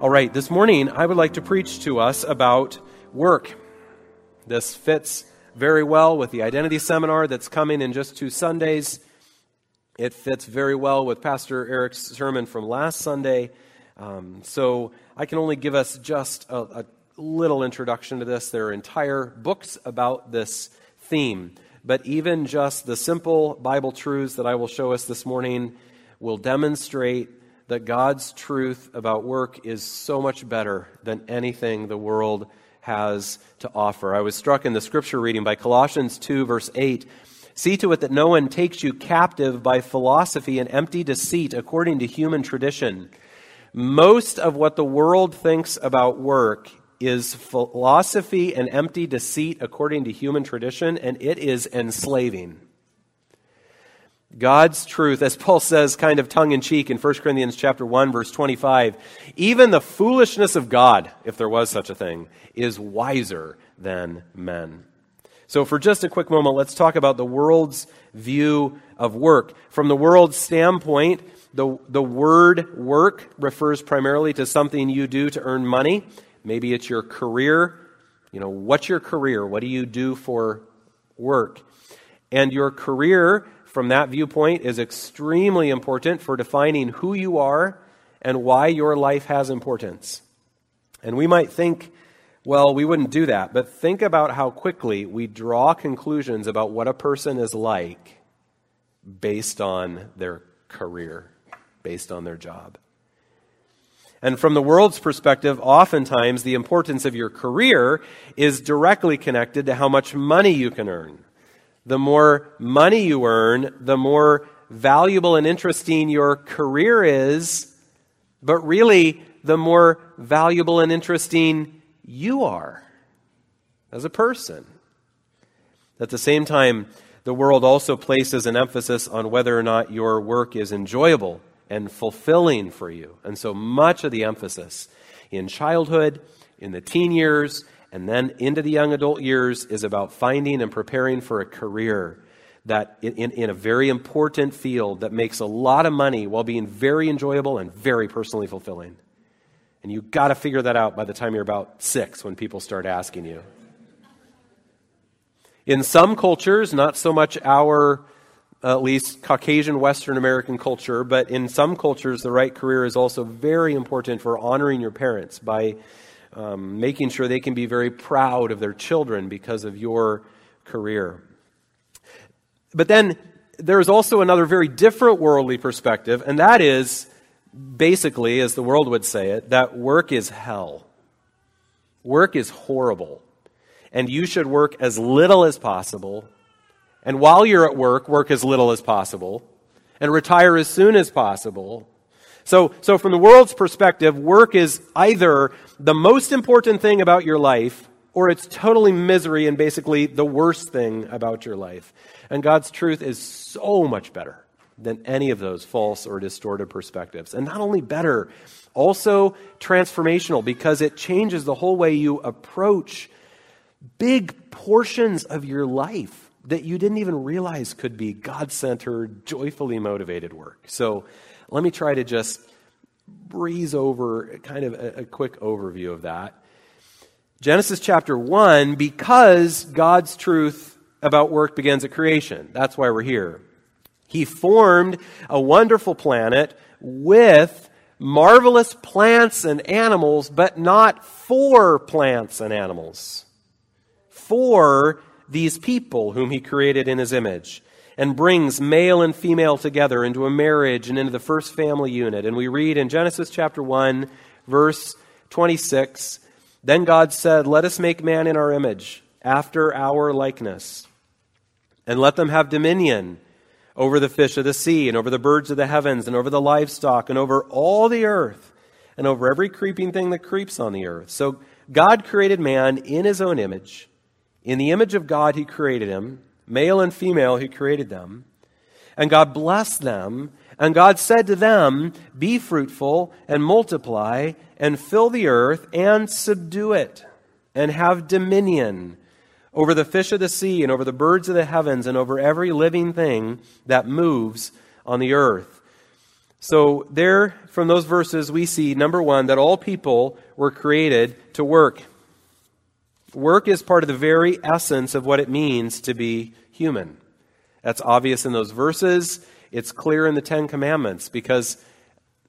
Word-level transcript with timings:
All 0.00 0.08
right, 0.08 0.32
this 0.32 0.48
morning 0.48 0.88
I 0.88 1.04
would 1.04 1.16
like 1.16 1.32
to 1.32 1.42
preach 1.42 1.80
to 1.80 1.98
us 1.98 2.22
about 2.22 2.78
work. 3.12 3.56
This 4.46 4.72
fits 4.72 5.24
very 5.56 5.82
well 5.82 6.16
with 6.16 6.30
the 6.30 6.42
identity 6.44 6.78
seminar 6.78 7.26
that's 7.26 7.48
coming 7.48 7.82
in 7.82 7.92
just 7.92 8.16
two 8.16 8.30
Sundays. 8.30 9.00
It 9.98 10.14
fits 10.14 10.44
very 10.44 10.76
well 10.76 11.04
with 11.04 11.20
Pastor 11.20 11.66
Eric's 11.66 11.98
sermon 11.98 12.46
from 12.46 12.68
last 12.68 13.00
Sunday. 13.00 13.50
Um, 13.96 14.42
so 14.44 14.92
I 15.16 15.26
can 15.26 15.38
only 15.38 15.56
give 15.56 15.74
us 15.74 15.98
just 15.98 16.46
a, 16.48 16.58
a 16.82 16.84
little 17.16 17.64
introduction 17.64 18.20
to 18.20 18.24
this. 18.24 18.50
There 18.50 18.66
are 18.66 18.72
entire 18.72 19.26
books 19.26 19.78
about 19.84 20.30
this 20.30 20.70
theme. 21.00 21.56
But 21.84 22.06
even 22.06 22.46
just 22.46 22.86
the 22.86 22.96
simple 22.96 23.54
Bible 23.54 23.90
truths 23.90 24.36
that 24.36 24.46
I 24.46 24.54
will 24.54 24.68
show 24.68 24.92
us 24.92 25.06
this 25.06 25.26
morning 25.26 25.74
will 26.20 26.36
demonstrate 26.36 27.30
that 27.68 27.84
God's 27.84 28.32
truth 28.32 28.90
about 28.94 29.24
work 29.24 29.64
is 29.64 29.82
so 29.82 30.20
much 30.20 30.48
better 30.48 30.88
than 31.02 31.24
anything 31.28 31.86
the 31.86 31.98
world 31.98 32.46
has 32.80 33.38
to 33.58 33.70
offer. 33.74 34.14
I 34.14 34.22
was 34.22 34.34
struck 34.34 34.64
in 34.64 34.72
the 34.72 34.80
scripture 34.80 35.20
reading 35.20 35.44
by 35.44 35.54
Colossians 35.54 36.18
2, 36.18 36.46
verse 36.46 36.70
8. 36.74 37.04
See 37.54 37.76
to 37.78 37.92
it 37.92 38.00
that 38.00 38.10
no 38.10 38.28
one 38.28 38.48
takes 38.48 38.82
you 38.82 38.94
captive 38.94 39.62
by 39.62 39.82
philosophy 39.82 40.58
and 40.58 40.70
empty 40.70 41.04
deceit 41.04 41.52
according 41.52 41.98
to 41.98 42.06
human 42.06 42.42
tradition. 42.42 43.10
Most 43.74 44.38
of 44.38 44.56
what 44.56 44.76
the 44.76 44.84
world 44.84 45.34
thinks 45.34 45.78
about 45.82 46.18
work 46.18 46.70
is 47.00 47.34
philosophy 47.34 48.54
and 48.54 48.68
empty 48.70 49.06
deceit 49.06 49.58
according 49.60 50.04
to 50.04 50.12
human 50.12 50.42
tradition, 50.42 50.96
and 50.96 51.20
it 51.20 51.38
is 51.38 51.68
enslaving. 51.72 52.60
God's 54.36 54.84
truth, 54.84 55.22
as 55.22 55.36
Paul 55.36 55.58
says 55.58 55.96
kind 55.96 56.20
of 56.20 56.28
tongue 56.28 56.52
in 56.52 56.60
cheek 56.60 56.90
in 56.90 56.98
1 56.98 57.14
Corinthians 57.14 57.56
chapter 57.56 57.86
1 57.86 58.12
verse 58.12 58.30
25, 58.30 58.96
even 59.36 59.70
the 59.70 59.80
foolishness 59.80 60.54
of 60.54 60.68
God, 60.68 61.10
if 61.24 61.38
there 61.38 61.48
was 61.48 61.70
such 61.70 61.88
a 61.88 61.94
thing, 61.94 62.28
is 62.54 62.78
wiser 62.78 63.56
than 63.78 64.22
men. 64.34 64.84
So 65.46 65.64
for 65.64 65.78
just 65.78 66.04
a 66.04 66.10
quick 66.10 66.28
moment, 66.28 66.56
let's 66.56 66.74
talk 66.74 66.94
about 66.94 67.16
the 67.16 67.24
world's 67.24 67.86
view 68.12 68.78
of 68.98 69.14
work. 69.14 69.54
From 69.70 69.88
the 69.88 69.96
world's 69.96 70.36
standpoint, 70.36 71.22
the, 71.54 71.78
the 71.88 72.02
word 72.02 72.76
work 72.76 73.30
refers 73.38 73.80
primarily 73.80 74.34
to 74.34 74.44
something 74.44 74.90
you 74.90 75.06
do 75.06 75.30
to 75.30 75.40
earn 75.40 75.66
money. 75.66 76.04
Maybe 76.44 76.74
it's 76.74 76.90
your 76.90 77.02
career. 77.02 77.78
You 78.30 78.40
know, 78.40 78.50
what's 78.50 78.90
your 78.90 79.00
career? 79.00 79.46
What 79.46 79.60
do 79.60 79.68
you 79.68 79.86
do 79.86 80.14
for 80.14 80.60
work? 81.16 81.62
And 82.30 82.52
your 82.52 82.70
career 82.70 83.46
from 83.68 83.88
that 83.88 84.08
viewpoint 84.08 84.62
is 84.62 84.78
extremely 84.78 85.68
important 85.68 86.22
for 86.22 86.36
defining 86.36 86.88
who 86.88 87.12
you 87.12 87.36
are 87.36 87.78
and 88.22 88.42
why 88.42 88.66
your 88.66 88.96
life 88.96 89.26
has 89.26 89.50
importance. 89.50 90.22
And 91.02 91.16
we 91.16 91.26
might 91.26 91.52
think, 91.52 91.92
well, 92.44 92.74
we 92.74 92.86
wouldn't 92.86 93.10
do 93.10 93.26
that, 93.26 93.52
but 93.52 93.68
think 93.68 94.00
about 94.00 94.34
how 94.34 94.50
quickly 94.50 95.04
we 95.04 95.26
draw 95.26 95.74
conclusions 95.74 96.46
about 96.46 96.70
what 96.70 96.88
a 96.88 96.94
person 96.94 97.38
is 97.38 97.54
like 97.54 98.16
based 99.20 99.60
on 99.60 100.08
their 100.16 100.42
career, 100.68 101.30
based 101.82 102.10
on 102.10 102.24
their 102.24 102.38
job. 102.38 102.78
And 104.22 104.40
from 104.40 104.54
the 104.54 104.62
world's 104.62 104.98
perspective, 104.98 105.60
oftentimes 105.60 106.42
the 106.42 106.54
importance 106.54 107.04
of 107.04 107.14
your 107.14 107.30
career 107.30 108.00
is 108.34 108.62
directly 108.62 109.18
connected 109.18 109.66
to 109.66 109.74
how 109.74 109.90
much 109.90 110.14
money 110.14 110.50
you 110.50 110.70
can 110.70 110.88
earn 110.88 111.18
the 111.88 111.98
more 111.98 112.50
money 112.58 113.00
you 113.00 113.24
earn, 113.24 113.74
the 113.80 113.96
more 113.96 114.46
valuable 114.68 115.36
and 115.36 115.46
interesting 115.46 116.10
your 116.10 116.36
career 116.36 117.02
is, 117.02 117.74
but 118.42 118.58
really, 118.58 119.22
the 119.42 119.56
more 119.56 119.98
valuable 120.18 120.80
and 120.80 120.92
interesting 120.92 121.80
you 122.04 122.44
are 122.44 122.82
as 123.90 124.04
a 124.04 124.10
person. 124.10 124.66
At 125.98 126.10
the 126.10 126.18
same 126.18 126.44
time, 126.44 126.86
the 127.24 127.32
world 127.32 127.64
also 127.64 127.96
places 127.96 128.44
an 128.44 128.56
emphasis 128.56 129.08
on 129.08 129.30
whether 129.30 129.58
or 129.58 129.62
not 129.62 129.90
your 129.90 130.20
work 130.20 130.56
is 130.56 130.72
enjoyable 130.72 131.40
and 131.70 131.90
fulfilling 131.90 132.70
for 132.70 132.90
you. 132.90 133.16
And 133.24 133.38
so 133.38 133.54
much 133.54 134.04
of 134.04 134.10
the 134.10 134.24
emphasis 134.24 134.88
in 135.30 135.48
childhood, 135.48 136.20
in 136.58 136.72
the 136.72 136.80
teen 136.82 137.12
years, 137.12 137.64
and 137.90 138.08
then 138.08 138.34
into 138.38 138.62
the 138.62 138.70
young 138.70 138.92
adult 138.92 139.22
years 139.22 139.64
is 139.64 139.84
about 139.84 140.12
finding 140.12 140.60
and 140.60 140.70
preparing 140.70 141.20
for 141.20 141.40
a 141.40 141.46
career 141.46 142.22
that 142.66 142.98
in, 143.00 143.30
in, 143.30 143.48
a 143.48 143.54
very 143.54 143.88
important 143.88 144.52
field 144.52 145.00
that 145.00 145.12
makes 145.12 145.40
a 145.40 145.46
lot 145.46 145.86
of 145.86 145.92
money 145.92 146.26
while 146.26 146.44
being 146.44 146.66
very 146.66 147.08
enjoyable 147.08 147.56
and 147.56 147.72
very 147.72 148.08
personally 148.08 148.46
fulfilling. 148.46 148.96
And 149.82 149.90
you've 149.90 150.10
got 150.10 150.28
to 150.28 150.34
figure 150.34 150.60
that 150.60 150.76
out 150.76 150.94
by 150.94 151.04
the 151.04 151.14
time 151.14 151.32
you're 151.32 151.42
about 151.42 151.82
six 151.82 152.22
when 152.22 152.36
people 152.36 152.60
start 152.60 152.84
asking 152.84 153.24
you. 153.24 153.42
In 155.64 155.82
some 155.82 156.14
cultures, 156.14 156.74
not 156.74 156.96
so 156.96 157.12
much 157.12 157.38
our, 157.42 158.04
at 158.62 158.82
least 158.82 159.22
Caucasian 159.22 159.80
Western 159.80 160.18
American 160.18 160.58
culture, 160.58 161.04
but 161.04 161.30
in 161.30 161.48
some 161.48 161.74
cultures, 161.76 162.22
the 162.22 162.32
right 162.32 162.54
career 162.54 162.84
is 162.84 162.96
also 162.96 163.24
very 163.24 163.74
important 163.74 164.20
for 164.20 164.38
honoring 164.38 164.80
your 164.80 164.90
parents 164.90 165.38
by 165.38 165.76
um, 166.38 166.78
making 166.78 167.08
sure 167.10 167.26
they 167.26 167.40
can 167.40 167.54
be 167.54 167.66
very 167.66 167.90
proud 167.90 168.52
of 168.52 168.60
their 168.60 168.72
children 168.72 169.28
because 169.28 169.64
of 169.64 169.76
your 169.76 170.22
career. 170.64 171.20
But 172.72 172.86
then 172.86 173.18
there's 173.58 173.88
also 173.88 174.20
another 174.20 174.46
very 174.46 174.68
different 174.68 175.18
worldly 175.18 175.58
perspective, 175.58 176.22
and 176.24 176.38
that 176.38 176.60
is 176.60 177.08
basically, 177.76 178.40
as 178.40 178.54
the 178.54 178.62
world 178.62 178.86
would 178.86 179.04
say 179.04 179.30
it, 179.30 179.50
that 179.50 179.76
work 179.76 180.12
is 180.12 180.28
hell. 180.28 180.86
Work 182.04 182.36
is 182.36 182.50
horrible. 182.50 183.20
And 183.90 184.08
you 184.08 184.24
should 184.24 184.46
work 184.46 184.76
as 184.80 184.96
little 184.96 185.44
as 185.44 185.58
possible. 185.58 186.28
And 187.02 187.18
while 187.18 187.44
you're 187.44 187.68
at 187.68 187.76
work, 187.76 188.08
work 188.08 188.30
as 188.30 188.44
little 188.44 188.70
as 188.70 188.80
possible. 188.80 189.42
And 189.98 190.12
retire 190.12 190.56
as 190.56 190.68
soon 190.68 190.94
as 190.94 191.10
possible 191.10 191.88
so, 192.48 192.72
so 192.80 192.96
from 192.96 193.12
the 193.12 193.18
world's 193.18 193.52
perspective, 193.52 194.16
work 194.16 194.54
is 194.54 194.80
either 194.96 195.52
the 195.78 195.92
most 195.92 196.32
important 196.32 196.80
thing 196.80 197.02
about 197.02 197.26
your 197.26 197.38
life 197.38 197.86
or 198.14 198.30
it's 198.30 198.46
totally 198.46 198.90
misery 198.90 199.46
and 199.46 199.58
basically 199.58 200.06
the 200.06 200.24
worst 200.24 200.70
thing 200.70 201.06
about 201.10 201.44
your 201.44 201.56
life. 201.56 201.92
And 202.30 202.42
God's 202.42 202.70
truth 202.70 203.02
is 203.02 203.18
so 203.18 203.84
much 203.84 204.14
better 204.14 204.46
than 204.78 205.04
any 205.04 205.28
of 205.28 205.40
those 205.40 205.66
false 205.66 206.06
or 206.06 206.20
distorted 206.20 206.70
perspectives. 206.70 207.34
And 207.34 207.44
not 207.44 207.60
only 207.60 207.82
better, 207.82 208.30
also 208.72 209.36
transformational 209.60 210.42
because 210.42 210.80
it 210.80 210.96
changes 210.96 211.44
the 211.44 211.54
whole 211.54 211.76
way 211.76 211.92
you 211.92 212.18
approach 212.20 213.10
big 213.98 214.50
portions 214.50 215.24
of 215.24 215.44
your 215.44 215.66
life 215.66 216.30
that 216.46 216.64
you 216.64 216.78
didn't 216.78 216.96
even 216.96 217.24
realize 217.24 217.74
could 217.74 217.98
be 217.98 218.14
God 218.14 218.52
centered, 218.52 219.26
joyfully 219.26 219.78
motivated 219.78 220.32
work. 220.32 220.64
So, 220.66 221.04
let 221.48 221.62
me 221.62 221.70
try 221.70 221.94
to 221.94 222.04
just 222.04 222.40
breeze 223.06 223.74
over 223.74 224.38
kind 224.42 224.64
of 224.64 224.74
a, 224.74 225.00
a 225.00 225.04
quick 225.04 225.40
overview 225.40 225.92
of 225.92 226.02
that. 226.02 226.34
Genesis 227.40 227.80
chapter 227.80 228.18
1, 228.18 228.74
because 228.74 229.64
God's 229.64 230.16
truth 230.16 230.76
about 231.02 231.30
work 231.30 231.54
begins 231.54 231.84
at 231.84 231.92
creation. 231.92 232.48
That's 232.52 232.76
why 232.76 232.90
we're 232.90 233.02
here. 233.02 233.40
He 234.08 234.24
formed 234.24 234.98
a 235.30 235.40
wonderful 235.40 235.94
planet 235.94 236.58
with 236.80 237.70
marvelous 237.98 238.74
plants 238.74 239.44
and 239.44 239.60
animals, 239.68 240.30
but 240.30 240.58
not 240.58 241.04
for 241.04 241.78
plants 241.78 242.40
and 242.40 242.52
animals. 242.52 243.24
For 244.08 245.00
these 245.28 245.58
people 245.58 246.12
whom 246.12 246.30
he 246.30 246.40
created 246.40 246.88
in 246.88 246.98
his 246.98 247.12
image 247.12 247.62
and 247.98 248.14
brings 248.14 248.60
male 248.60 249.02
and 249.02 249.14
female 249.14 249.58
together 249.58 250.04
into 250.04 250.24
a 250.24 250.30
marriage 250.30 250.88
and 250.88 250.96
into 250.96 251.10
the 251.10 251.18
first 251.18 251.52
family 251.52 251.90
unit. 251.90 252.24
And 252.24 252.36
we 252.36 252.46
read 252.46 252.76
in 252.76 252.88
Genesis 252.88 253.28
chapter 253.28 253.60
1, 253.60 254.08
verse 254.46 254.94
26 255.30 256.20
Then 256.62 256.84
God 256.84 257.12
said, 257.12 257.48
Let 257.48 257.64
us 257.64 257.80
make 257.80 258.02
man 258.02 258.28
in 258.28 258.36
our 258.36 258.52
image, 258.52 259.02
after 259.20 259.74
our 259.74 260.12
likeness, 260.14 260.86
and 261.88 261.98
let 261.98 262.14
them 262.14 262.28
have 262.28 262.48
dominion 262.48 263.18
over 263.74 263.98
the 263.98 264.08
fish 264.08 264.36
of 264.36 264.44
the 264.44 264.54
sea, 264.54 264.88
and 264.88 264.96
over 264.96 265.10
the 265.10 265.18
birds 265.18 265.50
of 265.50 265.56
the 265.56 265.66
heavens, 265.66 266.06
and 266.06 266.14
over 266.14 266.30
the 266.30 266.40
livestock, 266.40 267.10
and 267.10 267.18
over 267.18 267.42
all 267.44 267.88
the 267.88 268.04
earth, 268.04 268.52
and 268.96 269.08
over 269.08 269.30
every 269.30 269.48
creeping 269.48 269.92
thing 269.92 270.10
that 270.10 270.20
creeps 270.20 270.60
on 270.60 270.72
the 270.72 270.86
earth. 270.86 271.10
So 271.10 271.40
God 271.70 272.04
created 272.04 272.38
man 272.38 272.78
in 272.78 273.04
his 273.04 273.20
own 273.20 273.40
image. 273.40 273.88
In 274.44 274.58
the 274.58 274.70
image 274.70 274.94
of 274.94 275.06
God, 275.06 275.34
he 275.34 275.44
created 275.44 275.88
him. 275.88 276.22
Male 276.48 276.80
and 276.80 276.92
female, 276.92 277.36
he 277.36 277.48
created 277.48 277.88
them. 277.88 278.24
And 278.96 279.10
God 279.10 279.32
blessed 279.32 279.82
them. 279.82 280.32
And 280.58 280.74
God 280.74 280.98
said 280.98 281.26
to 281.28 281.36
them, 281.36 281.92
Be 282.18 282.38
fruitful 282.38 283.12
and 283.28 283.44
multiply 283.44 284.32
and 284.58 284.78
fill 284.78 285.08
the 285.10 285.28
earth 285.28 285.68
and 285.72 286.10
subdue 286.10 286.72
it 286.72 287.04
and 287.54 287.70
have 287.70 288.08
dominion 288.08 288.96
over 289.54 289.74
the 289.74 289.84
fish 289.84 290.12
of 290.12 290.20
the 290.20 290.28
sea 290.28 290.62
and 290.62 290.70
over 290.70 290.84
the 290.84 290.92
birds 290.92 291.28
of 291.28 291.34
the 291.34 291.44
heavens 291.44 291.86
and 291.86 291.96
over 291.96 292.18
every 292.18 292.52
living 292.52 292.92
thing 292.92 293.40
that 293.66 293.86
moves 293.86 294.52
on 294.84 295.00
the 295.00 295.12
earth. 295.12 295.60
So, 296.40 296.86
there, 296.88 297.34
from 297.50 297.66
those 297.66 297.84
verses, 297.84 298.30
we 298.30 298.46
see 298.46 298.74
number 298.76 299.02
one, 299.02 299.26
that 299.26 299.38
all 299.38 299.56
people 299.56 300.16
were 300.36 300.52
created 300.52 301.34
to 301.34 301.44
work. 301.44 301.82
Work 303.14 303.48
is 303.48 303.62
part 303.62 303.84
of 303.84 303.88
the 303.88 303.96
very 303.96 304.38
essence 304.44 304.94
of 304.94 305.06
what 305.06 305.20
it 305.20 305.28
means 305.28 305.80
to 305.82 305.94
be 305.94 306.34
human. 306.50 306.98
That's 307.62 307.80
obvious 307.80 308.26
in 308.26 308.32
those 308.32 308.50
verses. 308.50 309.24
It's 309.50 309.72
clear 309.72 310.06
in 310.06 310.14
the 310.14 310.20
Ten 310.20 310.46
Commandments 310.46 311.08
because 311.08 311.62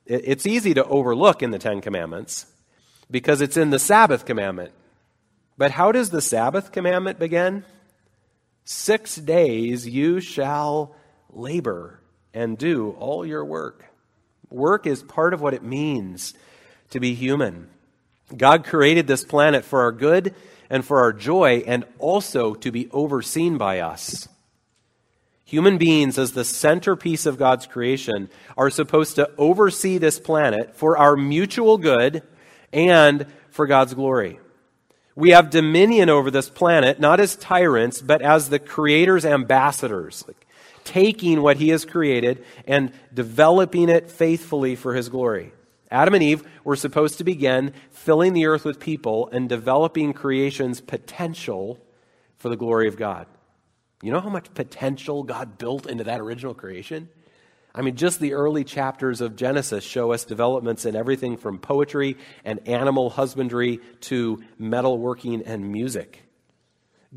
it's 0.06 0.46
easy 0.46 0.74
to 0.74 0.86
overlook 0.86 1.44
in 1.44 1.52
the 1.52 1.60
Ten 1.60 1.82
Commandments 1.82 2.46
because 3.12 3.42
it's 3.42 3.58
in 3.58 3.70
the 3.70 3.80
Sabbath 3.80 4.26
commandment. 4.26 4.72
But 5.58 5.72
how 5.72 5.92
does 5.92 6.10
the 6.10 6.22
Sabbath 6.22 6.72
commandment 6.72 7.20
begin? 7.20 7.66
Six 8.64 9.16
days 9.16 9.88
you 9.88 10.22
shall 10.22 10.96
labor 11.32 12.00
and 12.34 12.58
do 12.58 12.92
all 12.92 13.26
your 13.26 13.44
work. 13.44 13.86
Work 14.50 14.88
is 14.88 15.04
part 15.04 15.34
of 15.34 15.42
what 15.42 15.54
it 15.54 15.64
means 15.64 16.34
to 16.92 17.00
be 17.00 17.14
human. 17.14 17.70
God 18.36 18.64
created 18.64 19.08
this 19.08 19.24
planet 19.24 19.66
for 19.66 19.82
our 19.82 19.92
good 19.92 20.34
and 20.70 20.86
for 20.86 21.00
our 21.00 21.14
joy, 21.14 21.64
and 21.66 21.86
also 21.98 22.54
to 22.54 22.72
be 22.72 22.90
overseen 22.92 23.58
by 23.58 23.80
us. 23.80 24.28
Human 25.46 25.80
beings, 25.80 26.20
as 26.20 26.34
the 26.34 26.46
centerpiece 26.46 27.26
of 27.26 27.40
God's 27.40 27.66
creation, 27.66 28.30
are 28.56 28.70
supposed 28.70 29.16
to 29.16 29.32
oversee 29.36 29.98
this 29.98 30.20
planet 30.20 30.76
for 30.76 30.96
our 30.96 31.16
mutual 31.16 31.80
good 31.80 32.22
and 32.72 33.26
for 33.50 33.66
God's 33.66 33.96
glory. 33.96 34.40
We 35.16 35.32
have 35.32 35.50
dominion 35.50 36.08
over 36.08 36.30
this 36.30 36.50
planet, 36.50 37.00
not 37.00 37.20
as 37.20 37.36
tyrants, 37.36 38.02
but 38.02 38.22
as 38.22 38.50
the 38.50 38.60
Creator's 38.60 39.26
ambassadors, 39.26 40.24
like 40.28 40.48
taking 40.84 41.42
what 41.42 41.58
He 41.58 41.70
has 41.70 41.84
created 41.84 42.46
and 42.68 42.92
developing 43.14 43.90
it 43.90 44.10
faithfully 44.12 44.76
for 44.76 44.94
His 44.94 45.10
glory. 45.10 45.52
Adam 45.92 46.14
and 46.14 46.24
Eve 46.24 46.48
were 46.64 46.76
supposed 46.76 47.18
to 47.18 47.24
begin 47.24 47.74
filling 47.92 48.34
the 48.34 48.46
earth 48.46 48.64
with 48.64 48.80
people 48.80 49.30
and 49.32 49.50
developing 49.50 50.14
creation's 50.14 50.82
potential 50.82 51.80
for 52.38 52.50
the 52.50 52.58
glory 52.58 52.88
of 52.88 52.96
God. 52.96 53.28
You 54.02 54.12
know 54.12 54.22
how 54.22 54.30
much 54.30 54.54
potential 54.54 55.24
God 55.24 55.58
built 55.58 55.86
into 55.88 56.06
that 56.06 56.22
original 56.22 56.54
creation? 56.54 57.10
I 57.74 57.82
mean, 57.82 57.96
just 57.96 58.20
the 58.20 58.34
early 58.34 58.64
chapters 58.64 59.22
of 59.22 59.36
Genesis 59.36 59.84
show 59.84 60.12
us 60.12 60.26
developments 60.26 60.86
in 60.86 60.96
everything 60.96 61.38
from 61.38 61.60
poetry 61.60 62.18
and 62.44 62.68
animal 62.68 63.10
husbandry 63.10 63.80
to 64.02 64.42
metalworking 64.60 65.44
and 65.46 65.72
music. 65.72 66.24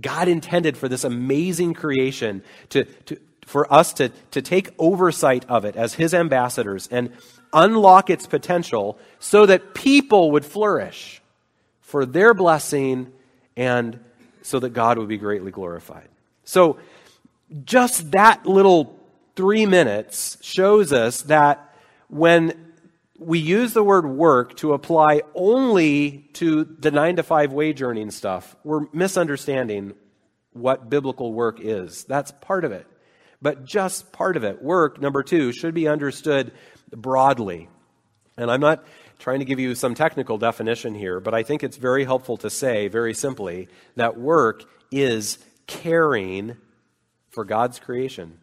God 0.01 0.29
intended 0.29 0.77
for 0.77 0.89
this 0.89 1.05
amazing 1.05 1.75
creation 1.75 2.43
to, 2.71 2.85
to, 2.85 3.19
for 3.47 3.73
us 3.73 3.93
to, 3.95 4.11
to 4.33 4.43
take 4.43 4.71
oversight 4.79 5.45
of 5.49 5.65
it 5.65 5.77
as 5.77 5.95
His 5.95 6.15
ambassadors 6.15 6.89
and 6.91 7.13
unlock 7.53 8.11
its 8.11 8.27
potential 8.27 8.99
so 9.19 9.47
that 9.47 9.75
people 9.75 10.31
would 10.33 10.45
flourish 10.45 11.21
for 11.81 12.07
their 12.07 12.35
blessing 12.35 13.13
and 13.57 13.99
so 14.43 14.59
that 14.61 14.71
God 14.71 14.99
would 14.99 15.09
be 15.09 15.19
greatly 15.19 15.51
glorified. 15.51 16.09
So, 16.45 16.79
just 17.65 18.13
that 18.13 18.47
little 18.47 18.99
three 19.37 19.67
minutes 19.67 20.39
shows 20.41 20.93
us 20.93 21.23
that 21.23 21.75
when 22.09 22.73
we 23.19 23.39
use 23.39 23.73
the 23.73 23.85
word 23.85 24.07
work 24.07 24.57
to 24.57 24.73
apply 24.73 25.23
only 25.35 26.29
to 26.35 26.65
the 26.65 26.91
nine 26.91 27.17
to 27.17 27.23
five 27.23 27.53
wage 27.53 27.83
earning 27.83 28.11
stuff, 28.11 28.57
we're 28.65 28.87
misunderstanding 28.93 29.95
what 30.53 30.91
biblical 30.91 31.33
work 31.33 31.61
is. 31.61 32.05
That's 32.05 32.33
part 32.41 32.65
of 32.65 32.73
it. 32.73 32.87
But 33.41 33.65
just 33.65 34.13
part 34.13 34.37
of 34.37 34.45
it. 34.45 34.63
Work, 34.63 35.01
number 35.01 35.23
two, 35.23 35.53
should 35.53 35.75
be 35.75 35.89
understood 35.89 36.53
broadly. 36.93 37.69
And 38.37 38.51
I'm 38.51 38.61
not 38.61 38.85
trying 39.19 39.39
to 39.39 39.45
give 39.45 39.61
you 39.61 39.75
some 39.75 39.95
technical 39.95 40.39
definition 40.39 40.95
here, 40.95 41.21
but 41.21 41.35
I 41.35 41.43
think 41.43 41.63
it's 41.63 41.77
very 41.77 42.05
helpful 42.05 42.37
to 42.39 42.51
say, 42.51 42.89
very 42.89 43.15
simply, 43.15 43.69
that 43.97 44.19
work 44.19 44.65
is 44.91 45.39
caring 45.67 46.57
for 47.31 47.45
God's 47.45 47.79
creation. 47.79 48.39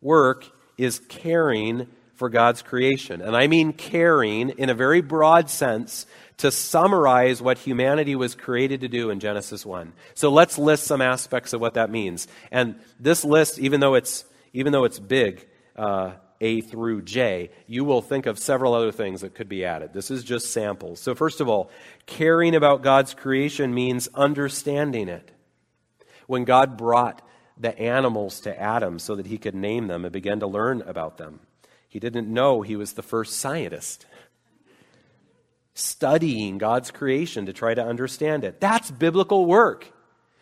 Work 0.00 0.46
is 0.76 1.00
caring 1.08 1.88
for 2.14 2.28
God's 2.28 2.62
creation. 2.62 3.20
And 3.22 3.36
I 3.36 3.46
mean 3.46 3.72
caring 3.72 4.50
in 4.50 4.70
a 4.70 4.74
very 4.74 5.00
broad 5.00 5.48
sense 5.48 6.04
to 6.38 6.50
summarize 6.50 7.40
what 7.40 7.58
humanity 7.58 8.16
was 8.16 8.34
created 8.34 8.80
to 8.80 8.88
do 8.88 9.10
in 9.10 9.20
Genesis 9.20 9.64
1. 9.64 9.92
So 10.14 10.30
let's 10.30 10.58
list 10.58 10.84
some 10.84 11.00
aspects 11.00 11.52
of 11.52 11.60
what 11.60 11.74
that 11.74 11.90
means. 11.90 12.26
And 12.50 12.76
this 12.98 13.24
list, 13.24 13.58
even 13.60 13.80
though 13.80 13.94
it's, 13.94 14.24
even 14.52 14.72
though 14.72 14.84
it's 14.84 14.98
big, 14.98 15.46
uh, 15.76 16.12
a 16.40 16.60
through 16.60 17.02
J, 17.02 17.50
you 17.66 17.84
will 17.84 18.02
think 18.02 18.26
of 18.26 18.38
several 18.38 18.74
other 18.74 18.92
things 18.92 19.22
that 19.22 19.34
could 19.34 19.48
be 19.48 19.64
added. 19.64 19.92
This 19.92 20.10
is 20.10 20.22
just 20.22 20.52
samples. 20.52 21.00
So, 21.00 21.14
first 21.14 21.40
of 21.40 21.48
all, 21.48 21.70
caring 22.06 22.54
about 22.54 22.82
God's 22.82 23.14
creation 23.14 23.74
means 23.74 24.08
understanding 24.14 25.08
it. 25.08 25.30
When 26.26 26.44
God 26.44 26.76
brought 26.76 27.22
the 27.56 27.76
animals 27.78 28.40
to 28.40 28.60
Adam 28.60 28.98
so 28.98 29.16
that 29.16 29.26
he 29.26 29.38
could 29.38 29.54
name 29.54 29.88
them 29.88 30.04
and 30.04 30.12
begin 30.12 30.40
to 30.40 30.46
learn 30.46 30.82
about 30.82 31.16
them, 31.18 31.40
he 31.88 31.98
didn't 31.98 32.32
know 32.32 32.62
he 32.62 32.76
was 32.76 32.92
the 32.92 33.02
first 33.02 33.36
scientist. 33.36 34.06
Studying 35.74 36.58
God's 36.58 36.90
creation 36.90 37.46
to 37.46 37.52
try 37.52 37.74
to 37.74 37.84
understand 37.84 38.44
it. 38.44 38.60
That's 38.60 38.90
biblical 38.90 39.46
work. 39.46 39.92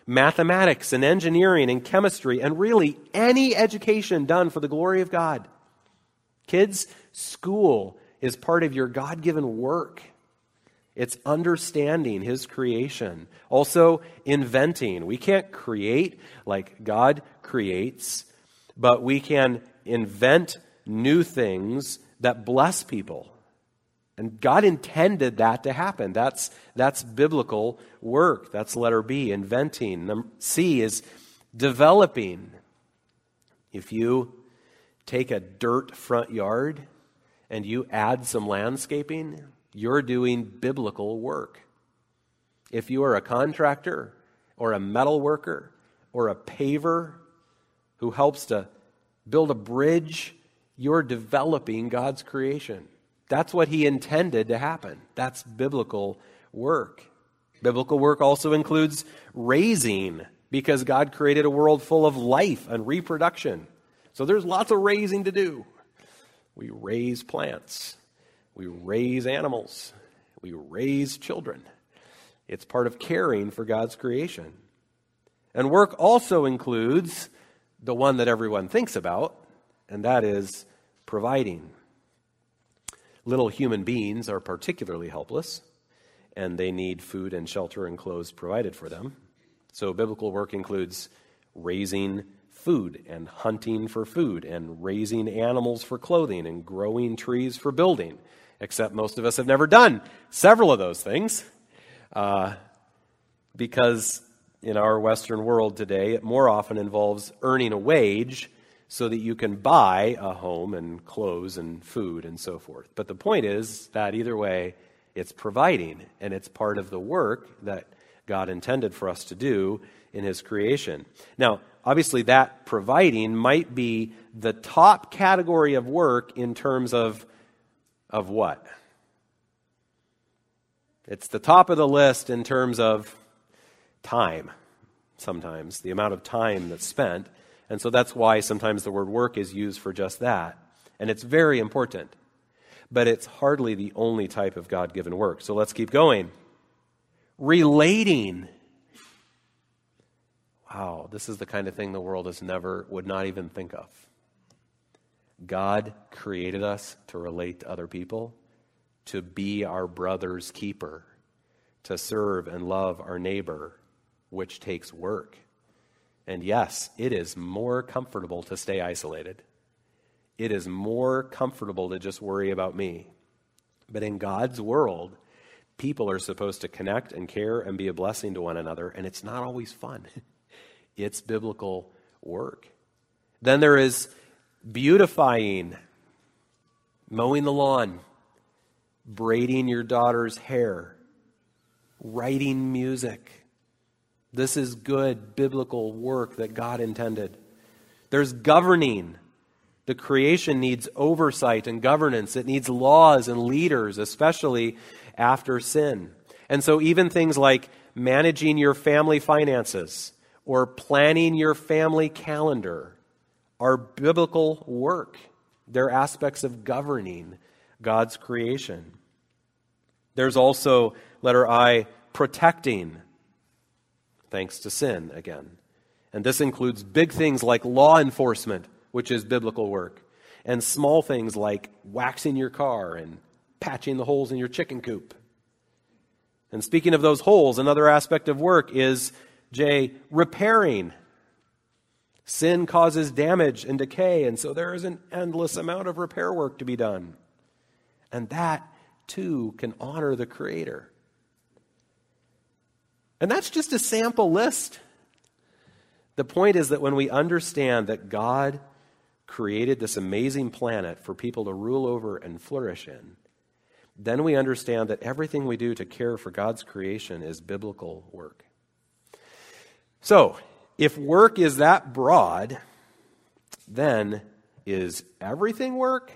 Mathematics 0.06 0.92
and 0.92 1.04
engineering 1.04 1.70
and 1.70 1.84
chemistry 1.84 2.40
and 2.40 2.58
really 2.58 2.98
any 3.14 3.56
education 3.56 4.24
done 4.24 4.50
for 4.50 4.60
the 4.60 4.68
glory 4.68 5.00
of 5.00 5.10
God 5.10 5.48
Kids, 6.46 6.86
school 7.12 7.98
is 8.20 8.36
part 8.36 8.62
of 8.62 8.74
your 8.74 8.88
God 8.88 9.20
given 9.20 9.58
work. 9.58 10.02
It's 10.94 11.18
understanding 11.26 12.22
His 12.22 12.46
creation. 12.46 13.26
Also, 13.50 14.00
inventing. 14.24 15.04
We 15.06 15.18
can't 15.18 15.52
create 15.52 16.18
like 16.46 16.82
God 16.82 17.22
creates, 17.42 18.24
but 18.76 19.02
we 19.02 19.20
can 19.20 19.60
invent 19.84 20.58
new 20.86 21.22
things 21.22 21.98
that 22.20 22.44
bless 22.46 22.82
people. 22.82 23.30
And 24.18 24.40
God 24.40 24.64
intended 24.64 25.36
that 25.36 25.64
to 25.64 25.72
happen. 25.74 26.14
That's, 26.14 26.50
that's 26.74 27.02
biblical 27.02 27.78
work. 28.00 28.50
That's 28.50 28.74
letter 28.74 29.02
B, 29.02 29.30
inventing. 29.30 30.06
Number 30.06 30.28
C 30.38 30.80
is 30.80 31.02
developing. 31.54 32.52
If 33.72 33.92
you 33.92 34.32
take 35.06 35.30
a 35.30 35.40
dirt 35.40 35.96
front 35.96 36.30
yard 36.30 36.82
and 37.48 37.64
you 37.64 37.86
add 37.90 38.26
some 38.26 38.46
landscaping, 38.46 39.40
you're 39.72 40.02
doing 40.02 40.44
biblical 40.44 41.20
work. 41.20 41.60
If 42.70 42.90
you 42.90 43.04
are 43.04 43.14
a 43.14 43.20
contractor 43.20 44.12
or 44.56 44.72
a 44.72 44.80
metal 44.80 45.20
worker 45.20 45.70
or 46.12 46.28
a 46.28 46.34
paver 46.34 47.12
who 47.98 48.10
helps 48.10 48.46
to 48.46 48.68
build 49.28 49.50
a 49.50 49.54
bridge, 49.54 50.34
you're 50.76 51.02
developing 51.02 51.88
God's 51.88 52.22
creation. 52.22 52.88
That's 53.28 53.54
what 53.54 53.68
He 53.68 53.86
intended 53.86 54.48
to 54.48 54.58
happen. 54.58 55.00
That's 55.14 55.42
biblical 55.42 56.18
work. 56.52 57.02
Biblical 57.62 57.98
work 57.98 58.20
also 58.20 58.52
includes 58.52 59.04
raising, 59.34 60.22
because 60.50 60.84
God 60.84 61.12
created 61.12 61.44
a 61.44 61.50
world 61.50 61.82
full 61.82 62.06
of 62.06 62.16
life 62.16 62.68
and 62.68 62.86
reproduction. 62.86 63.66
So 64.16 64.24
there's 64.24 64.46
lots 64.46 64.70
of 64.70 64.78
raising 64.78 65.24
to 65.24 65.30
do. 65.30 65.66
We 66.54 66.70
raise 66.70 67.22
plants, 67.22 67.98
we 68.54 68.66
raise 68.66 69.26
animals, 69.26 69.92
we 70.40 70.52
raise 70.52 71.18
children. 71.18 71.62
It's 72.48 72.64
part 72.64 72.86
of 72.86 72.98
caring 72.98 73.50
for 73.50 73.66
God's 73.66 73.94
creation. 73.94 74.54
And 75.54 75.70
work 75.70 75.96
also 75.98 76.46
includes 76.46 77.28
the 77.82 77.94
one 77.94 78.16
that 78.16 78.26
everyone 78.26 78.68
thinks 78.68 78.96
about, 78.96 79.36
and 79.86 80.06
that 80.06 80.24
is 80.24 80.64
providing. 81.04 81.68
Little 83.26 83.48
human 83.48 83.84
beings 83.84 84.30
are 84.30 84.40
particularly 84.40 85.10
helpless, 85.10 85.60
and 86.34 86.56
they 86.56 86.72
need 86.72 87.02
food 87.02 87.34
and 87.34 87.46
shelter 87.46 87.84
and 87.84 87.98
clothes 87.98 88.32
provided 88.32 88.74
for 88.74 88.88
them. 88.88 89.14
So, 89.74 89.92
biblical 89.92 90.32
work 90.32 90.54
includes 90.54 91.10
raising 91.54 92.24
food 92.66 93.04
and 93.08 93.28
hunting 93.28 93.86
for 93.86 94.04
food 94.04 94.44
and 94.44 94.82
raising 94.82 95.28
animals 95.28 95.84
for 95.84 95.98
clothing 95.98 96.48
and 96.48 96.66
growing 96.66 97.14
trees 97.14 97.56
for 97.56 97.70
building, 97.70 98.18
except 98.58 98.92
most 98.92 99.20
of 99.20 99.24
us 99.24 99.36
have 99.36 99.46
never 99.46 99.68
done 99.68 100.02
several 100.30 100.72
of 100.72 100.78
those 100.80 101.00
things 101.00 101.44
uh, 102.12 102.54
because 103.54 104.20
in 104.62 104.76
our 104.76 104.98
Western 104.98 105.44
world 105.44 105.76
today, 105.76 106.14
it 106.14 106.24
more 106.24 106.48
often 106.48 106.76
involves 106.76 107.32
earning 107.40 107.72
a 107.72 107.78
wage 107.78 108.50
so 108.88 109.08
that 109.08 109.18
you 109.18 109.36
can 109.36 109.54
buy 109.54 110.16
a 110.18 110.32
home 110.32 110.74
and 110.74 111.04
clothes 111.04 111.58
and 111.58 111.84
food 111.84 112.24
and 112.24 112.40
so 112.40 112.58
forth. 112.58 112.88
But 112.96 113.06
the 113.06 113.14
point 113.14 113.44
is 113.44 113.86
that 113.92 114.16
either 114.16 114.36
way, 114.36 114.74
it's 115.14 115.30
providing, 115.30 116.02
and 116.20 116.34
it's 116.34 116.48
part 116.48 116.78
of 116.78 116.90
the 116.90 116.98
work 116.98 117.48
that 117.62 117.86
God 118.26 118.48
intended 118.48 118.92
for 118.92 119.08
us 119.08 119.22
to 119.26 119.36
do 119.36 119.82
in 120.12 120.24
His 120.24 120.42
creation. 120.42 121.06
Now, 121.38 121.60
obviously, 121.86 122.22
that 122.22 122.66
providing 122.66 123.34
might 123.34 123.74
be 123.74 124.12
the 124.34 124.52
top 124.52 125.10
category 125.10 125.74
of 125.74 125.86
work 125.86 126.36
in 126.36 126.54
terms 126.54 126.92
of, 126.92 127.24
of 128.10 128.28
what? 128.28 128.66
It's 131.06 131.28
the 131.28 131.38
top 131.38 131.70
of 131.70 131.76
the 131.76 131.86
list 131.86 132.28
in 132.28 132.42
terms 132.42 132.80
of 132.80 133.14
time, 134.02 134.50
sometimes, 135.16 135.80
the 135.80 135.92
amount 135.92 136.12
of 136.12 136.24
time 136.24 136.68
that's 136.68 136.84
spent. 136.84 137.28
And 137.70 137.80
so 137.80 137.90
that's 137.90 138.14
why 138.14 138.40
sometimes 138.40 138.82
the 138.82 138.90
word 138.90 139.08
work 139.08 139.38
is 139.38 139.54
used 139.54 139.80
for 139.80 139.92
just 139.92 140.18
that. 140.18 140.58
And 140.98 141.08
it's 141.08 141.22
very 141.22 141.60
important. 141.60 142.14
But 142.90 143.08
it's 143.08 143.26
hardly 143.26 143.74
the 143.74 143.92
only 143.96 144.28
type 144.28 144.56
of 144.56 144.68
God 144.68 144.94
given 144.94 145.16
work. 145.16 145.40
So 145.40 145.54
let's 145.54 145.72
keep 145.72 145.90
going. 145.90 146.30
Relating. 147.38 148.48
Wow, 150.72 151.08
this 151.10 151.28
is 151.28 151.38
the 151.38 151.46
kind 151.46 151.68
of 151.68 151.74
thing 151.74 151.92
the 151.92 152.00
world 152.00 152.26
has 152.26 152.42
never, 152.42 152.86
would 152.88 153.06
not 153.06 153.26
even 153.26 153.48
think 153.48 153.72
of. 153.72 153.88
God 155.44 155.92
created 156.10 156.62
us 156.62 156.96
to 157.08 157.18
relate 157.18 157.60
to 157.60 157.70
other 157.70 157.86
people, 157.86 158.34
to 159.06 159.22
be 159.22 159.64
our 159.64 159.86
brother's 159.86 160.50
keeper, 160.50 161.04
to 161.84 161.96
serve 161.96 162.48
and 162.48 162.68
love 162.68 163.00
our 163.00 163.18
neighbor, 163.18 163.78
which 164.30 164.58
takes 164.58 164.92
work. 164.92 165.38
And 166.26 166.42
yes, 166.42 166.90
it 166.98 167.12
is 167.12 167.36
more 167.36 167.82
comfortable 167.82 168.42
to 168.44 168.56
stay 168.56 168.80
isolated. 168.80 169.42
It 170.38 170.50
is 170.50 170.66
more 170.66 171.22
comfortable 171.22 171.90
to 171.90 171.98
just 171.98 172.20
worry 172.20 172.50
about 172.50 172.74
me. 172.74 173.06
But 173.88 174.02
in 174.02 174.18
God's 174.18 174.60
world, 174.60 175.16
people 175.78 176.10
are 176.10 176.18
supposed 176.18 176.62
to 176.62 176.68
connect 176.68 177.12
and 177.12 177.28
care 177.28 177.60
and 177.60 177.78
be 177.78 177.86
a 177.86 177.94
blessing 177.94 178.34
to 178.34 178.40
one 178.40 178.56
another, 178.56 178.88
and 178.88 179.06
it's 179.06 179.22
not 179.22 179.44
always 179.44 179.72
fun. 179.72 180.06
it's 180.96 181.20
biblical 181.20 181.92
work. 182.22 182.68
Then 183.42 183.60
there 183.60 183.76
is 183.76 184.08
beautifying, 184.70 185.76
mowing 187.10 187.44
the 187.44 187.52
lawn, 187.52 188.00
braiding 189.04 189.68
your 189.68 189.82
daughter's 189.82 190.38
hair, 190.38 190.96
writing 192.00 192.72
music. 192.72 193.30
This 194.32 194.56
is 194.56 194.74
good 194.74 195.36
biblical 195.36 195.92
work 195.92 196.36
that 196.36 196.54
God 196.54 196.80
intended. 196.80 197.36
There's 198.10 198.32
governing. 198.32 199.16
The 199.86 199.94
creation 199.94 200.58
needs 200.58 200.88
oversight 200.96 201.66
and 201.66 201.80
governance. 201.80 202.34
It 202.34 202.46
needs 202.46 202.68
laws 202.68 203.28
and 203.28 203.44
leaders, 203.44 203.98
especially 203.98 204.76
after 205.16 205.60
sin. 205.60 206.10
And 206.48 206.62
so, 206.62 206.80
even 206.80 207.08
things 207.08 207.38
like 207.38 207.68
managing 207.94 208.58
your 208.58 208.74
family 208.74 209.20
finances 209.20 210.12
or 210.46 210.66
planning 210.66 211.34
your 211.34 211.54
family 211.54 212.08
calendar 212.08 212.96
are 213.60 213.76
biblical 213.76 214.64
work. 214.66 215.18
They're 215.68 215.90
aspects 215.90 216.44
of 216.44 216.64
governing 216.64 217.36
God's 217.82 218.16
creation. 218.16 218.92
There's 220.14 220.36
also, 220.36 220.94
letter 221.20 221.46
I, 221.46 221.86
protecting, 222.12 222.96
thanks 224.30 224.60
to 224.60 224.70
sin 224.70 225.10
again. 225.14 225.58
And 226.12 226.24
this 226.24 226.40
includes 226.40 226.82
big 226.82 227.12
things 227.12 227.42
like 227.42 227.64
law 227.64 227.98
enforcement, 227.98 228.66
which 228.92 229.10
is 229.10 229.24
biblical 229.24 229.68
work, 229.68 230.00
and 230.44 230.62
small 230.62 231.02
things 231.02 231.36
like 231.36 231.68
waxing 231.84 232.36
your 232.36 232.50
car 232.50 232.94
and 232.94 233.18
patching 233.60 233.96
the 233.96 234.04
holes 234.04 234.32
in 234.32 234.38
your 234.38 234.48
chicken 234.48 234.80
coop. 234.80 235.12
And 236.52 236.62
speaking 236.62 236.94
of 236.94 237.02
those 237.02 237.20
holes, 237.20 237.58
another 237.58 237.88
aspect 237.88 238.28
of 238.28 238.40
work 238.40 238.74
is, 238.74 239.12
J, 239.52 239.92
repairing 240.10 240.92
Sin 242.28 242.66
causes 242.66 243.12
damage 243.12 243.64
and 243.64 243.78
decay, 243.78 244.24
and 244.24 244.36
so 244.36 244.52
there 244.52 244.74
is 244.74 244.82
an 244.82 244.98
endless 245.12 245.56
amount 245.56 245.86
of 245.86 245.96
repair 245.96 246.32
work 246.32 246.58
to 246.58 246.64
be 246.64 246.74
done. 246.74 247.16
And 248.10 248.28
that, 248.30 248.66
too, 249.06 249.54
can 249.58 249.74
honor 249.80 250.16
the 250.16 250.26
Creator. 250.26 250.90
And 253.20 253.30
that's 253.30 253.48
just 253.48 253.72
a 253.72 253.78
sample 253.78 254.32
list. 254.32 254.80
The 256.16 256.24
point 256.24 256.56
is 256.56 256.70
that 256.70 256.80
when 256.80 256.96
we 256.96 257.08
understand 257.08 257.86
that 257.86 258.08
God 258.08 258.58
created 259.28 259.78
this 259.78 259.96
amazing 259.96 260.50
planet 260.50 260.98
for 261.04 261.14
people 261.14 261.44
to 261.44 261.52
rule 261.52 261.86
over 261.86 262.16
and 262.16 262.42
flourish 262.42 262.88
in, 262.88 263.16
then 263.96 264.24
we 264.24 264.34
understand 264.34 264.90
that 264.90 265.02
everything 265.02 265.46
we 265.46 265.56
do 265.56 265.76
to 265.76 265.84
care 265.84 266.18
for 266.18 266.32
God's 266.32 266.64
creation 266.64 267.22
is 267.22 267.40
biblical 267.40 268.08
work. 268.10 268.45
So, 270.06 270.36
if 270.78 270.96
work 270.96 271.40
is 271.40 271.56
that 271.56 271.92
broad, 271.92 272.58
then 273.66 274.22
is 274.64 275.02
everything 275.20 275.74
work? 275.74 276.12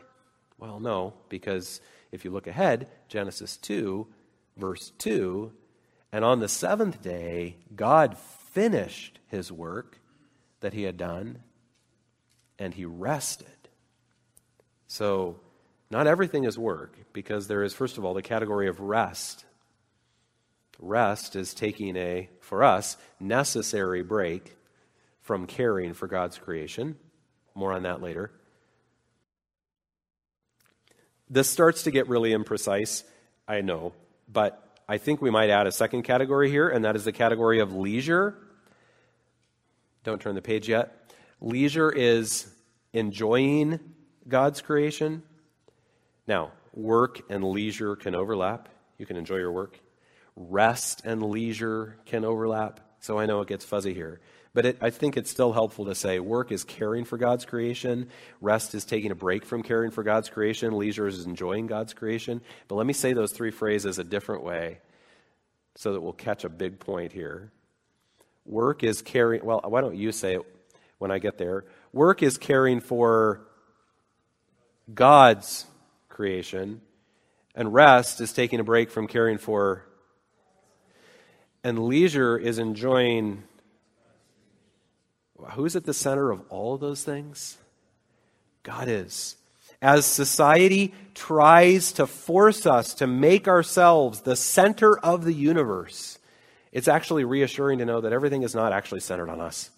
Well, 0.61 0.79
no, 0.79 1.15
because 1.29 1.81
if 2.13 2.25
you 2.25 2.31
look 2.31 2.47
ahead, 2.47 2.87
Genesis 3.09 3.57
2, 3.57 4.07
verse 4.57 4.93
2, 4.99 5.51
and 6.13 6.25
on 6.25 6.39
the 6.39 6.49
seventh 6.49 7.03
day, 7.03 7.57
God 7.75 8.17
finished 8.17 9.19
his 9.27 9.51
work 9.51 9.99
that 10.61 10.73
he 10.73 10.85
had 10.85 10.97
done, 10.97 11.43
and 12.61 12.73
he 12.73 12.85
rested. 12.85 13.49
So, 14.87 15.41
not 15.91 16.07
everything 16.07 16.45
is 16.45 16.57
work, 16.57 16.97
because 17.13 17.49
there 17.49 17.65
is, 17.65 17.75
first 17.75 17.99
of 17.99 18.05
all, 18.05 18.15
the 18.15 18.23
category 18.23 18.69
of 18.69 18.79
rest. 18.79 19.45
Rest 20.79 21.35
is 21.35 21.55
taking 21.55 21.97
a, 21.97 22.29
for 22.51 22.65
us, 22.65 22.97
necessary 23.21 24.03
break 24.03 24.57
from 25.21 25.47
caring 25.47 25.95
for 25.95 26.09
God's 26.09 26.37
creation. 26.37 26.97
More 27.55 27.73
on 27.73 27.85
that 27.85 28.03
later. 28.03 28.33
This 31.31 31.49
starts 31.49 31.85
to 31.85 31.93
get 31.93 32.09
really 32.09 32.33
imprecise, 32.33 33.05
I 33.47 33.61
know, 33.61 33.93
but 34.29 34.61
I 34.89 34.99
think 34.99 35.23
we 35.23 35.31
might 35.31 35.49
add 35.49 35.69
a 35.69 35.73
second 35.73 36.03
category 36.03 36.51
here, 36.51 36.69
and 36.69 36.85
that 36.85 36.97
is 36.97 37.05
the 37.05 37.13
category 37.13 37.61
of 37.61 37.73
leisure. 37.73 38.37
Don't 40.03 40.21
turn 40.21 40.35
the 40.35 40.43
page 40.43 40.69
yet. 40.69 41.13
Leisure 41.41 41.93
is 41.93 42.53
enjoying 42.93 43.79
God's 44.27 44.61
creation. 44.61 45.23
Now, 46.27 46.51
work 46.75 47.21
and 47.31 47.45
leisure 47.45 47.95
can 47.95 48.17
overlap. 48.17 48.69
You 48.99 49.07
can 49.07 49.17
enjoy 49.17 49.37
your 49.37 49.53
work. 49.53 49.79
Rest 50.37 51.03
and 51.05 51.23
leisure 51.23 51.97
can 52.07 52.25
overlap. 52.25 52.81
So 53.01 53.19
I 53.19 53.27
know 53.27 53.41
it 53.41 53.49
gets 53.49 53.65
fuzzy 53.65 53.95
here. 53.95 54.21
But 54.53 54.67
it, 54.67 54.79
I 54.81 54.91
think 54.91 55.17
it's 55.17 55.31
still 55.31 55.53
helpful 55.53 55.85
to 55.85 55.95
say 55.95 56.19
work 56.19 56.51
is 56.51 56.65
caring 56.65 57.05
for 57.05 57.17
God's 57.17 57.45
creation, 57.45 58.09
rest 58.41 58.75
is 58.75 58.85
taking 58.85 59.13
a 59.13 59.15
break 59.15 59.45
from 59.45 59.63
caring 59.63 59.93
for 59.93 60.03
God's 60.03 60.29
creation, 60.29 60.77
leisure 60.77 61.07
is 61.07 61.25
enjoying 61.25 61.69
God's 61.69 61.95
creation. 61.95 62.41
But 62.67 62.75
let 62.75 62.87
me 62.87 62.93
say 62.93 63.13
those 63.13 63.33
three 63.33 63.53
phrases 63.53 63.99
a 63.99 64.05
different 64.05 64.43
way 64.43 64.81
so 65.77 65.93
that 65.93 66.01
we'll 66.01 66.13
catch 66.13 66.45
a 66.45 66.49
big 66.49 66.81
point 66.81 67.13
here. 67.13 67.53
Work 68.45 68.83
is 68.83 69.03
caring, 69.03 69.45
well, 69.45 69.61
why 69.65 69.81
don't 69.81 69.97
you 69.97 70.11
say 70.11 70.35
it 70.35 70.43
when 70.99 71.13
I 71.13 71.21
get 71.21 71.39
there? 71.39 71.65
Work 71.93 72.23
is 72.23 72.37
caring 72.37 72.81
for 72.81 73.47
God's 74.93 75.67
creation, 76.09 76.81
and 77.55 77.73
rest 77.73 78.21
is 78.21 78.33
taking 78.33 78.59
a 78.59 78.65
break 78.65 78.91
from 78.91 79.07
caring 79.07 79.39
for, 79.39 79.85
and 81.63 81.87
leisure 81.87 82.39
is 82.39 82.59
enjoying 82.59 83.45
Who's 85.53 85.77
at 85.77 85.85
the 85.85 85.95
center 85.95 86.31
of 86.31 86.43
all 86.49 86.75
of 86.75 86.81
those 86.81 87.03
things? 87.03 87.59
God 88.63 88.89
is. 88.89 89.37
As 89.83 90.05
society 90.05 90.93
tries 91.15 91.93
to 91.93 92.07
force 92.07 92.67
us 92.67 92.95
to 92.95 93.07
make 93.07 93.49
ourselves 93.49 94.21
the 94.21 94.37
center 94.37 94.99
of 94.99 95.25
the 95.25 95.33
universe, 95.33 96.19
it's 96.71 96.89
actually 96.89 97.25
reassuring 97.25 97.79
to 97.79 97.87
know 97.87 98.03
that 98.03 98.13
everything 98.13 98.43
is 98.43 98.55
not 98.55 98.73
actually 98.73 99.01
centered 99.01 99.31
on 99.31 99.41
us. 99.41 99.71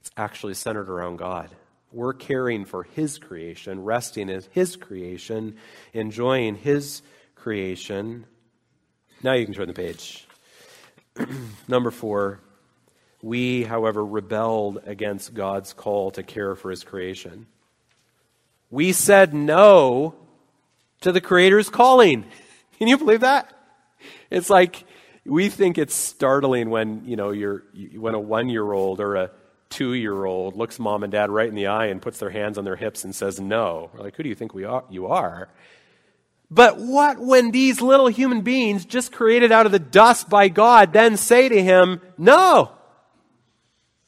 It's 0.00 0.10
actually 0.16 0.54
centered 0.54 0.90
around 0.90 1.18
God. 1.18 1.50
We're 1.92 2.12
caring 2.12 2.64
for 2.64 2.82
His 2.82 3.18
creation, 3.18 3.84
resting 3.84 4.28
in 4.28 4.42
His 4.50 4.74
creation, 4.74 5.56
enjoying 5.92 6.56
His 6.56 7.02
creation. 7.36 8.26
Now 9.22 9.34
you 9.34 9.44
can 9.44 9.54
turn 9.54 9.68
the 9.68 9.74
page. 9.74 10.26
Number 11.68 11.90
four, 11.90 12.40
we, 13.22 13.62
however, 13.62 14.04
rebelled 14.04 14.82
against 14.84 15.34
God's 15.34 15.72
call 15.72 16.10
to 16.12 16.22
care 16.22 16.54
for 16.54 16.70
his 16.70 16.84
creation. 16.84 17.46
We 18.70 18.92
said 18.92 19.32
no 19.34 20.14
to 21.00 21.12
the 21.12 21.20
Creator's 21.20 21.68
calling. 21.68 22.24
Can 22.78 22.88
you 22.88 22.98
believe 22.98 23.20
that? 23.20 23.52
It's 24.30 24.50
like 24.50 24.84
we 25.24 25.48
think 25.48 25.78
it's 25.78 25.94
startling 25.94 26.70
when, 26.70 27.04
you 27.06 27.16
know, 27.16 27.30
you're, 27.30 27.62
when 27.94 28.14
a 28.14 28.20
one 28.20 28.48
year 28.48 28.72
old 28.72 29.00
or 29.00 29.16
a 29.16 29.30
two 29.70 29.94
year 29.94 30.24
old 30.24 30.56
looks 30.56 30.78
mom 30.78 31.02
and 31.02 31.12
dad 31.12 31.30
right 31.30 31.48
in 31.48 31.54
the 31.54 31.68
eye 31.68 31.86
and 31.86 32.02
puts 32.02 32.18
their 32.18 32.30
hands 32.30 32.58
on 32.58 32.64
their 32.64 32.76
hips 32.76 33.04
and 33.04 33.14
says 33.14 33.40
no. 33.40 33.90
We're 33.94 34.02
like, 34.02 34.16
who 34.16 34.22
do 34.22 34.28
you 34.28 34.34
think 34.34 34.54
we 34.54 34.64
are, 34.64 34.84
you 34.90 35.06
are? 35.06 35.48
But 36.50 36.78
what 36.78 37.18
when 37.18 37.50
these 37.50 37.80
little 37.80 38.06
human 38.06 38.42
beings, 38.42 38.84
just 38.84 39.12
created 39.12 39.50
out 39.50 39.66
of 39.66 39.72
the 39.72 39.78
dust 39.78 40.28
by 40.28 40.48
God, 40.48 40.92
then 40.92 41.16
say 41.16 41.48
to 41.48 41.62
him, 41.62 42.00
no? 42.16 42.72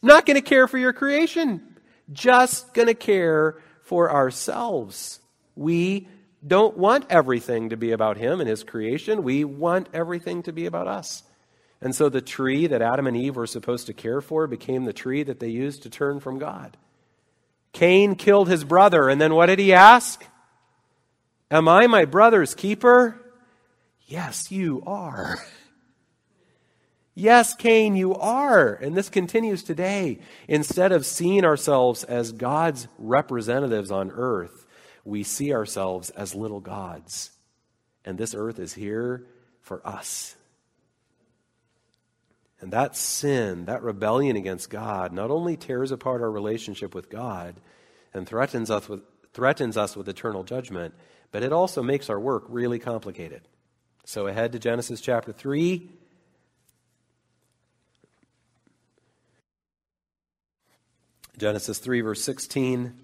Not 0.02 0.26
going 0.26 0.36
to 0.36 0.42
care 0.42 0.68
for 0.68 0.78
your 0.78 0.92
creation, 0.92 1.76
just 2.12 2.72
going 2.74 2.88
to 2.88 2.94
care 2.94 3.60
for 3.82 4.12
ourselves. 4.12 5.20
We 5.56 6.08
don't 6.46 6.76
want 6.76 7.06
everything 7.10 7.70
to 7.70 7.76
be 7.76 7.92
about 7.92 8.16
Him 8.16 8.40
and 8.40 8.48
His 8.48 8.62
creation. 8.62 9.22
We 9.22 9.44
want 9.44 9.88
everything 9.92 10.42
to 10.44 10.52
be 10.52 10.66
about 10.66 10.86
us. 10.86 11.22
And 11.80 11.94
so 11.94 12.08
the 12.08 12.20
tree 12.20 12.66
that 12.68 12.82
Adam 12.82 13.06
and 13.06 13.16
Eve 13.16 13.36
were 13.36 13.46
supposed 13.46 13.86
to 13.86 13.92
care 13.92 14.20
for 14.20 14.46
became 14.46 14.84
the 14.84 14.92
tree 14.92 15.22
that 15.22 15.40
they 15.40 15.48
used 15.48 15.82
to 15.82 15.90
turn 15.90 16.20
from 16.20 16.38
God. 16.38 16.76
Cain 17.72 18.14
killed 18.14 18.48
his 18.48 18.64
brother, 18.64 19.08
and 19.08 19.20
then 19.20 19.34
what 19.34 19.46
did 19.46 19.58
he 19.58 19.72
ask? 19.72 20.24
Am 21.50 21.68
I 21.68 21.86
my 21.86 22.04
brother's 22.04 22.54
keeper? 22.54 23.20
Yes, 24.06 24.50
you 24.50 24.82
are. 24.86 25.38
Yes, 27.18 27.54
Cain, 27.54 27.96
you 27.96 28.14
are. 28.14 28.74
And 28.74 28.94
this 28.94 29.08
continues 29.08 29.62
today. 29.62 30.18
Instead 30.48 30.92
of 30.92 31.06
seeing 31.06 31.46
ourselves 31.46 32.04
as 32.04 32.30
God's 32.30 32.88
representatives 32.98 33.90
on 33.90 34.10
earth, 34.10 34.66
we 35.02 35.22
see 35.22 35.54
ourselves 35.54 36.10
as 36.10 36.34
little 36.34 36.60
gods. 36.60 37.30
And 38.04 38.18
this 38.18 38.34
earth 38.34 38.58
is 38.58 38.74
here 38.74 39.24
for 39.62 39.80
us. 39.86 40.36
And 42.60 42.70
that 42.74 42.96
sin, 42.96 43.64
that 43.64 43.82
rebellion 43.82 44.36
against 44.36 44.68
God, 44.68 45.10
not 45.10 45.30
only 45.30 45.56
tears 45.56 45.92
apart 45.92 46.20
our 46.20 46.30
relationship 46.30 46.94
with 46.94 47.08
God 47.08 47.56
and 48.12 48.26
threatens 48.26 48.70
us 48.70 48.90
with, 48.90 49.00
threatens 49.32 49.78
us 49.78 49.96
with 49.96 50.06
eternal 50.06 50.44
judgment, 50.44 50.92
but 51.32 51.42
it 51.42 51.52
also 51.52 51.82
makes 51.82 52.10
our 52.10 52.20
work 52.20 52.44
really 52.48 52.78
complicated. 52.78 53.42
So, 54.04 54.26
ahead 54.26 54.52
to 54.52 54.58
Genesis 54.58 55.00
chapter 55.00 55.32
3. 55.32 55.90
Genesis 61.38 61.78
3, 61.78 62.00
verse 62.00 62.22
16. 62.22 62.94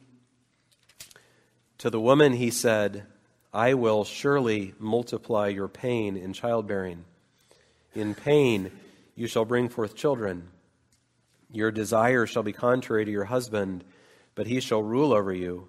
To 1.79 1.91
the 1.91 2.00
woman 2.00 2.33
he 2.33 2.50
said, 2.50 3.07
I 3.52 3.75
will 3.75 4.05
surely 4.05 4.73
multiply 4.79 5.49
your 5.49 5.69
pain 5.69 6.17
in 6.17 6.33
childbearing. 6.33 7.05
In 7.95 8.14
pain 8.14 8.71
you 9.14 9.26
shall 9.26 9.45
bring 9.45 9.69
forth 9.69 9.95
children. 9.95 10.49
Your 11.50 11.71
desire 11.71 12.26
shall 12.26 12.43
be 12.43 12.52
contrary 12.52 13.05
to 13.05 13.11
your 13.11 13.25
husband, 13.25 13.85
but 14.35 14.47
he 14.47 14.61
shall 14.61 14.83
rule 14.83 15.12
over 15.12 15.33
you. 15.33 15.69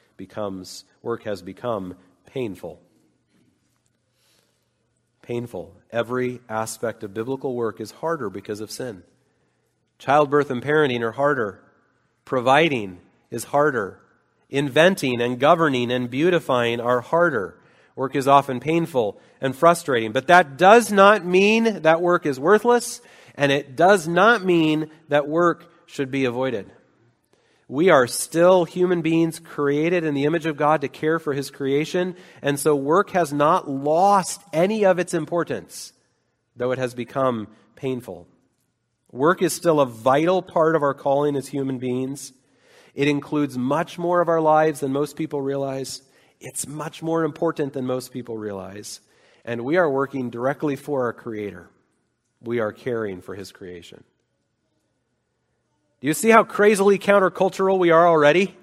becomes 0.17 0.83
work 1.01 1.23
has 1.23 1.41
become 1.41 1.95
painful. 2.25 2.79
Painful. 5.21 5.75
Every 5.91 6.41
aspect 6.49 7.03
of 7.03 7.13
biblical 7.13 7.55
work 7.55 7.79
is 7.79 7.91
harder 7.91 8.29
because 8.29 8.59
of 8.59 8.71
sin. 8.71 9.03
Childbirth 9.99 10.49
and 10.49 10.63
parenting 10.63 11.01
are 11.01 11.11
harder. 11.11 11.63
Providing 12.25 12.99
is 13.29 13.45
harder. 13.45 13.99
Inventing 14.49 15.21
and 15.21 15.39
governing 15.39 15.91
and 15.91 16.09
beautifying 16.09 16.79
are 16.79 17.01
harder. 17.01 17.57
Work 17.95 18.15
is 18.15 18.27
often 18.27 18.59
painful 18.59 19.19
and 19.39 19.55
frustrating. 19.55 20.11
But 20.11 20.27
that 20.27 20.57
does 20.57 20.91
not 20.91 21.25
mean 21.25 21.81
that 21.81 22.01
work 22.01 22.25
is 22.25 22.39
worthless, 22.39 23.01
and 23.35 23.51
it 23.51 23.75
does 23.75 24.07
not 24.07 24.43
mean 24.43 24.89
that 25.09 25.27
work 25.27 25.71
should 25.85 26.09
be 26.09 26.25
avoided. 26.25 26.71
We 27.71 27.89
are 27.89 28.05
still 28.05 28.65
human 28.65 29.01
beings 29.01 29.39
created 29.39 30.03
in 30.03 30.13
the 30.13 30.25
image 30.25 30.45
of 30.45 30.57
God 30.57 30.81
to 30.81 30.89
care 30.89 31.19
for 31.19 31.31
His 31.31 31.49
creation, 31.49 32.17
and 32.41 32.59
so 32.59 32.75
work 32.75 33.11
has 33.11 33.31
not 33.31 33.69
lost 33.69 34.41
any 34.51 34.83
of 34.83 34.99
its 34.99 35.13
importance, 35.13 35.93
though 36.53 36.73
it 36.73 36.79
has 36.79 36.93
become 36.93 37.47
painful. 37.77 38.27
Work 39.09 39.41
is 39.41 39.53
still 39.53 39.79
a 39.79 39.85
vital 39.85 40.41
part 40.41 40.75
of 40.75 40.83
our 40.83 40.93
calling 40.93 41.37
as 41.37 41.47
human 41.47 41.77
beings. 41.77 42.33
It 42.93 43.07
includes 43.07 43.57
much 43.57 43.97
more 43.97 44.19
of 44.19 44.27
our 44.27 44.41
lives 44.41 44.81
than 44.81 44.91
most 44.91 45.15
people 45.15 45.41
realize. 45.41 46.01
It's 46.41 46.67
much 46.67 47.01
more 47.01 47.23
important 47.23 47.71
than 47.71 47.85
most 47.85 48.11
people 48.11 48.37
realize. 48.37 48.99
And 49.45 49.63
we 49.63 49.77
are 49.77 49.89
working 49.89 50.29
directly 50.29 50.75
for 50.75 51.05
our 51.05 51.13
Creator. 51.13 51.69
We 52.41 52.59
are 52.59 52.73
caring 52.73 53.21
for 53.21 53.33
His 53.33 53.53
creation. 53.53 54.03
Do 56.01 56.07
you 56.07 56.13
see 56.15 56.29
how 56.29 56.43
crazily 56.43 56.97
countercultural 56.97 57.77
we 57.77 57.91
are 57.91 58.07
already? 58.07 58.55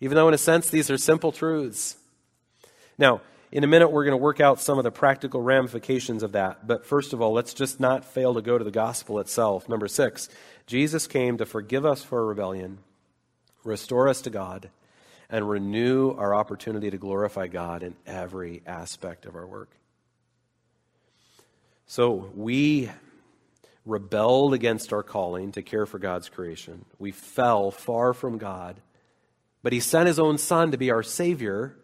Even 0.00 0.14
though, 0.14 0.28
in 0.28 0.34
a 0.34 0.38
sense, 0.38 0.70
these 0.70 0.90
are 0.90 0.98
simple 0.98 1.32
truths. 1.32 1.96
Now, 2.98 3.20
in 3.50 3.64
a 3.64 3.66
minute, 3.66 3.88
we're 3.88 4.04
going 4.04 4.12
to 4.12 4.22
work 4.22 4.40
out 4.40 4.60
some 4.60 4.78
of 4.78 4.84
the 4.84 4.92
practical 4.92 5.42
ramifications 5.42 6.22
of 6.22 6.32
that. 6.32 6.64
But 6.66 6.86
first 6.86 7.12
of 7.12 7.20
all, 7.20 7.32
let's 7.32 7.52
just 7.52 7.80
not 7.80 8.04
fail 8.04 8.34
to 8.34 8.42
go 8.42 8.58
to 8.58 8.64
the 8.64 8.70
gospel 8.70 9.18
itself. 9.18 9.68
Number 9.68 9.88
six, 9.88 10.28
Jesus 10.66 11.08
came 11.08 11.38
to 11.38 11.46
forgive 11.46 11.84
us 11.84 12.04
for 12.04 12.24
rebellion, 12.24 12.78
restore 13.64 14.08
us 14.08 14.20
to 14.22 14.30
God, 14.30 14.70
and 15.28 15.48
renew 15.48 16.12
our 16.12 16.32
opportunity 16.32 16.90
to 16.90 16.98
glorify 16.98 17.48
God 17.48 17.82
in 17.82 17.96
every 18.06 18.62
aspect 18.66 19.26
of 19.26 19.34
our 19.34 19.46
work. 19.46 19.70
So 21.86 22.30
we 22.36 22.90
rebelled 23.86 24.52
against 24.52 24.92
our 24.92 25.02
calling 25.02 25.52
to 25.52 25.62
care 25.62 25.86
for 25.86 25.98
God's 25.98 26.28
creation. 26.28 26.84
We 26.98 27.12
fell 27.12 27.70
far 27.70 28.12
from 28.12 28.36
God, 28.36 28.80
but 29.62 29.72
He 29.72 29.80
sent 29.80 30.08
His 30.08 30.18
own 30.18 30.36
Son 30.36 30.72
to 30.72 30.76
be 30.76 30.90
our 30.90 31.02
Savior 31.02 31.76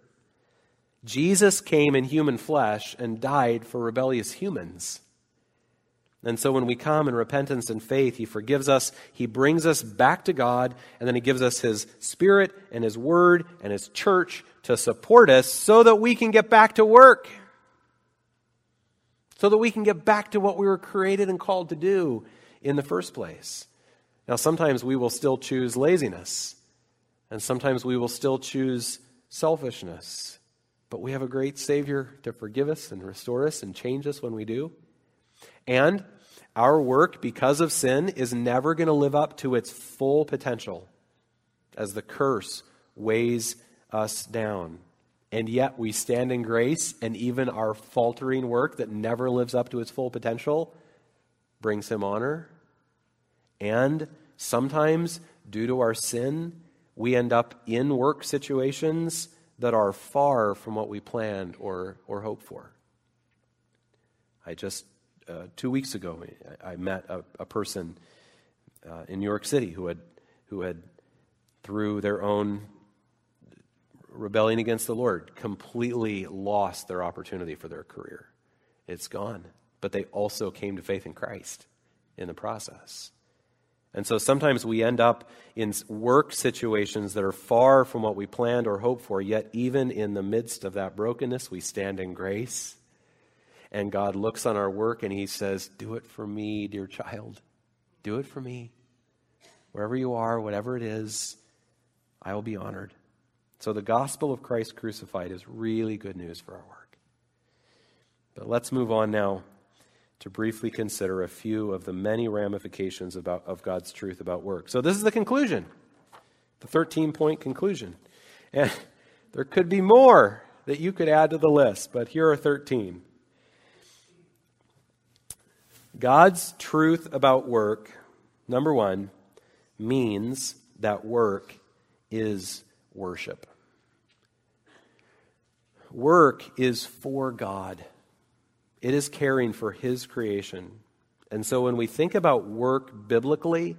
Jesus 1.05 1.61
came 1.61 1.97
in 1.97 2.05
human 2.05 2.39
flesh 2.39 2.95
and 2.99 3.21
died 3.21 3.67
for 3.67 3.81
rebellious 3.81 4.33
humans. 4.33 5.01
And 6.25 6.39
so 6.39 6.53
when 6.53 6.67
we 6.67 6.77
come 6.77 7.09
in 7.09 7.17
repentance 7.17 7.69
and 7.69 7.83
faith, 7.83 8.17
He 8.17 8.25
forgives 8.25 8.69
us, 8.69 8.93
He 9.13 9.27
brings 9.27 9.67
us 9.67 9.83
back 9.83 10.27
to 10.27 10.33
God, 10.33 10.77
and 11.01 11.09
then 11.09 11.17
He 11.17 11.21
gives 11.21 11.43
us 11.43 11.59
His 11.59 11.89
Spirit 11.99 12.53
and 12.71 12.85
His 12.85 12.97
Word 12.97 13.45
and 13.61 13.73
His 13.73 13.89
church 13.89 14.45
to 14.65 14.77
support 14.77 15.29
us 15.31 15.53
so 15.53 15.83
that 15.83 15.97
we 15.97 16.15
can 16.15 16.31
get 16.31 16.49
back 16.49 16.77
to 16.77 16.85
work. 16.85 17.29
So 19.43 19.49
that 19.49 19.59
we 19.59 19.73
can 19.73 19.83
get 19.83 20.05
back 20.05 20.31
to 20.31 20.39
what 20.39 20.57
we 20.57 20.69
were 20.69 20.79
created 20.79 21.29
and 21.29 21.37
called 21.37 21.71
to 21.71 21.75
do 21.75 22.25
in 22.61 22.77
the 22.77 22.83
first 22.85 23.13
place. 23.13 23.67
Now, 24.29 24.37
sometimes 24.37 24.85
we 24.85 24.95
will 24.95 25.11
still 25.11 25.37
choose 25.37 25.77
laziness, 25.77 26.55
and 27.29 27.43
sometimes 27.43 27.85
we 27.85 27.97
will 27.97 28.07
still 28.07 28.39
choose 28.39 29.01
selfishness. 29.31 30.39
But 30.91 31.03
we 31.03 31.11
have 31.11 31.23
a 31.23 31.27
great 31.27 31.59
Savior 31.59 32.21
to 32.23 32.33
forgive 32.33 32.69
us 32.69 32.93
and 32.93 33.03
restore 33.03 33.45
us 33.45 33.65
and 33.65 33.75
change 33.75 34.07
us 34.07 34.23
when 34.23 34.33
we 34.33 34.45
do. 34.45 34.71
And 35.67 36.05
our 36.55 36.81
work, 36.81 37.21
because 37.21 37.61
of 37.61 37.73
sin, 37.73 38.11
is 38.11 38.33
never 38.33 38.77
going 38.77 38.87
to 38.87 38.93
live 38.93 39.17
up 39.17 39.39
to 39.39 39.57
its 39.57 39.73
full 39.73 40.25
potential 40.25 40.87
as 41.77 41.95
the 41.95 42.03
curse 42.03 42.63
weighs 42.95 43.57
us 43.91 44.25
down. 44.25 44.79
And 45.33 45.49
yet 45.49 45.79
we 45.79 45.93
stand 45.93 46.31
in 46.31 46.43
grace, 46.43 46.95
and 47.01 47.17
even 47.17 47.49
our 47.49 47.73
faltering 47.73 48.49
work 48.49 48.77
that 48.77 48.91
never 48.91 49.31
lives 49.31 49.55
up 49.55 49.71
to 49.71 49.81
its 49.81 49.91
full 49.91 50.11
potential 50.11 50.75
brings 51.63 51.89
Him 51.89 52.05
honor. 52.05 52.51
And 53.59 54.09
sometimes, 54.37 55.21
due 55.49 55.67
to 55.69 55.81
our 55.81 55.95
sin, 55.95 56.61
we 56.95 57.17
end 57.17 57.33
up 57.33 57.55
in 57.67 57.97
work 57.97 58.25
situations 58.25 59.29
that 59.59 59.73
are 59.73 59.93
far 59.93 60.55
from 60.55 60.75
what 60.75 60.89
we 60.89 61.01
planned 61.01 61.57
or, 61.59 61.97
or 62.07 62.21
hoped 62.21 62.43
for. 62.43 62.73
I 64.45 64.55
just, 64.55 64.85
uh, 65.29 65.45
two 65.57 65.71
weeks 65.71 65.95
ago, 65.95 66.23
I, 66.63 66.77
met 66.77 67.05
a, 67.09 67.25
a 67.39 67.47
person 67.47 67.97
uh, 68.87 69.05
in 69.09 69.21
New 69.21 69.27
York 69.27 69.47
City 69.47 69.71
who 69.71 69.87
had, 69.87 69.99
who 70.47 70.61
had, 70.61 70.83
through 71.63 72.01
their 72.01 72.23
own 72.23 72.67
rebellion 74.13 74.59
against 74.59 74.87
the 74.87 74.95
Lord, 74.95 75.35
completely 75.35 76.27
lost 76.27 76.89
their 76.89 77.03
opportunity 77.03 77.55
for 77.55 77.69
their 77.69 77.85
career. 77.85 78.27
It's 78.87 79.09
gone. 79.09 79.45
But 79.81 79.93
they 79.93 80.05
also 80.05 80.51
came 80.51 80.77
to 80.77 80.83
faith 80.83 81.07
in 81.07 81.13
Christ 81.13 81.67
in 82.17 82.29
the 82.29 82.35
process. 82.35 83.11
And 83.95 84.07
so 84.07 84.17
sometimes 84.19 84.65
we 84.65 84.83
end 84.83 85.01
up 85.01 85.29
in 85.55 85.75
work 85.87 86.33
situations 86.33 87.15
that 87.15 87.25
are 87.25 87.33
far 87.33 87.85
from 87.85 88.03
what 88.03 88.17
we 88.17 88.27
planned 88.27 88.67
or 88.67 88.79
hoped 88.79 89.05
for, 89.05 89.21
yet, 89.21 89.51
even 89.53 89.91
in 89.91 90.15
the 90.15 90.23
midst 90.23 90.65
of 90.65 90.75
that 90.75 90.97
brokenness, 90.97 91.51
we 91.51 91.61
stand 91.61 92.01
in 92.01 92.15
grace. 92.15 92.77
And 93.71 93.93
God 93.93 94.17
looks 94.17 94.47
on 94.47 94.57
our 94.57 94.71
work 94.71 95.03
and 95.03 95.13
He 95.13 95.27
says, 95.27 95.69
Do 95.79 95.95
it 95.95 96.07
for 96.07 96.27
me, 96.27 96.69
dear 96.69 96.87
child. 96.87 97.41
Do 98.03 98.19
it 98.19 98.27
for 98.27 98.41
me. 98.41 98.71
Wherever 99.73 99.97
you 99.97 100.15
are, 100.15 100.41
whatever 100.41 100.77
it 100.77 100.83
is, 100.83 101.37
I 102.21 102.35
will 102.35 102.43
be 102.43 102.57
honored. 102.57 102.93
So 103.63 103.73
the 103.73 103.81
gospel 103.81 104.33
of 104.33 104.43
Christ 104.43 104.75
crucified 104.75 105.31
is 105.31 105.47
really 105.47 105.97
good 105.97 106.17
news 106.17 106.41
for 106.41 106.55
our 106.55 106.65
work. 106.69 106.99
But 108.35 108.49
let's 108.49 108.73
move 108.73 108.91
on 108.91 109.13
now 109.13 109.45
to 110.19 110.31
briefly 110.31 110.69
consider 110.69 111.23
a 111.23 111.29
few 111.29 111.73
of 111.73 111.85
the 111.85 111.93
many 111.93 112.27
ramifications 112.27 113.15
about, 113.15 113.45
of 113.47 113.63
God's 113.63 113.93
truth 113.93 114.21
about 114.21 114.43
work. 114.43 114.69
So 114.69 114.81
this 114.81 114.97
is 114.97 115.05
the 115.05 115.13
conclusion, 115.13 115.67
the 116.59 116.67
13 116.67 117.13
point 117.13 117.39
conclusion. 117.39 117.95
And 118.53 118.73
there 119.33 119.45
could 119.45 119.69
be 119.69 119.81
more 119.81 120.43
that 120.67 120.81
you 120.81 120.91
could 120.91 121.09
add 121.09 121.31
to 121.31 121.39
the 121.39 121.49
list, 121.49 121.93
but 121.93 122.09
here 122.09 122.29
are 122.31 122.37
13. 122.37 123.01
God's 126.01 126.53
truth 126.59 127.07
about 127.13 127.49
work, 127.49 127.93
number 128.49 128.75
one, 128.75 129.13
means 129.79 130.57
that 130.81 131.05
work 131.05 131.55
is 132.11 132.65
worship. 132.93 133.47
Work 135.93 136.59
is 136.59 136.87
for 136.87 137.31
God, 137.33 137.85
it 138.81 138.95
is 138.95 139.09
caring 139.09 139.53
for 139.53 139.73
His 139.73 140.07
creation. 140.07 140.71
And 141.31 141.47
so 141.47 141.63
when 141.63 141.77
we 141.77 141.87
think 141.87 142.15
about 142.15 142.47
work 142.47 143.09
biblically 143.09 143.77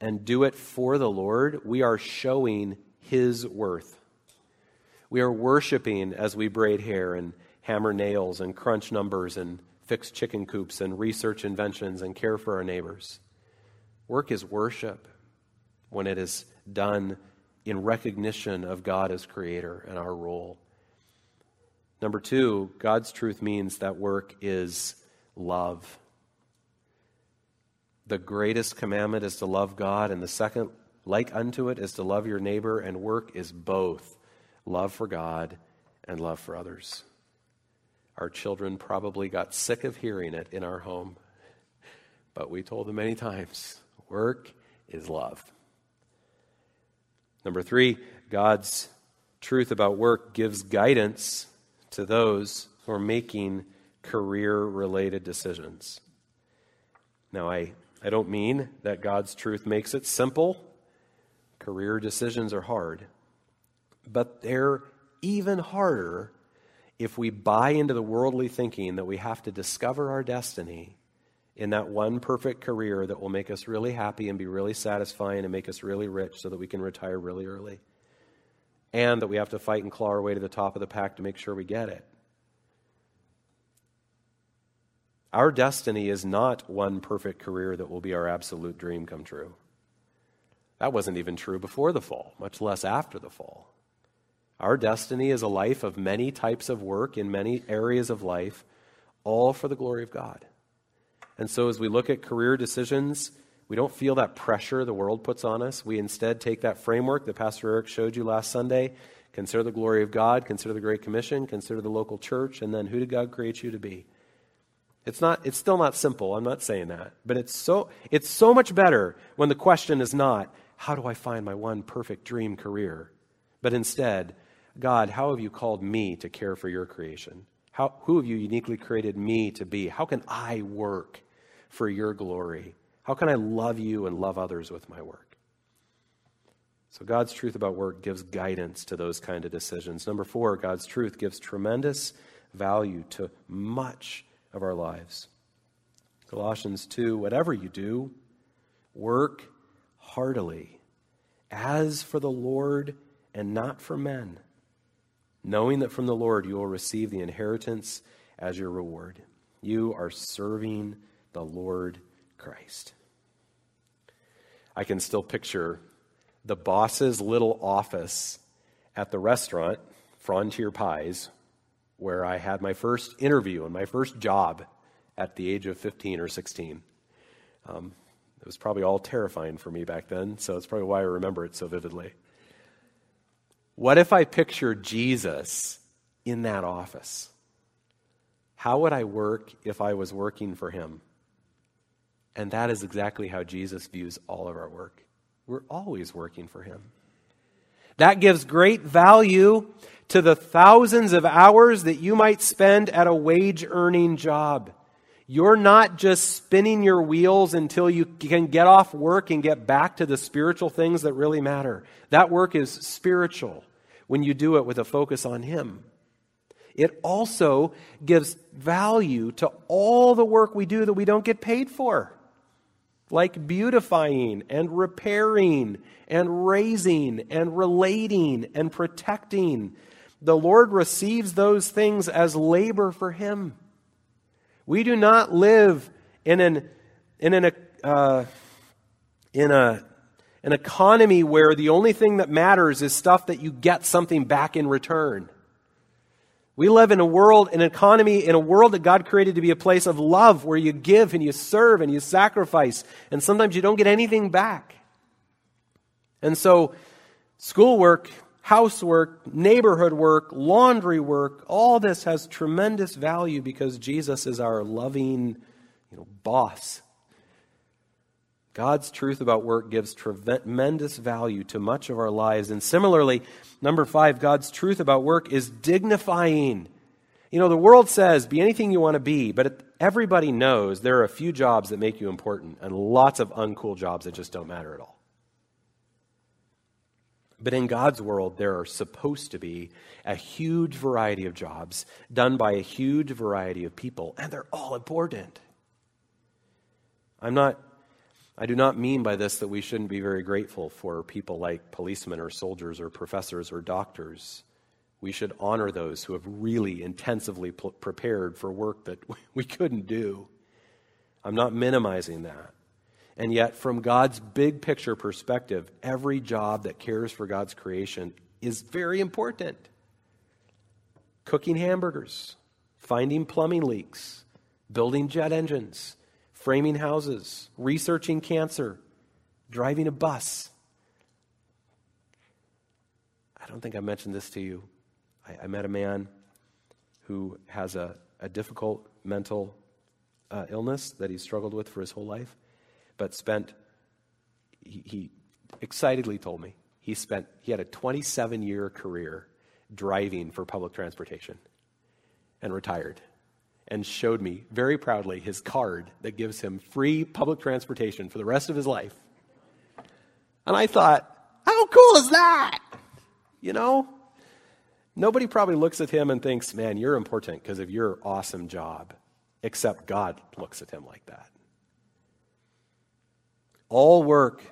and 0.00 0.24
do 0.24 0.44
it 0.44 0.54
for 0.54 0.98
the 0.98 1.10
Lord, 1.10 1.60
we 1.64 1.82
are 1.82 1.98
showing 1.98 2.76
His 2.98 3.46
worth. 3.46 3.98
We 5.08 5.20
are 5.20 5.32
worshiping 5.32 6.14
as 6.14 6.36
we 6.36 6.48
braid 6.48 6.80
hair 6.80 7.14
and 7.14 7.32
hammer 7.62 7.92
nails 7.92 8.40
and 8.40 8.56
crunch 8.56 8.90
numbers 8.90 9.36
and 9.36 9.60
fix 9.84 10.10
chicken 10.10 10.46
coops 10.46 10.80
and 10.80 10.98
research 10.98 11.44
inventions 11.44 12.00
and 12.00 12.14
care 12.14 12.38
for 12.38 12.54
our 12.56 12.64
neighbors. 12.64 13.20
Work 14.08 14.30
is 14.30 14.44
worship 14.44 15.08
when 15.90 16.06
it 16.06 16.16
is 16.16 16.44
done 16.72 17.16
in 17.64 17.82
recognition 17.82 18.64
of 18.64 18.82
God 18.82 19.10
as 19.10 19.26
creator 19.26 19.84
and 19.88 19.98
our 19.98 20.14
role. 20.14 20.58
Number 22.02 22.20
two, 22.20 22.70
God's 22.78 23.12
truth 23.12 23.42
means 23.42 23.78
that 23.78 23.96
work 23.96 24.34
is 24.40 24.94
love. 25.36 25.98
The 28.06 28.18
greatest 28.18 28.76
commandment 28.76 29.24
is 29.24 29.36
to 29.36 29.46
love 29.46 29.76
God, 29.76 30.10
and 30.10 30.22
the 30.22 30.28
second, 30.28 30.70
like 31.04 31.34
unto 31.34 31.68
it, 31.68 31.78
is 31.78 31.94
to 31.94 32.02
love 32.02 32.26
your 32.26 32.40
neighbor, 32.40 32.80
and 32.80 33.02
work 33.02 33.32
is 33.34 33.52
both 33.52 34.16
love 34.64 34.92
for 34.92 35.06
God 35.06 35.58
and 36.04 36.18
love 36.18 36.40
for 36.40 36.56
others. 36.56 37.04
Our 38.16 38.30
children 38.30 38.78
probably 38.78 39.28
got 39.28 39.54
sick 39.54 39.84
of 39.84 39.96
hearing 39.96 40.34
it 40.34 40.48
in 40.52 40.64
our 40.64 40.78
home, 40.78 41.16
but 42.34 42.50
we 42.50 42.62
told 42.62 42.86
them 42.86 42.96
many 42.96 43.14
times 43.14 43.78
work 44.08 44.52
is 44.88 45.08
love. 45.08 45.42
Number 47.44 47.62
three, 47.62 47.98
God's 48.30 48.88
truth 49.40 49.70
about 49.70 49.98
work 49.98 50.34
gives 50.34 50.62
guidance 50.62 51.46
to 51.90 52.04
those 52.04 52.68
who 52.84 52.92
are 52.92 52.98
making 52.98 53.64
career 54.02 54.64
related 54.64 55.24
decisions. 55.24 56.00
Now, 57.32 57.50
I, 57.50 57.72
I 58.02 58.10
don't 58.10 58.28
mean 58.28 58.68
that 58.82 59.02
God's 59.02 59.34
truth 59.34 59.66
makes 59.66 59.94
it 59.94 60.06
simple. 60.06 60.64
Career 61.58 62.00
decisions 62.00 62.52
are 62.52 62.62
hard. 62.62 63.06
But 64.06 64.42
they're 64.42 64.82
even 65.22 65.58
harder 65.58 66.32
if 66.98 67.16
we 67.16 67.30
buy 67.30 67.70
into 67.70 67.94
the 67.94 68.02
worldly 68.02 68.48
thinking 68.48 68.96
that 68.96 69.04
we 69.04 69.16
have 69.16 69.42
to 69.42 69.52
discover 69.52 70.10
our 70.10 70.22
destiny 70.22 70.96
in 71.56 71.70
that 71.70 71.88
one 71.88 72.20
perfect 72.20 72.62
career 72.62 73.06
that 73.06 73.20
will 73.20 73.28
make 73.28 73.50
us 73.50 73.68
really 73.68 73.92
happy 73.92 74.28
and 74.28 74.38
be 74.38 74.46
really 74.46 74.74
satisfying 74.74 75.44
and 75.44 75.52
make 75.52 75.68
us 75.68 75.82
really 75.82 76.08
rich 76.08 76.40
so 76.40 76.48
that 76.48 76.58
we 76.58 76.66
can 76.66 76.80
retire 76.80 77.18
really 77.18 77.46
early. 77.46 77.78
And 78.92 79.22
that 79.22 79.28
we 79.28 79.36
have 79.36 79.50
to 79.50 79.58
fight 79.58 79.82
and 79.82 79.92
claw 79.92 80.08
our 80.08 80.22
way 80.22 80.34
to 80.34 80.40
the 80.40 80.48
top 80.48 80.74
of 80.74 80.80
the 80.80 80.86
pack 80.86 81.16
to 81.16 81.22
make 81.22 81.36
sure 81.36 81.54
we 81.54 81.64
get 81.64 81.88
it. 81.88 82.04
Our 85.32 85.52
destiny 85.52 86.08
is 86.08 86.24
not 86.24 86.68
one 86.68 87.00
perfect 87.00 87.40
career 87.40 87.76
that 87.76 87.88
will 87.88 88.00
be 88.00 88.14
our 88.14 88.26
absolute 88.26 88.78
dream 88.78 89.06
come 89.06 89.22
true. 89.22 89.54
That 90.80 90.92
wasn't 90.92 91.18
even 91.18 91.36
true 91.36 91.58
before 91.58 91.92
the 91.92 92.00
fall, 92.00 92.34
much 92.38 92.60
less 92.60 92.84
after 92.84 93.18
the 93.18 93.30
fall. 93.30 93.72
Our 94.58 94.76
destiny 94.76 95.30
is 95.30 95.42
a 95.42 95.48
life 95.48 95.84
of 95.84 95.96
many 95.96 96.32
types 96.32 96.68
of 96.68 96.82
work 96.82 97.16
in 97.16 97.30
many 97.30 97.62
areas 97.68 98.10
of 98.10 98.22
life, 98.22 98.64
all 99.22 99.52
for 99.52 99.68
the 99.68 99.76
glory 99.76 100.02
of 100.02 100.10
God. 100.10 100.44
And 101.38 101.48
so, 101.48 101.68
as 101.68 101.78
we 101.78 101.88
look 101.88 102.10
at 102.10 102.22
career 102.22 102.56
decisions, 102.56 103.30
we 103.70 103.76
don't 103.76 103.94
feel 103.94 104.16
that 104.16 104.34
pressure 104.34 104.84
the 104.84 104.92
world 104.92 105.22
puts 105.22 105.44
on 105.44 105.62
us. 105.62 105.86
We 105.86 106.00
instead 106.00 106.40
take 106.40 106.62
that 106.62 106.78
framework 106.78 107.24
that 107.26 107.36
Pastor 107.36 107.70
Eric 107.70 107.86
showed 107.86 108.16
you 108.16 108.24
last 108.24 108.50
Sunday 108.50 108.94
consider 109.32 109.62
the 109.62 109.70
glory 109.70 110.02
of 110.02 110.10
God, 110.10 110.44
consider 110.44 110.74
the 110.74 110.80
Great 110.80 111.02
Commission, 111.02 111.46
consider 111.46 111.80
the 111.80 111.88
local 111.88 112.18
church, 112.18 112.62
and 112.62 112.74
then 112.74 112.88
who 112.88 112.98
did 112.98 113.08
God 113.08 113.30
create 113.30 113.62
you 113.62 113.70
to 113.70 113.78
be? 113.78 114.06
It's, 115.06 115.20
not, 115.20 115.46
it's 115.46 115.56
still 115.56 115.78
not 115.78 115.94
simple. 115.94 116.34
I'm 116.34 116.42
not 116.42 116.64
saying 116.64 116.88
that. 116.88 117.12
But 117.24 117.36
it's 117.36 117.56
so, 117.56 117.90
it's 118.10 118.28
so 118.28 118.52
much 118.52 118.74
better 118.74 119.16
when 119.36 119.48
the 119.48 119.54
question 119.54 120.00
is 120.00 120.12
not, 120.12 120.52
how 120.76 120.96
do 120.96 121.06
I 121.06 121.14
find 121.14 121.44
my 121.44 121.54
one 121.54 121.84
perfect 121.84 122.24
dream 122.24 122.56
career? 122.56 123.12
But 123.62 123.72
instead, 123.72 124.34
God, 124.80 125.10
how 125.10 125.30
have 125.30 125.38
you 125.38 125.48
called 125.48 125.80
me 125.80 126.16
to 126.16 126.28
care 126.28 126.56
for 126.56 126.68
your 126.68 126.86
creation? 126.86 127.46
How, 127.70 127.94
who 128.00 128.16
have 128.16 128.26
you 128.26 128.36
uniquely 128.36 128.76
created 128.76 129.16
me 129.16 129.52
to 129.52 129.64
be? 129.64 129.86
How 129.86 130.06
can 130.06 130.24
I 130.26 130.62
work 130.62 131.22
for 131.68 131.88
your 131.88 132.14
glory? 132.14 132.74
How 133.10 133.14
can 133.14 133.28
I 133.28 133.34
love 133.34 133.80
you 133.80 134.06
and 134.06 134.20
love 134.20 134.38
others 134.38 134.70
with 134.70 134.88
my 134.88 135.02
work? 135.02 135.36
So, 136.90 137.04
God's 137.04 137.32
truth 137.32 137.56
about 137.56 137.74
work 137.74 138.04
gives 138.04 138.22
guidance 138.22 138.84
to 138.84 138.94
those 138.94 139.18
kind 139.18 139.44
of 139.44 139.50
decisions. 139.50 140.06
Number 140.06 140.22
four, 140.22 140.56
God's 140.56 140.86
truth 140.86 141.18
gives 141.18 141.40
tremendous 141.40 142.12
value 142.54 143.02
to 143.10 143.28
much 143.48 144.24
of 144.52 144.62
our 144.62 144.74
lives. 144.74 145.26
Colossians 146.28 146.86
2 146.86 147.18
Whatever 147.18 147.52
you 147.52 147.68
do, 147.68 148.12
work 148.94 149.42
heartily, 149.98 150.78
as 151.50 152.04
for 152.04 152.20
the 152.20 152.30
Lord 152.30 152.94
and 153.34 153.52
not 153.52 153.80
for 153.80 153.96
men 153.96 154.38
knowing 155.42 155.80
that 155.80 155.90
from 155.90 156.06
the 156.06 156.14
Lord 156.14 156.46
you 156.46 156.54
will 156.54 156.66
receive 156.68 157.10
the 157.10 157.22
inheritance 157.22 158.02
as 158.38 158.56
your 158.56 158.70
reward. 158.70 159.20
You 159.62 159.94
are 159.94 160.10
serving 160.10 160.94
the 161.32 161.44
Lord 161.44 161.98
Christ. 162.38 162.92
I 164.80 164.84
can 164.84 164.98
still 164.98 165.22
picture 165.22 165.78
the 166.46 166.56
boss's 166.56 167.20
little 167.20 167.58
office 167.60 168.38
at 168.96 169.10
the 169.10 169.18
restaurant, 169.18 169.78
Frontier 170.20 170.70
Pies, 170.70 171.28
where 171.98 172.24
I 172.24 172.38
had 172.38 172.62
my 172.62 172.72
first 172.72 173.14
interview 173.18 173.66
and 173.66 173.74
my 173.74 173.84
first 173.84 174.18
job 174.18 174.64
at 175.18 175.36
the 175.36 175.50
age 175.50 175.66
of 175.66 175.76
15 175.76 176.18
or 176.18 176.28
16. 176.28 176.82
Um, 177.68 177.92
it 178.40 178.46
was 178.46 178.56
probably 178.56 178.82
all 178.82 178.98
terrifying 178.98 179.58
for 179.58 179.70
me 179.70 179.84
back 179.84 180.08
then, 180.08 180.38
so 180.38 180.56
it's 180.56 180.64
probably 180.64 180.88
why 180.88 181.00
I 181.00 181.02
remember 181.02 181.44
it 181.44 181.54
so 181.54 181.68
vividly. 181.68 182.14
What 183.74 183.98
if 183.98 184.14
I 184.14 184.24
picture 184.24 184.74
Jesus 184.74 185.78
in 186.24 186.40
that 186.44 186.64
office? 186.64 187.28
How 188.54 188.78
would 188.78 188.94
I 188.94 189.04
work 189.04 189.52
if 189.62 189.82
I 189.82 189.92
was 189.92 190.10
working 190.10 190.54
for 190.54 190.70
him? 190.70 191.02
And 192.40 192.52
that 192.52 192.70
is 192.70 192.82
exactly 192.82 193.28
how 193.28 193.42
Jesus 193.44 193.86
views 193.86 194.18
all 194.26 194.48
of 194.48 194.56
our 194.56 194.70
work. 194.70 195.04
We're 195.46 195.60
always 195.68 196.14
working 196.14 196.48
for 196.48 196.62
him. 196.62 196.80
That 197.98 198.18
gives 198.18 198.46
great 198.46 198.80
value 198.80 199.70
to 200.08 200.22
the 200.22 200.34
thousands 200.34 201.12
of 201.12 201.26
hours 201.26 201.82
that 201.82 201.96
you 201.96 202.16
might 202.16 202.40
spend 202.40 202.88
at 202.88 203.06
a 203.06 203.14
wage 203.14 203.62
earning 203.68 204.16
job. 204.16 204.70
You're 205.26 205.54
not 205.54 205.98
just 205.98 206.34
spinning 206.34 206.82
your 206.82 207.02
wheels 207.02 207.52
until 207.52 207.90
you 207.90 208.06
can 208.06 208.46
get 208.46 208.66
off 208.66 208.94
work 208.94 209.28
and 209.28 209.42
get 209.42 209.66
back 209.66 209.98
to 209.98 210.06
the 210.06 210.16
spiritual 210.16 210.70
things 210.70 211.02
that 211.02 211.12
really 211.12 211.42
matter. 211.42 211.84
That 212.08 212.30
work 212.30 212.54
is 212.54 212.70
spiritual 212.70 213.64
when 214.06 214.22
you 214.22 214.32
do 214.32 214.56
it 214.56 214.64
with 214.64 214.78
a 214.78 214.84
focus 214.84 215.26
on 215.26 215.42
Him. 215.42 215.84
It 216.74 216.98
also 217.02 217.74
gives 218.02 218.34
value 218.54 219.32
to 219.32 219.48
all 219.68 220.14
the 220.14 220.24
work 220.24 220.54
we 220.54 220.64
do 220.64 220.86
that 220.86 220.94
we 220.94 221.04
don't 221.04 221.24
get 221.24 221.42
paid 221.42 221.68
for, 221.70 222.14
like 223.10 223.46
beautifying 223.46 224.44
and 224.48 224.76
repairing 224.76 225.78
and 226.08 226.46
raising 226.46 227.26
and 227.30 227.56
relating 227.56 228.46
and 228.54 228.70
protecting. 228.70 229.76
The 230.22 230.36
Lord 230.36 230.72
receives 230.72 231.34
those 231.34 231.68
things 231.68 232.08
as 232.08 232.36
labor 232.36 232.92
for 232.92 233.12
Him. 233.12 233.54
We 234.66 234.82
do 234.82 234.96
not 234.96 235.32
live 235.32 235.88
in 236.24 236.40
an 236.40 236.68
in 237.18 237.34
an 237.34 237.52
uh, 237.82 238.24
in 239.32 239.50
a 239.50 239.84
an 240.42 240.52
economy 240.52 241.22
where 241.22 241.54
the 241.54 241.68
only 241.68 241.92
thing 241.92 242.18
that 242.18 242.30
matters 242.30 242.82
is 242.82 242.94
stuff 242.94 243.26
that 243.26 243.40
you 243.40 243.52
get 243.52 243.84
something 243.84 244.24
back 244.24 244.56
in 244.56 244.66
return. 244.66 245.28
We 246.60 246.68
live 246.68 246.90
in 246.90 247.00
a 247.00 247.06
world, 247.06 247.48
an 247.54 247.62
economy, 247.62 248.22
in 248.22 248.34
a 248.34 248.38
world 248.38 248.72
that 248.72 248.82
God 248.82 249.06
created 249.06 249.36
to 249.36 249.40
be 249.40 249.48
a 249.48 249.56
place 249.56 249.86
of 249.86 249.98
love 249.98 250.44
where 250.44 250.58
you 250.58 250.72
give 250.72 251.14
and 251.14 251.24
you 251.24 251.32
serve 251.32 251.80
and 251.80 251.90
you 251.90 252.00
sacrifice, 252.00 252.84
and 253.10 253.22
sometimes 253.22 253.56
you 253.56 253.62
don't 253.62 253.76
get 253.76 253.86
anything 253.86 254.28
back. 254.28 254.74
And 256.20 256.36
so, 256.36 256.74
schoolwork, 257.38 258.10
housework, 258.42 259.26
neighborhood 259.32 259.94
work, 259.94 260.32
laundry 260.32 261.00
work, 261.00 261.44
all 261.46 261.80
this 261.80 262.04
has 262.04 262.26
tremendous 262.26 262.94
value 262.94 263.40
because 263.40 263.78
Jesus 263.78 264.26
is 264.26 264.38
our 264.38 264.62
loving 264.62 265.38
you 265.90 265.96
know, 265.96 266.06
boss. 266.22 266.82
God's 268.52 268.90
truth 268.90 269.20
about 269.20 269.44
work 269.44 269.70
gives 269.70 269.94
tremendous 269.94 270.96
value 270.96 271.44
to 271.44 271.58
much 271.58 271.88
of 271.88 271.98
our 271.98 272.10
lives. 272.10 272.50
And 272.50 272.62
similarly, 272.62 273.22
number 273.62 273.84
five, 273.84 274.18
God's 274.18 274.50
truth 274.50 274.80
about 274.80 275.04
work 275.04 275.32
is 275.32 275.48
dignifying. 275.48 276.68
You 277.30 277.38
know, 277.38 277.48
the 277.48 277.56
world 277.56 277.88
says 277.88 278.26
be 278.26 278.40
anything 278.40 278.72
you 278.72 278.80
want 278.80 278.94
to 278.94 279.00
be, 279.00 279.30
but 279.30 279.62
everybody 279.78 280.32
knows 280.32 280.80
there 280.80 280.98
are 280.98 281.04
a 281.04 281.08
few 281.08 281.30
jobs 281.30 281.70
that 281.70 281.78
make 281.78 282.00
you 282.00 282.08
important 282.08 282.58
and 282.60 282.74
lots 282.74 283.20
of 283.20 283.30
uncool 283.30 283.76
jobs 283.76 284.04
that 284.04 284.14
just 284.14 284.32
don't 284.32 284.48
matter 284.48 284.74
at 284.74 284.80
all. 284.80 284.96
But 287.42 287.54
in 287.54 287.68
God's 287.68 288.02
world, 288.02 288.36
there 288.36 288.58
are 288.58 288.66
supposed 288.66 289.30
to 289.30 289.38
be 289.38 289.70
a 290.04 290.14
huge 290.14 290.74
variety 290.74 291.26
of 291.26 291.34
jobs 291.34 291.86
done 292.12 292.36
by 292.36 292.52
a 292.52 292.60
huge 292.60 293.12
variety 293.12 293.64
of 293.64 293.74
people, 293.74 294.14
and 294.18 294.30
they're 294.30 294.46
all 294.52 294.74
important. 294.74 295.40
I'm 297.22 297.34
not, 297.34 297.58
I 298.42 298.46
do 298.46 298.56
not 298.56 298.78
mean 298.78 299.02
by 299.02 299.16
this 299.16 299.40
that 299.40 299.48
we 299.48 299.60
shouldn't 299.60 299.90
be 299.90 300.00
very 300.00 300.22
grateful 300.22 300.70
for 300.70 301.02
people 301.02 301.38
like 301.38 301.70
policemen 301.70 302.20
or 302.20 302.30
soldiers 302.30 302.80
or 302.80 302.88
professors 302.88 303.52
or 303.52 303.60
doctors. 303.60 304.44
We 305.02 305.12
should 305.12 305.34
honor 305.38 305.70
those 305.70 306.04
who 306.04 306.14
have 306.14 306.22
really 306.24 306.82
intensively 306.82 307.50
prepared 307.50 308.38
for 308.38 308.50
work 308.50 308.86
that 308.86 309.04
we 309.34 309.44
couldn't 309.44 309.86
do. 309.86 310.26
I'm 311.22 311.34
not 311.34 311.52
minimizing 311.52 312.22
that. 312.22 312.54
And 313.18 313.30
yet, 313.30 313.56
from 313.56 313.82
God's 313.82 314.18
big 314.20 314.62
picture 314.62 314.96
perspective, 314.96 315.70
every 315.82 316.18
job 316.18 316.62
that 316.62 316.78
cares 316.78 317.12
for 317.12 317.26
God's 317.26 317.52
creation 317.52 318.14
is 318.40 318.62
very 318.62 319.00
important. 319.00 319.58
Cooking 321.26 321.56
hamburgers, 321.56 322.36
finding 322.78 323.26
plumbing 323.26 323.62
leaks, 323.62 324.24
building 324.72 325.08
jet 325.08 325.30
engines, 325.30 325.98
framing 326.40 326.74
houses, 326.74 327.48
researching 327.56 328.20
cancer, 328.20 328.78
driving 329.50 329.86
a 329.86 329.92
bus. 329.92 330.50
I 333.40 333.46
don't 333.46 333.60
think 333.60 333.74
I 333.74 333.80
mentioned 333.80 334.14
this 334.14 334.28
to 334.30 334.40
you. 334.40 334.64
I, 335.26 335.44
I 335.44 335.46
met 335.46 335.64
a 335.64 335.68
man 335.68 336.08
who 337.04 337.38
has 337.46 337.76
a, 337.76 337.96
a 338.20 338.28
difficult 338.28 338.86
mental 339.04 339.56
uh, 340.30 340.46
illness 340.50 340.92
that 340.92 341.10
he's 341.10 341.22
struggled 341.22 341.54
with 341.54 341.68
for 341.68 341.80
his 341.80 341.90
whole 341.90 342.06
life 342.06 342.36
but 343.00 343.14
spent, 343.14 343.54
he, 344.62 344.82
he 344.84 345.10
excitedly 345.62 346.18
told 346.18 346.38
me, 346.38 346.54
he 346.80 346.92
spent, 346.92 347.26
he 347.40 347.50
had 347.50 347.58
a 347.58 347.64
27 347.64 348.42
year 348.42 348.68
career 348.68 349.26
driving 349.74 350.30
for 350.30 350.44
public 350.44 350.74
transportation 350.74 351.38
and 352.42 352.52
retired 352.52 353.00
and 353.70 353.86
showed 353.86 354.20
me 354.20 354.44
very 354.50 354.76
proudly 354.76 355.20
his 355.20 355.40
card 355.40 355.90
that 356.02 356.16
gives 356.16 356.40
him 356.40 356.58
free 356.58 357.04
public 357.04 357.40
transportation 357.40 358.08
for 358.08 358.18
the 358.18 358.24
rest 358.24 358.50
of 358.50 358.56
his 358.56 358.66
life. 358.66 358.94
And 360.46 360.56
I 360.56 360.66
thought, 360.66 361.08
how 361.46 361.66
cool 361.66 361.96
is 361.96 362.10
that? 362.10 362.58
You 363.40 363.52
know? 363.52 363.88
Nobody 364.96 365.26
probably 365.26 365.54
looks 365.54 365.80
at 365.80 365.90
him 365.90 366.10
and 366.10 366.20
thinks, 366.20 366.52
man, 366.52 366.76
you're 366.76 366.96
important 366.96 367.42
because 367.42 367.60
of 367.60 367.70
your 367.70 367.98
awesome 368.02 368.48
job, 368.48 368.92
except 369.42 369.86
God 369.86 370.20
looks 370.36 370.60
at 370.62 370.70
him 370.70 370.84
like 370.84 371.06
that. 371.06 371.28
All 373.68 374.02
work, 374.02 374.42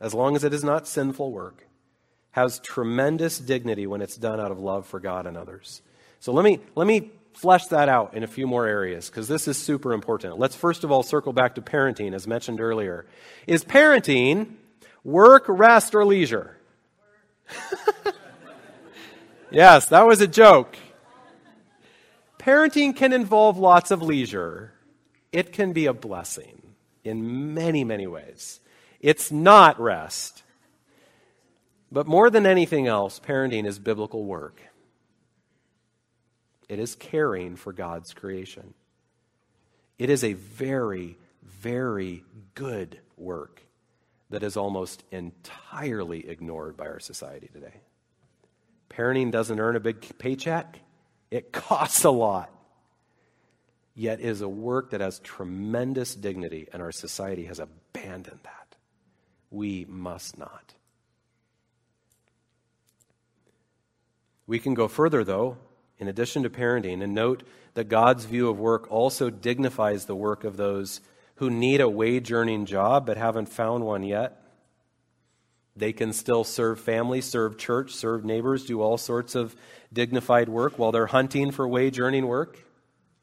as 0.00 0.12
long 0.12 0.34
as 0.34 0.42
it 0.42 0.52
is 0.52 0.64
not 0.64 0.88
sinful 0.88 1.30
work, 1.30 1.68
has 2.32 2.58
tremendous 2.58 3.38
dignity 3.38 3.86
when 3.86 4.02
it's 4.02 4.16
done 4.16 4.40
out 4.40 4.50
of 4.50 4.58
love 4.58 4.86
for 4.86 4.98
God 4.98 5.26
and 5.26 5.36
others. 5.36 5.80
So 6.18 6.32
let 6.32 6.44
me, 6.44 6.58
let 6.74 6.88
me 6.88 7.12
flesh 7.34 7.66
that 7.66 7.88
out 7.88 8.14
in 8.14 8.22
a 8.22 8.26
few 8.26 8.46
more 8.46 8.66
areas 8.66 9.10
because 9.10 9.28
this 9.28 9.48
is 9.48 9.58
super 9.58 9.92
important. 9.92 10.38
Let's 10.38 10.56
first 10.56 10.84
of 10.84 10.90
all 10.90 11.02
circle 11.02 11.32
back 11.32 11.56
to 11.56 11.62
parenting, 11.62 12.14
as 12.14 12.26
mentioned 12.26 12.60
earlier. 12.60 13.06
Is 13.46 13.64
parenting 13.64 14.54
work, 15.02 15.44
rest, 15.48 15.94
or 15.94 16.04
leisure? 16.04 16.56
yes, 19.50 19.86
that 19.86 20.06
was 20.06 20.20
a 20.20 20.28
joke. 20.28 20.76
Parenting 22.38 22.94
can 22.94 23.12
involve 23.12 23.58
lots 23.58 23.90
of 23.90 24.02
leisure. 24.02 24.72
It 25.32 25.52
can 25.52 25.72
be 25.72 25.86
a 25.86 25.94
blessing 25.94 26.62
in 27.02 27.54
many, 27.54 27.84
many 27.84 28.06
ways. 28.06 28.60
It's 29.00 29.32
not 29.32 29.80
rest. 29.80 30.42
But 31.90 32.06
more 32.06 32.30
than 32.30 32.46
anything 32.46 32.86
else, 32.86 33.20
parenting 33.20 33.66
is 33.66 33.78
biblical 33.78 34.24
work. 34.24 34.60
It 36.68 36.78
is 36.78 36.94
caring 36.94 37.56
for 37.56 37.72
God's 37.72 38.12
creation. 38.12 38.74
It 39.98 40.10
is 40.10 40.24
a 40.24 40.32
very, 40.32 41.18
very 41.42 42.24
good 42.54 42.98
work 43.16 43.62
that 44.30 44.42
is 44.42 44.56
almost 44.56 45.04
entirely 45.10 46.28
ignored 46.28 46.76
by 46.76 46.86
our 46.86 47.00
society 47.00 47.48
today. 47.52 47.80
Parenting 48.90 49.30
doesn't 49.30 49.60
earn 49.60 49.76
a 49.76 49.80
big 49.80 50.18
paycheck, 50.18 50.80
it 51.30 51.52
costs 51.52 52.04
a 52.04 52.10
lot. 52.10 52.50
Yet 53.96 54.20
is 54.20 54.40
a 54.40 54.48
work 54.48 54.90
that 54.90 55.00
has 55.00 55.20
tremendous 55.20 56.16
dignity, 56.16 56.66
and 56.72 56.82
our 56.82 56.90
society 56.90 57.44
has 57.44 57.60
abandoned 57.60 58.40
that 58.42 58.76
we 59.50 59.86
must 59.88 60.36
not. 60.36 60.74
We 64.48 64.58
can 64.58 64.74
go 64.74 64.88
further, 64.88 65.22
though, 65.22 65.56
in 65.98 66.08
addition 66.08 66.42
to 66.42 66.50
parenting, 66.50 67.02
and 67.02 67.14
note 67.14 67.42
that 67.74 67.88
God's 67.88 68.24
view 68.24 68.48
of 68.48 68.58
work 68.58 68.90
also 68.90 69.30
dignifies 69.30 70.06
the 70.06 70.16
work 70.16 70.44
of 70.44 70.56
those 70.56 71.00
who 71.36 71.50
need 71.50 71.80
a 71.80 71.88
wage 71.88 72.32
earning 72.32 72.66
job 72.66 73.06
but 73.06 73.16
haven't 73.16 73.48
found 73.48 73.84
one 73.84 74.02
yet. 74.02 74.40
They 75.76 75.92
can 75.92 76.12
still 76.12 76.44
serve 76.44 76.78
family, 76.80 77.20
serve 77.20 77.58
church, 77.58 77.92
serve 77.92 78.24
neighbors, 78.24 78.64
do 78.64 78.80
all 78.80 78.96
sorts 78.96 79.34
of 79.34 79.56
dignified 79.92 80.48
work 80.48 80.78
while 80.78 80.92
they're 80.92 81.06
hunting 81.06 81.50
for 81.50 81.66
wage 81.66 81.98
earning 81.98 82.26
work. 82.26 82.58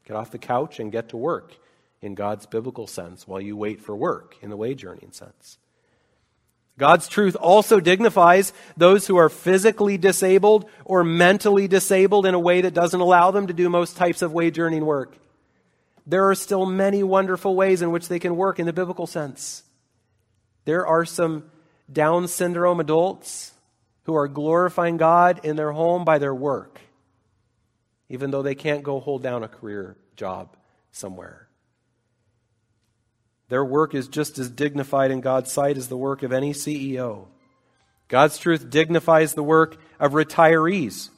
Get 0.04 0.16
off 0.16 0.30
the 0.30 0.38
couch 0.38 0.78
and 0.78 0.92
get 0.92 1.08
to 1.10 1.16
work 1.16 1.54
in 2.02 2.14
God's 2.14 2.44
biblical 2.44 2.86
sense 2.86 3.26
while 3.26 3.40
you 3.40 3.56
wait 3.56 3.80
for 3.80 3.96
work 3.96 4.36
in 4.42 4.50
the 4.50 4.56
wage 4.56 4.84
earning 4.84 5.12
sense. 5.12 5.58
God's 6.78 7.06
truth 7.06 7.36
also 7.36 7.80
dignifies 7.80 8.52
those 8.76 9.06
who 9.06 9.16
are 9.16 9.28
physically 9.28 9.98
disabled 9.98 10.68
or 10.84 11.04
mentally 11.04 11.68
disabled 11.68 12.26
in 12.26 12.34
a 12.34 12.40
way 12.40 12.62
that 12.62 12.74
doesn't 12.74 13.00
allow 13.00 13.30
them 13.30 13.46
to 13.48 13.52
do 13.52 13.68
most 13.68 13.96
types 13.96 14.22
of 14.22 14.32
wage 14.32 14.58
earning 14.58 14.86
work. 14.86 15.16
There 16.06 16.28
are 16.28 16.34
still 16.34 16.66
many 16.66 17.02
wonderful 17.02 17.54
ways 17.54 17.82
in 17.82 17.90
which 17.90 18.08
they 18.08 18.18
can 18.18 18.36
work 18.36 18.58
in 18.58 18.66
the 18.66 18.72
biblical 18.72 19.06
sense. 19.06 19.62
There 20.64 20.86
are 20.86 21.04
some 21.04 21.44
Down 21.92 22.26
syndrome 22.26 22.80
adults 22.80 23.52
who 24.04 24.16
are 24.16 24.28
glorifying 24.28 24.96
God 24.96 25.40
in 25.44 25.56
their 25.56 25.72
home 25.72 26.04
by 26.04 26.18
their 26.18 26.34
work, 26.34 26.80
even 28.08 28.30
though 28.30 28.42
they 28.42 28.54
can't 28.54 28.82
go 28.82 28.98
hold 28.98 29.22
down 29.22 29.44
a 29.44 29.48
career 29.48 29.96
job 30.16 30.56
somewhere. 30.90 31.48
Their 33.52 33.66
work 33.66 33.94
is 33.94 34.08
just 34.08 34.38
as 34.38 34.48
dignified 34.48 35.10
in 35.10 35.20
God's 35.20 35.52
sight 35.52 35.76
as 35.76 35.88
the 35.88 35.96
work 35.98 36.22
of 36.22 36.32
any 36.32 36.54
CEO. 36.54 37.26
God's 38.08 38.38
truth 38.38 38.70
dignifies 38.70 39.34
the 39.34 39.42
work 39.42 39.76
of 40.00 40.12
retirees. 40.12 41.10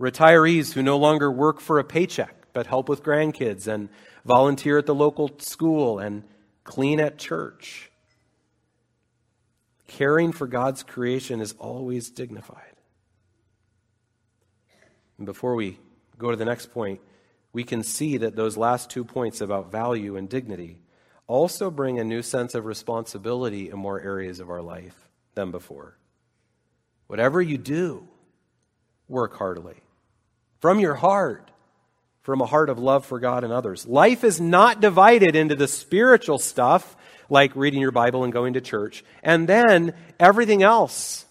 Retirees 0.00 0.72
who 0.72 0.82
no 0.82 0.96
longer 0.96 1.30
work 1.30 1.60
for 1.60 1.78
a 1.78 1.84
paycheck, 1.84 2.34
but 2.54 2.68
help 2.68 2.88
with 2.88 3.02
grandkids 3.02 3.66
and 3.66 3.90
volunteer 4.24 4.78
at 4.78 4.86
the 4.86 4.94
local 4.94 5.30
school 5.40 5.98
and 5.98 6.24
clean 6.64 6.98
at 6.98 7.18
church. 7.18 7.90
Caring 9.88 10.32
for 10.32 10.46
God's 10.46 10.82
creation 10.82 11.42
is 11.42 11.52
always 11.58 12.08
dignified. 12.08 12.76
And 15.18 15.26
before 15.26 15.54
we 15.54 15.78
go 16.16 16.30
to 16.30 16.36
the 16.38 16.46
next 16.46 16.72
point, 16.72 17.02
we 17.54 17.64
can 17.64 17.82
see 17.82 18.18
that 18.18 18.36
those 18.36 18.58
last 18.58 18.90
two 18.90 19.04
points 19.04 19.40
about 19.40 19.72
value 19.72 20.16
and 20.16 20.28
dignity 20.28 20.76
also 21.26 21.70
bring 21.70 21.98
a 21.98 22.04
new 22.04 22.20
sense 22.20 22.54
of 22.54 22.66
responsibility 22.66 23.70
in 23.70 23.78
more 23.78 23.98
areas 24.00 24.40
of 24.40 24.50
our 24.50 24.60
life 24.60 25.08
than 25.34 25.50
before. 25.50 25.96
Whatever 27.06 27.40
you 27.40 27.56
do, 27.56 28.06
work 29.08 29.36
heartily. 29.36 29.76
From 30.60 30.80
your 30.80 30.94
heart, 30.94 31.50
from 32.22 32.40
a 32.40 32.46
heart 32.46 32.70
of 32.70 32.78
love 32.78 33.06
for 33.06 33.20
God 33.20 33.44
and 33.44 33.52
others. 33.52 33.86
Life 33.86 34.24
is 34.24 34.40
not 34.40 34.80
divided 34.80 35.36
into 35.36 35.54
the 35.54 35.68
spiritual 35.68 36.38
stuff, 36.38 36.96
like 37.30 37.54
reading 37.54 37.80
your 37.80 37.92
Bible 37.92 38.24
and 38.24 38.32
going 38.32 38.54
to 38.54 38.60
church, 38.60 39.04
and 39.22 39.48
then 39.48 39.94
everything 40.18 40.62
else 40.62 41.23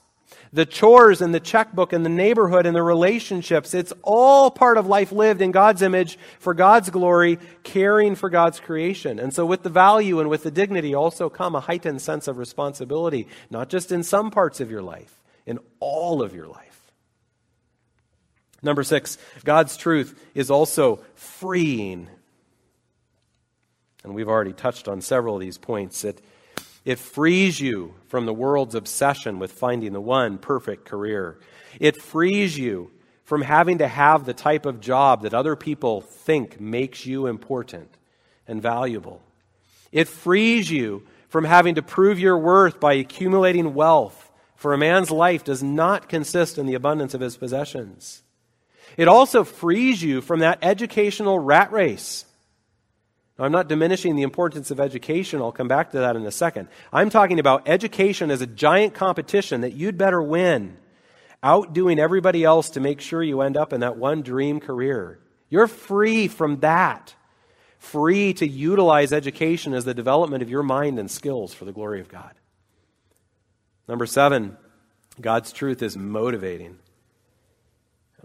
The 0.53 0.67
chores 0.67 1.21
and 1.21 1.33
the 1.33 1.39
checkbook 1.39 1.93
and 1.93 2.05
the 2.05 2.09
neighborhood 2.09 2.67
and 2.67 2.75
the 2.75 2.83
relationships, 2.83 3.73
it's 3.73 3.91
all 4.03 4.51
part 4.51 4.77
of 4.77 4.85
life 4.85 5.11
lived 5.11 5.41
in 5.41 5.51
God's 5.51 5.81
image 5.81 6.19
for 6.37 6.53
God's 6.53 6.91
glory, 6.91 7.39
caring 7.63 8.13
for 8.13 8.29
God's 8.29 8.59
creation. 8.59 9.19
And 9.19 9.33
so 9.33 9.47
with 9.47 9.63
the 9.63 9.71
value 9.71 10.19
and 10.19 10.29
with 10.29 10.43
the 10.43 10.51
dignity 10.51 10.93
also 10.93 11.27
come 11.27 11.55
a 11.55 11.59
heightened 11.59 12.03
sense 12.03 12.27
of 12.27 12.37
responsibility, 12.37 13.27
not 13.49 13.67
just 13.69 13.91
in 13.91 14.03
some 14.03 14.29
parts 14.29 14.59
of 14.59 14.69
your 14.69 14.83
life, 14.83 15.19
in 15.47 15.57
all 15.79 16.21
of 16.21 16.35
your 16.35 16.47
life. 16.47 16.91
Number 18.61 18.83
six, 18.83 19.17
God's 19.43 19.75
truth 19.75 20.17
is 20.35 20.51
also 20.51 21.03
freeing. 21.15 22.07
And 24.03 24.13
we've 24.13 24.29
already 24.29 24.53
touched 24.53 24.87
on 24.87 25.01
several 25.01 25.35
of 25.35 25.41
these 25.41 25.57
points. 25.57 26.03
It, 26.03 26.21
it 26.85 26.99
frees 26.99 27.59
you 27.59 27.95
from 28.07 28.25
the 28.25 28.33
world's 28.33 28.75
obsession 28.75 29.39
with 29.39 29.51
finding 29.51 29.93
the 29.93 30.01
one 30.01 30.37
perfect 30.37 30.85
career. 30.85 31.39
It 31.79 32.01
frees 32.01 32.57
you 32.57 32.91
from 33.23 33.41
having 33.41 33.77
to 33.77 33.87
have 33.87 34.25
the 34.25 34.33
type 34.33 34.65
of 34.65 34.81
job 34.81 35.21
that 35.21 35.33
other 35.33 35.55
people 35.55 36.01
think 36.01 36.59
makes 36.59 37.05
you 37.05 37.27
important 37.27 37.89
and 38.47 38.61
valuable. 38.61 39.21
It 39.91 40.07
frees 40.07 40.69
you 40.69 41.03
from 41.29 41.45
having 41.45 41.75
to 41.75 41.81
prove 41.81 42.19
your 42.19 42.37
worth 42.37 42.79
by 42.79 42.93
accumulating 42.93 43.73
wealth, 43.73 44.31
for 44.55 44.73
a 44.73 44.77
man's 44.77 45.09
life 45.09 45.43
does 45.43 45.63
not 45.63 46.09
consist 46.09 46.57
in 46.57 46.65
the 46.65 46.75
abundance 46.75 47.13
of 47.13 47.21
his 47.21 47.37
possessions. 47.37 48.23
It 48.97 49.07
also 49.07 49.43
frees 49.43 50.03
you 50.03 50.21
from 50.21 50.41
that 50.41 50.59
educational 50.61 51.39
rat 51.39 51.71
race. 51.71 52.25
Now, 53.37 53.45
I'm 53.45 53.51
not 53.51 53.67
diminishing 53.67 54.15
the 54.15 54.21
importance 54.21 54.69
of 54.69 54.79
education. 54.79 55.41
I'll 55.41 55.51
come 55.51 55.67
back 55.67 55.91
to 55.91 55.99
that 55.99 56.15
in 56.15 56.25
a 56.25 56.31
second. 56.31 56.67
I'm 56.91 57.09
talking 57.09 57.39
about 57.39 57.67
education 57.67 58.29
as 58.29 58.41
a 58.41 58.47
giant 58.47 58.93
competition 58.93 59.61
that 59.61 59.73
you'd 59.73 59.97
better 59.97 60.21
win, 60.21 60.77
outdoing 61.41 61.99
everybody 61.99 62.43
else 62.43 62.69
to 62.71 62.79
make 62.79 63.01
sure 63.01 63.23
you 63.23 63.41
end 63.41 63.57
up 63.57 63.73
in 63.73 63.79
that 63.79 63.97
one 63.97 64.21
dream 64.21 64.59
career. 64.59 65.19
You're 65.49 65.67
free 65.67 66.27
from 66.27 66.59
that. 66.59 67.15
Free 67.79 68.33
to 68.35 68.47
utilize 68.47 69.11
education 69.11 69.73
as 69.73 69.83
the 69.83 69.93
development 69.93 70.41
of 70.41 70.49
your 70.49 70.63
mind 70.63 70.99
and 70.99 71.11
skills 71.11 71.53
for 71.53 71.65
the 71.65 71.73
glory 71.73 71.99
of 71.99 72.07
God. 72.07 72.33
Number 73.87 74.05
seven, 74.05 74.57
God's 75.19 75.51
truth 75.51 75.81
is 75.81 75.97
motivating. 75.97 76.79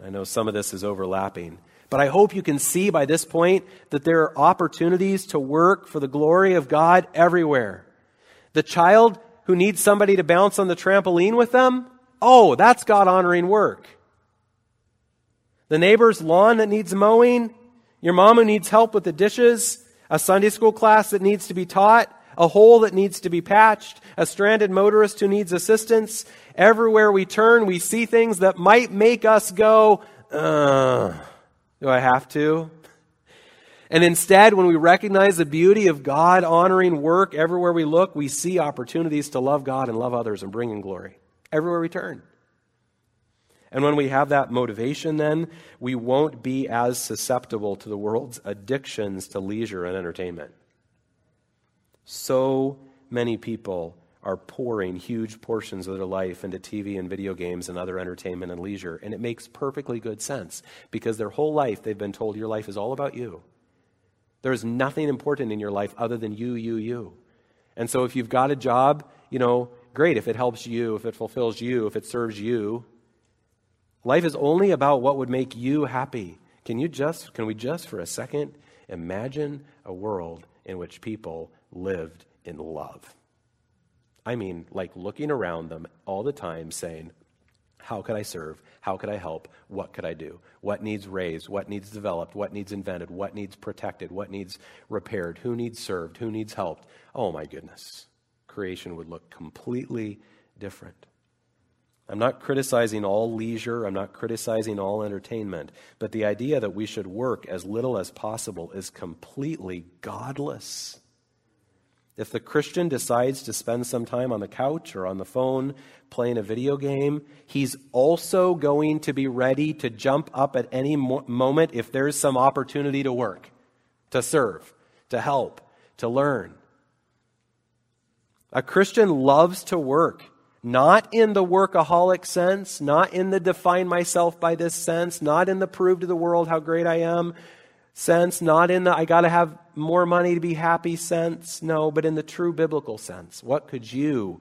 I 0.04 0.10
know 0.10 0.24
some 0.24 0.46
of 0.46 0.54
this 0.54 0.72
is 0.72 0.84
overlapping. 0.84 1.58
But 1.90 2.00
I 2.00 2.06
hope 2.08 2.34
you 2.34 2.42
can 2.42 2.58
see 2.58 2.90
by 2.90 3.06
this 3.06 3.24
point 3.24 3.64
that 3.90 4.04
there 4.04 4.22
are 4.22 4.38
opportunities 4.38 5.26
to 5.28 5.38
work 5.38 5.88
for 5.88 6.00
the 6.00 6.08
glory 6.08 6.54
of 6.54 6.68
God 6.68 7.06
everywhere. 7.14 7.86
The 8.52 8.62
child 8.62 9.18
who 9.44 9.56
needs 9.56 9.80
somebody 9.80 10.16
to 10.16 10.24
bounce 10.24 10.58
on 10.58 10.68
the 10.68 10.76
trampoline 10.76 11.36
with 11.36 11.52
them, 11.52 11.86
oh, 12.20 12.54
that's 12.54 12.84
God 12.84 13.08
honoring 13.08 13.48
work. 13.48 13.88
The 15.68 15.78
neighbor's 15.78 16.20
lawn 16.20 16.58
that 16.58 16.68
needs 16.68 16.94
mowing, 16.94 17.54
your 18.00 18.14
mom 18.14 18.36
who 18.36 18.44
needs 18.44 18.68
help 18.68 18.94
with 18.94 19.04
the 19.04 19.12
dishes, 19.12 19.82
a 20.10 20.18
Sunday 20.18 20.50
school 20.50 20.72
class 20.72 21.10
that 21.10 21.22
needs 21.22 21.48
to 21.48 21.54
be 21.54 21.66
taught, 21.66 22.14
a 22.36 22.48
hole 22.48 22.80
that 22.80 22.94
needs 22.94 23.20
to 23.20 23.30
be 23.30 23.40
patched, 23.40 24.00
a 24.16 24.24
stranded 24.24 24.70
motorist 24.70 25.20
who 25.20 25.28
needs 25.28 25.52
assistance. 25.52 26.24
Everywhere 26.54 27.10
we 27.10 27.24
turn, 27.24 27.66
we 27.66 27.78
see 27.78 28.06
things 28.06 28.38
that 28.38 28.56
might 28.56 28.90
make 28.90 29.24
us 29.24 29.50
go, 29.50 30.02
uh, 30.30 31.14
do 31.80 31.88
I 31.88 32.00
have 32.00 32.28
to? 32.30 32.70
And 33.90 34.04
instead, 34.04 34.54
when 34.54 34.66
we 34.66 34.76
recognize 34.76 35.38
the 35.38 35.46
beauty 35.46 35.86
of 35.86 36.02
God 36.02 36.44
honoring 36.44 37.00
work 37.00 37.34
everywhere 37.34 37.72
we 37.72 37.84
look, 37.84 38.14
we 38.14 38.28
see 38.28 38.58
opportunities 38.58 39.30
to 39.30 39.40
love 39.40 39.64
God 39.64 39.88
and 39.88 39.98
love 39.98 40.12
others 40.12 40.42
and 40.42 40.52
bring 40.52 40.70
in 40.70 40.80
glory 40.80 41.18
everywhere 41.50 41.80
we 41.80 41.88
turn. 41.88 42.22
And 43.70 43.84
when 43.84 43.96
we 43.96 44.08
have 44.08 44.30
that 44.30 44.50
motivation, 44.50 45.16
then 45.16 45.48
we 45.78 45.94
won't 45.94 46.42
be 46.42 46.68
as 46.68 46.98
susceptible 46.98 47.76
to 47.76 47.88
the 47.88 47.98
world's 47.98 48.40
addictions 48.44 49.28
to 49.28 49.40
leisure 49.40 49.84
and 49.84 49.96
entertainment. 49.96 50.52
So 52.04 52.78
many 53.10 53.36
people 53.36 53.96
are 54.28 54.36
pouring 54.36 54.96
huge 54.96 55.40
portions 55.40 55.86
of 55.86 55.96
their 55.96 56.04
life 56.04 56.44
into 56.44 56.58
TV 56.58 56.98
and 56.98 57.08
video 57.08 57.32
games 57.32 57.70
and 57.70 57.78
other 57.78 57.98
entertainment 57.98 58.52
and 58.52 58.60
leisure. 58.60 59.00
And 59.02 59.14
it 59.14 59.20
makes 59.20 59.48
perfectly 59.48 60.00
good 60.00 60.20
sense 60.20 60.62
because 60.90 61.16
their 61.16 61.30
whole 61.30 61.54
life 61.54 61.82
they've 61.82 61.96
been 61.96 62.12
told 62.12 62.36
your 62.36 62.46
life 62.46 62.68
is 62.68 62.76
all 62.76 62.92
about 62.92 63.14
you. 63.14 63.42
There 64.42 64.52
is 64.52 64.66
nothing 64.66 65.08
important 65.08 65.50
in 65.50 65.60
your 65.60 65.70
life 65.70 65.94
other 65.96 66.18
than 66.18 66.34
you, 66.34 66.56
you, 66.56 66.76
you. 66.76 67.14
And 67.74 67.88
so 67.88 68.04
if 68.04 68.16
you've 68.16 68.28
got 68.28 68.50
a 68.50 68.56
job, 68.56 69.08
you 69.30 69.38
know, 69.38 69.70
great 69.94 70.18
if 70.18 70.28
it 70.28 70.36
helps 70.36 70.66
you, 70.66 70.94
if 70.94 71.06
it 71.06 71.16
fulfills 71.16 71.58
you, 71.62 71.86
if 71.86 71.96
it 71.96 72.04
serves 72.04 72.38
you. 72.38 72.84
Life 74.04 74.26
is 74.26 74.36
only 74.36 74.72
about 74.72 75.00
what 75.00 75.16
would 75.16 75.30
make 75.30 75.56
you 75.56 75.86
happy. 75.86 76.38
Can 76.66 76.78
you 76.78 76.86
just 76.86 77.32
can 77.32 77.46
we 77.46 77.54
just 77.54 77.88
for 77.88 77.98
a 77.98 78.06
second 78.06 78.58
imagine 78.88 79.64
a 79.86 79.92
world 79.94 80.46
in 80.66 80.76
which 80.76 81.00
people 81.00 81.50
lived 81.72 82.26
in 82.44 82.58
love? 82.58 83.14
I 84.28 84.36
mean, 84.36 84.66
like 84.70 84.90
looking 84.94 85.30
around 85.30 85.70
them 85.70 85.86
all 86.04 86.22
the 86.22 86.34
time 86.34 86.70
saying, 86.70 87.12
How 87.78 88.02
could 88.02 88.14
I 88.14 88.20
serve? 88.20 88.60
How 88.82 88.98
could 88.98 89.08
I 89.08 89.16
help? 89.16 89.48
What 89.68 89.94
could 89.94 90.04
I 90.04 90.12
do? 90.12 90.40
What 90.60 90.82
needs 90.82 91.08
raised? 91.08 91.48
What 91.48 91.70
needs 91.70 91.88
developed? 91.88 92.34
What 92.34 92.52
needs 92.52 92.70
invented? 92.70 93.10
What 93.10 93.34
needs 93.34 93.56
protected? 93.56 94.12
What 94.12 94.30
needs 94.30 94.58
repaired? 94.90 95.38
Who 95.38 95.56
needs 95.56 95.78
served? 95.78 96.18
Who 96.18 96.30
needs 96.30 96.52
helped? 96.52 96.86
Oh 97.14 97.32
my 97.32 97.46
goodness. 97.46 98.04
Creation 98.48 98.96
would 98.96 99.08
look 99.08 99.30
completely 99.30 100.20
different. 100.58 101.06
I'm 102.06 102.18
not 102.18 102.40
criticizing 102.40 103.06
all 103.06 103.32
leisure, 103.32 103.86
I'm 103.86 103.94
not 103.94 104.12
criticizing 104.12 104.78
all 104.78 105.02
entertainment, 105.02 105.72
but 105.98 106.12
the 106.12 106.26
idea 106.26 106.60
that 106.60 106.74
we 106.74 106.84
should 106.84 107.06
work 107.06 107.46
as 107.46 107.64
little 107.64 107.96
as 107.96 108.10
possible 108.10 108.72
is 108.72 108.90
completely 108.90 109.86
godless. 110.02 111.00
If 112.18 112.32
the 112.32 112.40
Christian 112.40 112.88
decides 112.88 113.44
to 113.44 113.52
spend 113.52 113.86
some 113.86 114.04
time 114.04 114.32
on 114.32 114.40
the 114.40 114.48
couch 114.48 114.96
or 114.96 115.06
on 115.06 115.18
the 115.18 115.24
phone 115.24 115.76
playing 116.10 116.36
a 116.36 116.42
video 116.42 116.76
game, 116.76 117.22
he's 117.46 117.76
also 117.92 118.56
going 118.56 118.98
to 119.00 119.12
be 119.12 119.28
ready 119.28 119.72
to 119.74 119.88
jump 119.88 120.28
up 120.34 120.56
at 120.56 120.68
any 120.72 120.96
mo- 120.96 121.24
moment 121.28 121.70
if 121.74 121.92
there's 121.92 122.18
some 122.18 122.36
opportunity 122.36 123.04
to 123.04 123.12
work, 123.12 123.52
to 124.10 124.20
serve, 124.20 124.74
to 125.10 125.20
help, 125.20 125.60
to 125.98 126.08
learn. 126.08 126.54
A 128.52 128.62
Christian 128.62 129.10
loves 129.10 129.62
to 129.64 129.78
work, 129.78 130.24
not 130.60 131.06
in 131.12 131.34
the 131.34 131.44
workaholic 131.44 132.26
sense, 132.26 132.80
not 132.80 133.14
in 133.14 133.30
the 133.30 133.38
define 133.38 133.86
myself 133.86 134.40
by 134.40 134.56
this 134.56 134.74
sense, 134.74 135.22
not 135.22 135.48
in 135.48 135.60
the 135.60 135.68
prove 135.68 136.00
to 136.00 136.06
the 136.06 136.16
world 136.16 136.48
how 136.48 136.58
great 136.58 136.86
I 136.86 136.96
am, 136.96 137.34
sense, 137.94 138.42
not 138.42 138.72
in 138.72 138.82
the 138.82 138.96
I 138.96 139.04
got 139.04 139.20
to 139.20 139.28
have 139.28 139.56
more 139.78 140.06
money 140.06 140.34
to 140.34 140.40
be 140.40 140.54
happy 140.54 140.96
sense, 140.96 141.62
no, 141.62 141.90
but 141.90 142.04
in 142.04 142.14
the 142.14 142.22
true 142.22 142.52
biblical 142.52 142.98
sense. 142.98 143.42
What 143.42 143.68
could 143.68 143.90
you 143.90 144.40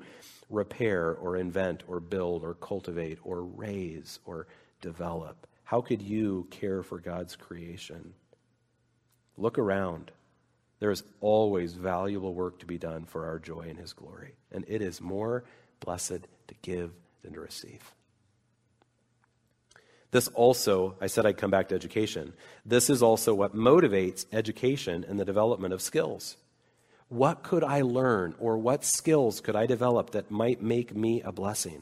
repair 0.50 1.14
or 1.14 1.38
invent 1.38 1.84
or 1.88 2.00
build 2.00 2.44
or 2.44 2.54
cultivate 2.54 3.20
or 3.24 3.44
raise 3.44 4.20
or 4.26 4.48
develop? 4.82 5.48
How 5.64 5.82
could 5.82 6.02
you 6.02 6.48
care 6.50 6.84
for 6.84 7.00
God's 7.00 7.36
creation? 7.36 8.14
Look 9.38 9.58
around. 9.58 10.12
There 10.80 10.92
is 10.92 11.04
always 11.22 11.74
valuable 11.74 12.34
work 12.34 12.60
to 12.60 12.66
be 12.66 12.78
done 12.78 13.06
for 13.06 13.26
our 13.26 13.40
joy 13.40 13.68
and 13.70 13.78
His 13.78 13.94
glory, 13.94 14.36
and 14.52 14.64
it 14.68 14.82
is 14.82 15.02
more 15.02 15.44
blessed 15.80 16.28
to 16.48 16.56
give 16.62 16.92
than 17.24 17.34
to 17.34 17.40
receive. 17.40 17.92
This 20.12 20.28
also, 20.30 20.96
I 21.02 21.08
said 21.08 21.26
I'd 21.26 21.38
come 21.38 21.52
back 21.52 21.70
to 21.70 21.76
education. 21.76 22.34
This 22.66 22.90
is 22.90 23.04
also 23.04 23.34
what 23.34 23.56
motivates 23.56 24.26
education 24.32 25.06
and 25.08 25.20
the 25.20 25.26
development 25.26 25.74
of 25.74 25.82
skills. 25.82 26.38
What 27.10 27.44
could 27.44 27.64
I 27.64 27.82
learn 27.82 28.36
or 28.40 28.58
what 28.58 28.84
skills 28.84 29.42
could 29.42 29.56
I 29.56 29.66
develop 29.66 30.12
that 30.12 30.32
might 30.32 30.62
make 30.62 30.96
me 30.96 31.22
a 31.22 31.32
blessing? 31.32 31.82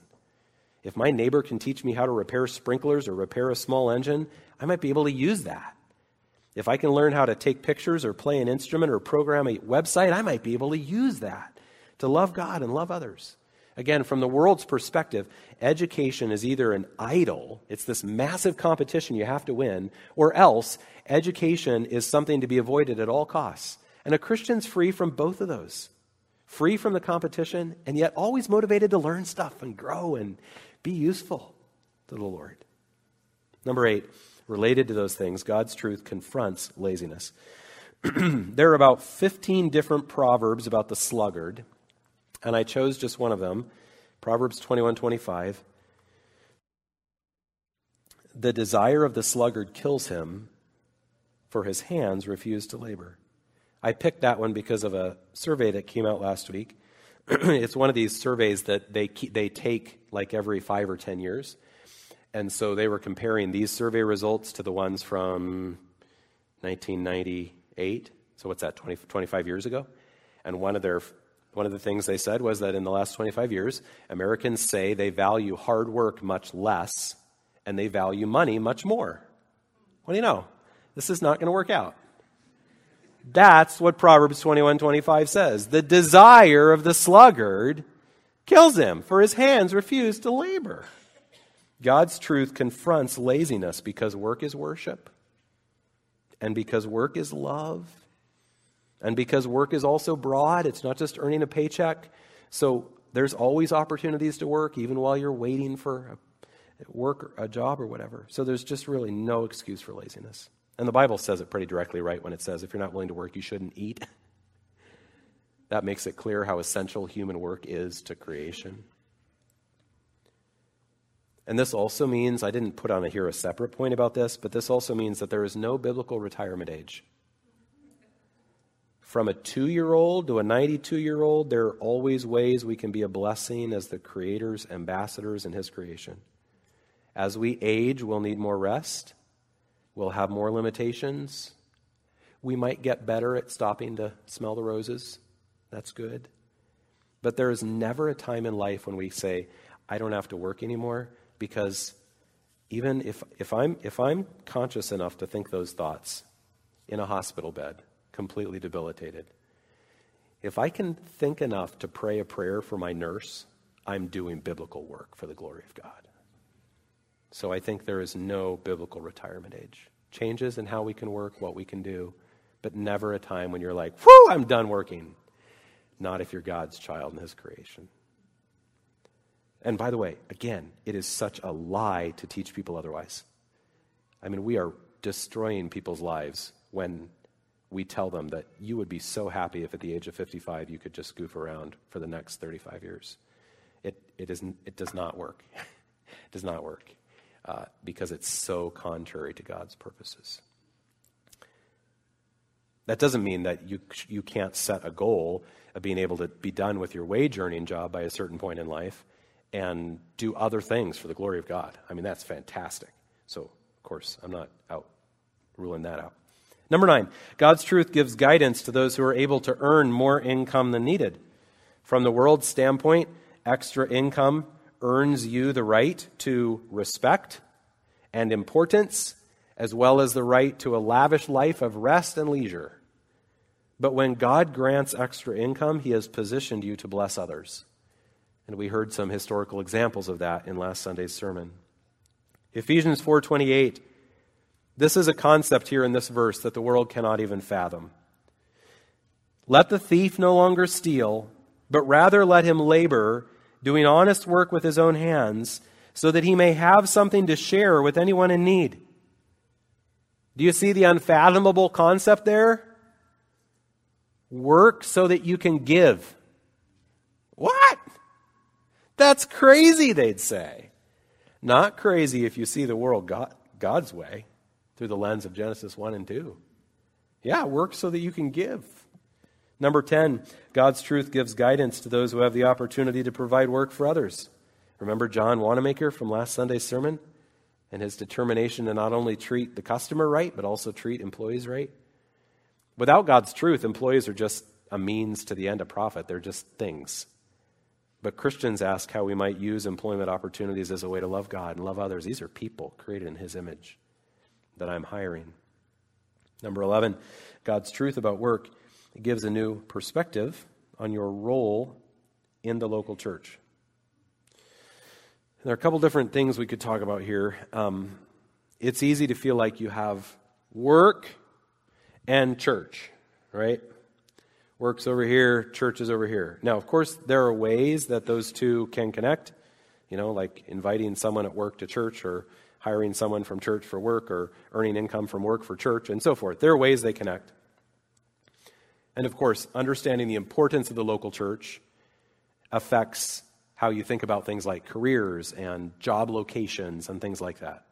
If 0.84 0.96
my 0.96 1.10
neighbor 1.12 1.42
can 1.42 1.58
teach 1.58 1.84
me 1.84 1.94
how 1.94 2.06
to 2.06 2.12
repair 2.12 2.46
sprinklers 2.46 3.08
or 3.08 3.16
repair 3.16 3.50
a 3.50 3.56
small 3.56 3.90
engine, 3.90 4.28
I 4.60 4.66
might 4.66 4.82
be 4.82 4.90
able 4.90 5.06
to 5.06 5.12
use 5.12 5.44
that. 5.44 5.76
If 6.56 6.68
I 6.68 6.78
can 6.78 6.92
learn 6.92 7.12
how 7.12 7.26
to 7.26 7.36
take 7.36 7.64
pictures 7.64 8.06
or 8.06 8.14
play 8.14 8.40
an 8.40 8.48
instrument 8.48 8.92
or 8.92 9.00
program 9.00 9.48
a 9.48 9.58
website, 9.58 10.14
I 10.14 10.22
might 10.22 10.44
be 10.44 10.54
able 10.54 10.72
to 10.72 10.78
use 10.78 11.20
that 11.20 11.60
to 12.00 12.08
love 12.08 12.34
God 12.34 12.62
and 12.62 12.74
love 12.74 12.92
others. 12.92 13.36
Again, 13.78 14.04
from 14.04 14.22
the 14.22 14.28
world's 14.28 14.64
perspective, 14.64 15.28
education 15.62 16.32
is 16.32 16.46
either 16.46 16.72
an 16.72 16.86
idol, 16.98 17.62
it's 17.68 17.84
this 17.84 18.04
massive 18.04 18.56
competition 18.56 19.18
you 19.18 19.26
have 19.26 19.46
to 19.46 19.54
win, 19.54 19.92
or 20.16 20.34
else 20.34 20.78
education 21.10 21.86
is 21.86 22.06
something 22.06 22.42
to 22.42 22.48
be 22.48 22.58
avoided 22.58 23.00
at 23.00 23.10
all 23.10 23.26
costs. 23.26 23.78
And 24.06 24.16
a 24.16 24.20
Christian's 24.20 24.66
free 24.66 24.92
from 24.92 25.10
both 25.12 25.42
of 25.42 25.48
those 25.48 25.90
free 26.46 26.78
from 26.78 26.94
the 26.94 27.00
competition, 27.00 27.76
and 27.86 27.98
yet 27.98 28.14
always 28.16 28.48
motivated 28.48 28.92
to 28.92 28.98
learn 29.00 29.26
stuff 29.26 29.64
and 29.64 29.76
grow 29.76 30.16
and 30.16 30.38
be 30.84 30.92
useful 30.92 31.54
to 32.08 32.16
the 32.16 32.24
Lord. 32.24 32.58
Number 33.66 33.86
eight, 33.88 34.06
related 34.48 34.88
to 34.88 34.94
those 34.94 35.16
things, 35.16 35.42
God's 35.42 35.74
truth 35.74 36.04
confronts 36.04 36.72
laziness. 36.78 37.34
there 38.04 38.70
are 38.70 38.76
about 38.76 39.02
15 39.02 39.70
different 39.70 40.08
proverbs 40.08 40.68
about 40.68 40.88
the 40.88 40.96
sluggard 40.96 41.66
and 42.44 42.56
I 42.56 42.64
chose 42.64 42.98
just 42.98 43.20
one 43.20 43.32
of 43.32 43.40
them, 43.40 43.70
Proverbs 44.22 44.60
21 44.60 44.96
25. 44.96 45.64
The 48.34 48.54
desire 48.54 49.04
of 49.04 49.14
the 49.14 49.24
sluggard 49.24 49.74
kills 49.74 50.08
him, 50.08 50.50
for 51.50 51.64
his 51.64 51.82
hands 51.82 52.28
refuse 52.28 52.68
to 52.68 52.78
labor. 52.78 53.18
I 53.82 53.94
picked 53.94 54.22
that 54.22 54.40
one 54.40 54.52
because 54.52 54.84
of 54.84 54.94
a 54.94 55.18
survey 55.34 55.72
that 55.72 55.88
came 55.88 56.06
out 56.06 56.20
last 56.20 56.50
week. 56.50 56.78
it's 57.28 57.76
one 57.76 57.88
of 57.88 57.96
these 57.96 58.20
surveys 58.20 58.64
that 58.64 58.92
they, 58.92 59.08
they 59.08 59.48
take 59.48 60.00
like 60.12 60.34
every 60.34 60.60
five 60.60 60.90
or 60.90 60.98
ten 60.98 61.20
years. 61.20 61.56
And 62.34 62.52
so 62.52 62.76
they 62.76 62.90
were 62.90 63.00
comparing 63.00 63.52
these 63.52 63.72
survey 63.72 64.02
results 64.02 64.52
to 64.54 64.64
the 64.64 64.72
ones 64.72 65.02
from 65.02 65.78
1998. 66.62 68.12
So 68.36 68.50
what's 68.50 68.62
that, 68.62 68.76
20, 68.76 68.98
25 69.08 69.48
years 69.48 69.66
ago? 69.66 69.88
And 70.44 70.60
one 70.60 70.76
of 70.76 70.82
their 70.82 71.02
one 71.56 71.66
of 71.66 71.72
the 71.72 71.80
things 71.80 72.06
they 72.06 72.18
said 72.18 72.42
was 72.42 72.60
that 72.60 72.76
in 72.76 72.84
the 72.84 72.92
last 72.92 73.14
25 73.14 73.52
years, 73.52 73.82
Americans 74.10 74.62
say 74.62 74.94
they 74.94 75.10
value 75.10 75.56
hard 75.56 75.90
work 75.90 76.22
much 76.22 76.54
less 76.54 77.16
and 77.66 77.80
they 77.80 77.88
value 77.88 78.28
money 78.28 78.60
much 78.60 78.86
more. 78.86 79.22
What 80.04 80.14
do 80.14 80.18
you 80.18 80.22
know? 80.22 80.46
This 80.96 81.10
is 81.10 81.22
not 81.22 81.40
going 81.40 81.48
to 81.48 81.52
work 81.52 81.70
out. 81.70 81.96
That's 83.32 83.80
what 83.80 83.98
Proverbs 83.98 84.40
21 84.40 84.78
25 84.78 85.30
says. 85.30 85.68
The 85.68 85.82
desire 85.82 86.72
of 86.72 86.84
the 86.84 86.94
sluggard 86.94 87.84
kills 88.46 88.78
him, 88.78 89.02
for 89.02 89.22
his 89.22 89.34
hands 89.34 89.74
refuse 89.74 90.20
to 90.20 90.32
labor. 90.32 90.86
God's 91.82 92.20
truth 92.20 92.54
confronts 92.54 93.18
laziness 93.18 93.82
because 93.82 94.16
work 94.16 94.44
is 94.44 94.56
worship, 94.56 95.10
and 96.40 96.54
because 96.54 96.86
work 96.88 97.18
is 97.18 97.34
love, 97.34 97.88
and 99.06 99.16
because 99.16 99.48
work 99.48 99.76
is 99.76 99.84
also 99.84 100.16
broad. 100.16 100.66
It's 100.66 100.84
not 100.84 100.98
just 100.98 101.20
earning 101.20 101.44
a 101.44 101.48
paycheck. 101.48 102.10
So 102.50 102.90
there's 103.14 103.36
always 103.36 103.72
opportunities 103.72 104.40
to 104.40 104.48
work, 104.48 104.80
even 104.80 105.00
while 105.00 105.16
you're 105.16 105.32
waiting 105.32 105.78
for 105.78 106.18
a 106.80 106.86
work, 106.88 107.36
or 107.38 107.44
a 107.44 107.48
job, 107.48 107.80
or 107.80 107.86
whatever. 107.86 108.26
So 108.30 108.44
there's 108.44 108.64
just 108.64 108.88
really 108.88 109.12
no 109.12 109.46
excuse 109.46 109.80
for 109.80 109.94
laziness. 109.94 110.50
And 110.80 110.88
the 110.88 110.92
Bible 110.92 111.20
says 111.20 111.40
it 111.40 111.52
pretty 111.52 111.68
directly, 111.68 112.02
right, 112.02 112.22
when 112.22 112.34
it 112.34 112.42
says 112.42 112.64
if 112.64 112.74
you're 112.74 112.82
not 112.82 112.94
willing 112.94 113.10
to 113.10 113.14
work, 113.14 113.36
you 113.36 113.44
shouldn't 113.44 113.74
eat. 113.76 114.04
that 115.70 115.84
makes 115.84 116.08
it 116.08 116.16
clear 116.16 116.44
how 116.44 116.58
essential 116.58 117.06
human 117.06 117.40
work 117.40 117.68
is 117.68 118.02
to 118.04 118.16
creation. 118.16 118.86
And 121.46 121.60
this 121.60 121.76
also 121.76 122.08
means, 122.08 122.42
I 122.42 122.50
didn't 122.50 122.72
put 122.72 122.90
on 122.90 123.06
a, 123.06 123.10
here 123.10 123.28
a 123.28 123.34
separate 123.34 123.72
point 123.72 123.94
about 123.94 124.16
this, 124.16 124.36
but 124.36 124.52
this 124.52 124.72
also 124.72 124.96
means 124.96 125.20
that 125.20 125.30
there 125.30 125.44
is 125.44 125.56
no 125.56 125.78
biblical 125.78 126.20
retirement 126.20 126.72
age. 126.72 127.04
From 129.16 129.30
a 129.30 129.34
two 129.34 129.68
year 129.68 129.94
old 129.94 130.28
to 130.28 130.40
a 130.40 130.44
92 130.44 130.98
year 130.98 131.22
old, 131.22 131.50
there 131.50 131.68
are 131.68 131.78
always 131.78 132.26
ways 132.26 132.66
we 132.66 132.76
can 132.76 132.92
be 132.92 133.04
a 133.04 133.08
blessing 133.08 133.72
as 133.72 133.88
the 133.88 133.98
Creator's 133.98 134.68
ambassadors 134.70 135.46
in 135.46 135.54
His 135.54 135.70
creation. 135.70 136.20
As 137.16 137.38
we 137.38 137.58
age, 137.62 138.04
we'll 138.04 138.20
need 138.20 138.38
more 138.38 138.58
rest, 138.58 139.14
we'll 139.96 140.10
have 140.10 140.30
more 140.30 140.52
limitations. 140.52 141.54
We 142.42 142.58
might 142.58 142.82
get 142.82 143.06
better 143.06 143.38
at 143.38 143.50
stopping 143.50 143.96
to 143.96 144.12
smell 144.26 144.54
the 144.54 144.64
roses. 144.64 145.18
That's 145.70 145.94
good. 145.94 146.28
But 147.22 147.38
there 147.38 147.52
is 147.52 147.64
never 147.64 148.10
a 148.10 148.16
time 148.16 148.46
in 148.46 148.58
life 148.58 148.86
when 148.86 148.98
we 148.98 149.10
say, 149.12 149.48
I 149.88 149.98
don't 149.98 150.12
have 150.12 150.28
to 150.28 150.36
work 150.36 150.62
anymore 150.62 151.08
because 151.40 151.94
even 152.70 153.02
if, 153.08 153.24
if, 153.40 153.54
I'm, 153.54 153.78
if 153.82 153.98
I'm 153.98 154.28
conscious 154.44 154.92
enough 154.92 155.20
to 155.20 155.26
think 155.26 155.52
those 155.52 155.72
thoughts 155.72 156.26
in 156.90 157.00
a 157.00 157.06
hospital 157.06 157.54
bed, 157.54 157.82
completely 158.16 158.60
debilitated, 158.60 159.26
if 160.42 160.58
I 160.58 160.70
can 160.70 160.96
think 160.96 161.42
enough 161.42 161.78
to 161.80 161.88
pray 161.88 162.20
a 162.20 162.26
prayer 162.26 162.62
for 162.62 162.78
my 162.78 162.94
nurse, 162.94 163.46
I'm 163.86 164.08
doing 164.08 164.40
biblical 164.40 164.86
work 164.86 165.16
for 165.16 165.28
the 165.28 165.34
glory 165.34 165.64
of 165.66 165.76
God. 165.76 166.08
So 167.32 167.52
I 167.52 167.60
think 167.60 167.86
there 167.86 168.00
is 168.00 168.16
no 168.16 168.58
biblical 168.58 169.02
retirement 169.02 169.54
age. 169.54 169.90
Changes 170.12 170.58
in 170.58 170.66
how 170.66 170.82
we 170.84 170.94
can 170.94 171.12
work, 171.12 171.42
what 171.42 171.56
we 171.56 171.66
can 171.66 171.82
do, 171.82 172.14
but 172.62 172.76
never 172.76 173.14
a 173.14 173.20
time 173.20 173.52
when 173.52 173.60
you're 173.60 173.74
like, 173.74 174.00
whew, 174.00 174.28
I'm 174.30 174.46
done 174.46 174.70
working. 174.70 175.16
Not 176.00 176.22
if 176.22 176.32
you're 176.32 176.42
God's 176.42 176.80
child 176.80 177.14
in 177.14 177.20
His 177.20 177.34
creation. 177.34 177.90
And 179.62 179.78
by 179.78 179.92
the 179.92 179.98
way, 179.98 180.16
again, 180.30 180.72
it 180.86 180.96
is 180.96 181.06
such 181.06 181.42
a 181.44 181.52
lie 181.52 182.14
to 182.18 182.28
teach 182.28 182.54
people 182.54 182.78
otherwise. 182.78 183.24
I 184.24 184.30
mean, 184.30 184.44
we 184.44 184.58
are 184.58 184.74
destroying 185.02 185.70
people's 185.70 186.02
lives 186.02 186.54
when 186.72 187.10
we 187.76 187.84
tell 187.84 188.10
them 188.10 188.30
that 188.30 188.46
you 188.58 188.78
would 188.78 188.88
be 188.88 189.00
so 189.00 189.28
happy 189.28 189.64
if 189.64 189.74
at 189.74 189.82
the 189.82 189.94
age 189.94 190.08
of 190.08 190.16
55 190.16 190.70
you 190.70 190.80
could 190.80 190.94
just 190.94 191.14
goof 191.18 191.36
around 191.36 191.76
for 191.90 192.00
the 192.00 192.08
next 192.08 192.40
35 192.40 192.82
years. 192.82 193.18
It, 193.84 194.02
it, 194.18 194.30
isn't, 194.30 194.56
it 194.66 194.78
does 194.78 194.94
not 194.94 195.18
work. 195.18 195.44
it 195.56 196.32
does 196.32 196.46
not 196.46 196.64
work 196.64 196.90
uh, 197.44 197.66
because 197.84 198.14
it's 198.14 198.30
so 198.30 198.70
contrary 198.70 199.34
to 199.34 199.44
God's 199.44 199.76
purposes. 199.76 200.42
That 202.86 202.98
doesn't 202.98 203.24
mean 203.24 203.44
that 203.44 203.68
you, 203.68 203.82
you 204.08 204.22
can't 204.22 204.56
set 204.56 204.86
a 204.86 204.92
goal 204.92 205.44
of 205.76 205.82
being 205.82 205.98
able 205.98 206.16
to 206.18 206.30
be 206.30 206.52
done 206.52 206.80
with 206.80 206.96
your 206.96 207.04
wage 207.04 207.38
earning 207.38 207.66
job 207.66 207.92
by 207.92 208.04
a 208.04 208.10
certain 208.10 208.40
point 208.40 208.58
in 208.58 208.68
life 208.68 209.04
and 209.52 210.00
do 210.16 210.34
other 210.34 210.62
things 210.62 210.98
for 210.98 211.10
the 211.10 211.14
glory 211.14 211.40
of 211.40 211.48
God. 211.48 211.78
I 211.90 211.94
mean, 211.94 212.06
that's 212.06 212.24
fantastic. 212.24 212.94
So, 213.28 213.42
of 213.42 213.84
course, 213.84 214.18
I'm 214.24 214.32
not 214.32 214.48
out 214.70 214.86
ruling 215.58 215.82
that 215.82 216.00
out. 216.00 216.14
Number 216.70 216.88
nine, 216.88 217.10
God's 217.38 217.64
truth 217.64 217.92
gives 217.92 218.16
guidance 218.16 218.64
to 218.64 218.72
those 218.72 218.96
who 218.96 219.04
are 219.04 219.14
able 219.14 219.40
to 219.42 219.56
earn 219.60 219.92
more 219.92 220.20
income 220.20 220.72
than 220.72 220.84
needed. 220.84 221.20
From 221.84 222.04
the 222.04 222.12
world's 222.12 222.48
standpoint, 222.48 223.10
extra 223.46 223.88
income 223.88 224.48
earns 224.82 225.28
you 225.28 225.54
the 225.54 225.64
right 225.64 226.08
to 226.20 226.62
respect 226.72 227.42
and 228.12 228.32
importance, 228.32 229.16
as 229.58 229.74
well 229.74 230.02
as 230.02 230.14
the 230.14 230.24
right 230.24 230.58
to 230.60 230.76
a 230.76 230.80
lavish 230.80 231.30
life 231.30 231.62
of 231.62 231.76
rest 231.76 232.18
and 232.18 232.30
leisure. 232.30 232.80
But 233.80 233.94
when 233.94 234.14
God 234.14 234.54
grants 234.54 234.96
extra 234.96 235.38
income, 235.38 235.80
He 235.82 235.92
has 235.92 236.08
positioned 236.08 236.64
you 236.64 236.76
to 236.78 236.88
bless 236.88 237.18
others. 237.18 237.66
And 238.48 238.58
we 238.58 238.68
heard 238.68 238.94
some 238.94 239.10
historical 239.10 239.60
examples 239.60 240.08
of 240.08 240.20
that 240.20 240.48
in 240.48 240.58
last 240.58 240.82
Sunday's 240.82 241.14
sermon. 241.14 241.52
Ephesians 242.54 243.02
4:28 243.02 243.80
This 244.78 244.98
is 244.98 245.08
a 245.08 245.14
concept 245.14 245.70
here 245.70 245.84
in 245.84 245.94
this 245.94 246.10
verse 246.10 246.40
that 246.40 246.54
the 246.54 246.62
world 246.62 246.90
cannot 246.90 247.22
even 247.22 247.40
fathom. 247.40 247.92
Let 249.48 249.70
the 249.70 249.80
thief 249.80 250.20
no 250.20 250.36
longer 250.36 250.68
steal, 250.68 251.30
but 251.70 251.84
rather 251.84 252.26
let 252.26 252.46
him 252.46 252.60
labor, 252.60 253.28
doing 253.64 253.86
honest 253.86 254.28
work 254.28 254.52
with 254.52 254.64
his 254.64 254.78
own 254.78 254.96
hands, 254.96 255.62
so 255.94 256.12
that 256.12 256.26
he 256.26 256.36
may 256.36 256.54
have 256.54 256.90
something 256.90 257.28
to 257.28 257.36
share 257.38 257.82
with 257.82 257.98
anyone 257.98 258.32
in 258.32 258.44
need. 258.44 258.82
Do 260.36 260.44
you 260.44 260.52
see 260.52 260.74
the 260.74 260.84
unfathomable 260.84 261.70
concept 261.70 262.26
there? 262.26 262.76
Work 264.30 264.84
so 264.84 265.08
that 265.08 265.24
you 265.24 265.38
can 265.38 265.60
give. 265.60 266.16
What? 267.36 267.80
That's 268.98 269.24
crazy, 269.24 269.94
they'd 269.94 270.20
say. 270.20 270.72
Not 271.42 271.78
crazy 271.78 272.26
if 272.26 272.38
you 272.38 272.46
see 272.46 272.66
the 272.66 272.76
world 272.76 273.06
God, 273.06 273.34
God's 273.60 273.94
way 273.94 274.26
through 274.76 274.88
the 274.88 274.98
lens 274.98 275.26
of 275.26 275.34
Genesis 275.34 275.78
1 275.78 275.94
and 275.94 276.08
2. 276.08 276.36
Yeah, 277.24 277.46
work 277.46 277.74
so 277.74 277.90
that 277.90 278.00
you 278.00 278.12
can 278.12 278.30
give. 278.30 278.64
Number 279.60 279.82
10, 279.82 280.22
God's 280.54 280.82
truth 280.82 281.12
gives 281.12 281.34
guidance 281.34 281.80
to 281.82 281.90
those 281.90 282.12
who 282.12 282.20
have 282.20 282.34
the 282.34 282.44
opportunity 282.44 283.04
to 283.04 283.12
provide 283.12 283.50
work 283.50 283.72
for 283.72 283.88
others. 283.88 284.30
Remember 284.80 285.08
John 285.08 285.40
Wanamaker 285.40 285.92
from 285.92 286.10
last 286.10 286.34
Sunday's 286.34 286.66
sermon 286.66 287.00
and 287.72 287.82
his 287.82 287.96
determination 287.96 288.66
to 288.66 288.74
not 288.74 288.94
only 288.94 289.16
treat 289.16 289.56
the 289.56 289.62
customer 289.62 290.08
right, 290.08 290.36
but 290.36 290.46
also 290.46 290.72
treat 290.72 291.02
employees 291.02 291.48
right? 291.48 291.72
Without 292.78 293.08
God's 293.08 293.34
truth, 293.34 293.64
employees 293.64 294.10
are 294.10 294.14
just 294.14 294.44
a 294.70 294.78
means 294.78 295.26
to 295.26 295.36
the 295.36 295.48
end 295.48 295.62
of 295.62 295.70
profit. 295.70 296.08
They're 296.08 296.20
just 296.20 296.46
things. 296.58 297.06
But 298.02 298.18
Christians 298.18 298.62
ask 298.62 298.92
how 298.92 299.06
we 299.06 299.16
might 299.16 299.40
use 299.40 299.66
employment 299.66 300.10
opportunities 300.10 300.72
as 300.72 300.84
a 300.84 300.90
way 300.90 301.00
to 301.00 301.08
love 301.08 301.30
God 301.30 301.56
and 301.56 301.66
love 301.66 301.80
others. 301.80 302.04
These 302.04 302.22
are 302.22 302.28
people 302.28 302.74
created 302.78 303.08
in 303.08 303.16
His 303.16 303.36
image 303.36 303.80
that 304.58 304.70
I'm 304.70 304.84
hiring. 304.84 305.34
Number 306.42 306.62
11, 306.62 306.96
God's 307.44 307.72
truth 307.72 307.98
about 307.98 308.20
work 308.20 308.50
it 308.96 309.04
gives 309.04 309.26
a 309.26 309.30
new 309.30 309.60
perspective 309.62 310.46
on 310.80 310.94
your 310.94 311.12
role 311.12 311.76
in 312.44 312.60
the 312.60 312.68
local 312.68 312.96
church. 312.96 313.40
There 315.44 315.52
are 315.52 315.56
a 315.56 315.58
couple 315.60 315.80
different 315.80 316.14
things 316.14 316.38
we 316.40 316.48
could 316.48 316.62
talk 316.62 316.82
about 316.82 317.02
here. 317.02 317.36
Um, 317.54 318.00
it's 318.60 318.82
easy 318.82 319.08
to 319.08 319.14
feel 319.14 319.36
like 319.36 319.60
you 319.60 319.70
have 319.70 320.16
work 320.54 321.08
and 322.08 322.40
church, 322.40 322.90
right? 323.32 323.62
Works 324.58 324.88
over 324.88 325.04
here, 325.04 325.44
church 325.44 325.82
is 325.82 325.90
over 325.90 326.08
here. 326.08 326.40
Now, 326.42 326.56
of 326.56 326.66
course, 326.66 326.98
there 327.06 327.26
are 327.26 327.34
ways 327.34 327.88
that 327.88 328.06
those 328.06 328.32
two 328.32 328.68
can 328.68 328.94
connect, 328.94 329.34
you 329.90 329.98
know, 329.98 330.12
like 330.12 330.44
inviting 330.48 330.96
someone 330.96 331.26
at 331.26 331.36
work 331.36 331.60
to 331.60 331.68
church 331.68 332.06
or 332.06 332.28
hiring 332.60 332.94
someone 332.94 333.24
from 333.24 333.40
church 333.40 333.66
for 333.66 333.80
work 333.80 334.10
or 334.10 334.32
earning 334.52 334.76
income 334.76 335.08
from 335.08 335.24
work 335.24 335.44
for 335.44 335.56
church 335.56 335.90
and 335.90 336.02
so 336.02 336.16
forth. 336.16 336.40
There 336.40 336.52
are 336.52 336.58
ways 336.58 336.82
they 336.82 336.94
connect. 336.94 337.32
And 338.96 339.06
of 339.06 339.16
course, 339.16 339.48
understanding 339.54 340.08
the 340.08 340.16
importance 340.16 340.70
of 340.70 340.76
the 340.76 340.84
local 340.84 341.12
church 341.12 341.62
affects 342.52 343.22
how 343.54 343.70
you 343.70 343.84
think 343.84 344.04
about 344.04 344.26
things 344.26 344.46
like 344.46 344.66
careers 344.66 345.32
and 345.32 345.78
job 345.80 346.10
locations 346.10 346.90
and 346.90 347.00
things 347.00 347.22
like 347.22 347.40
that. 347.40 347.66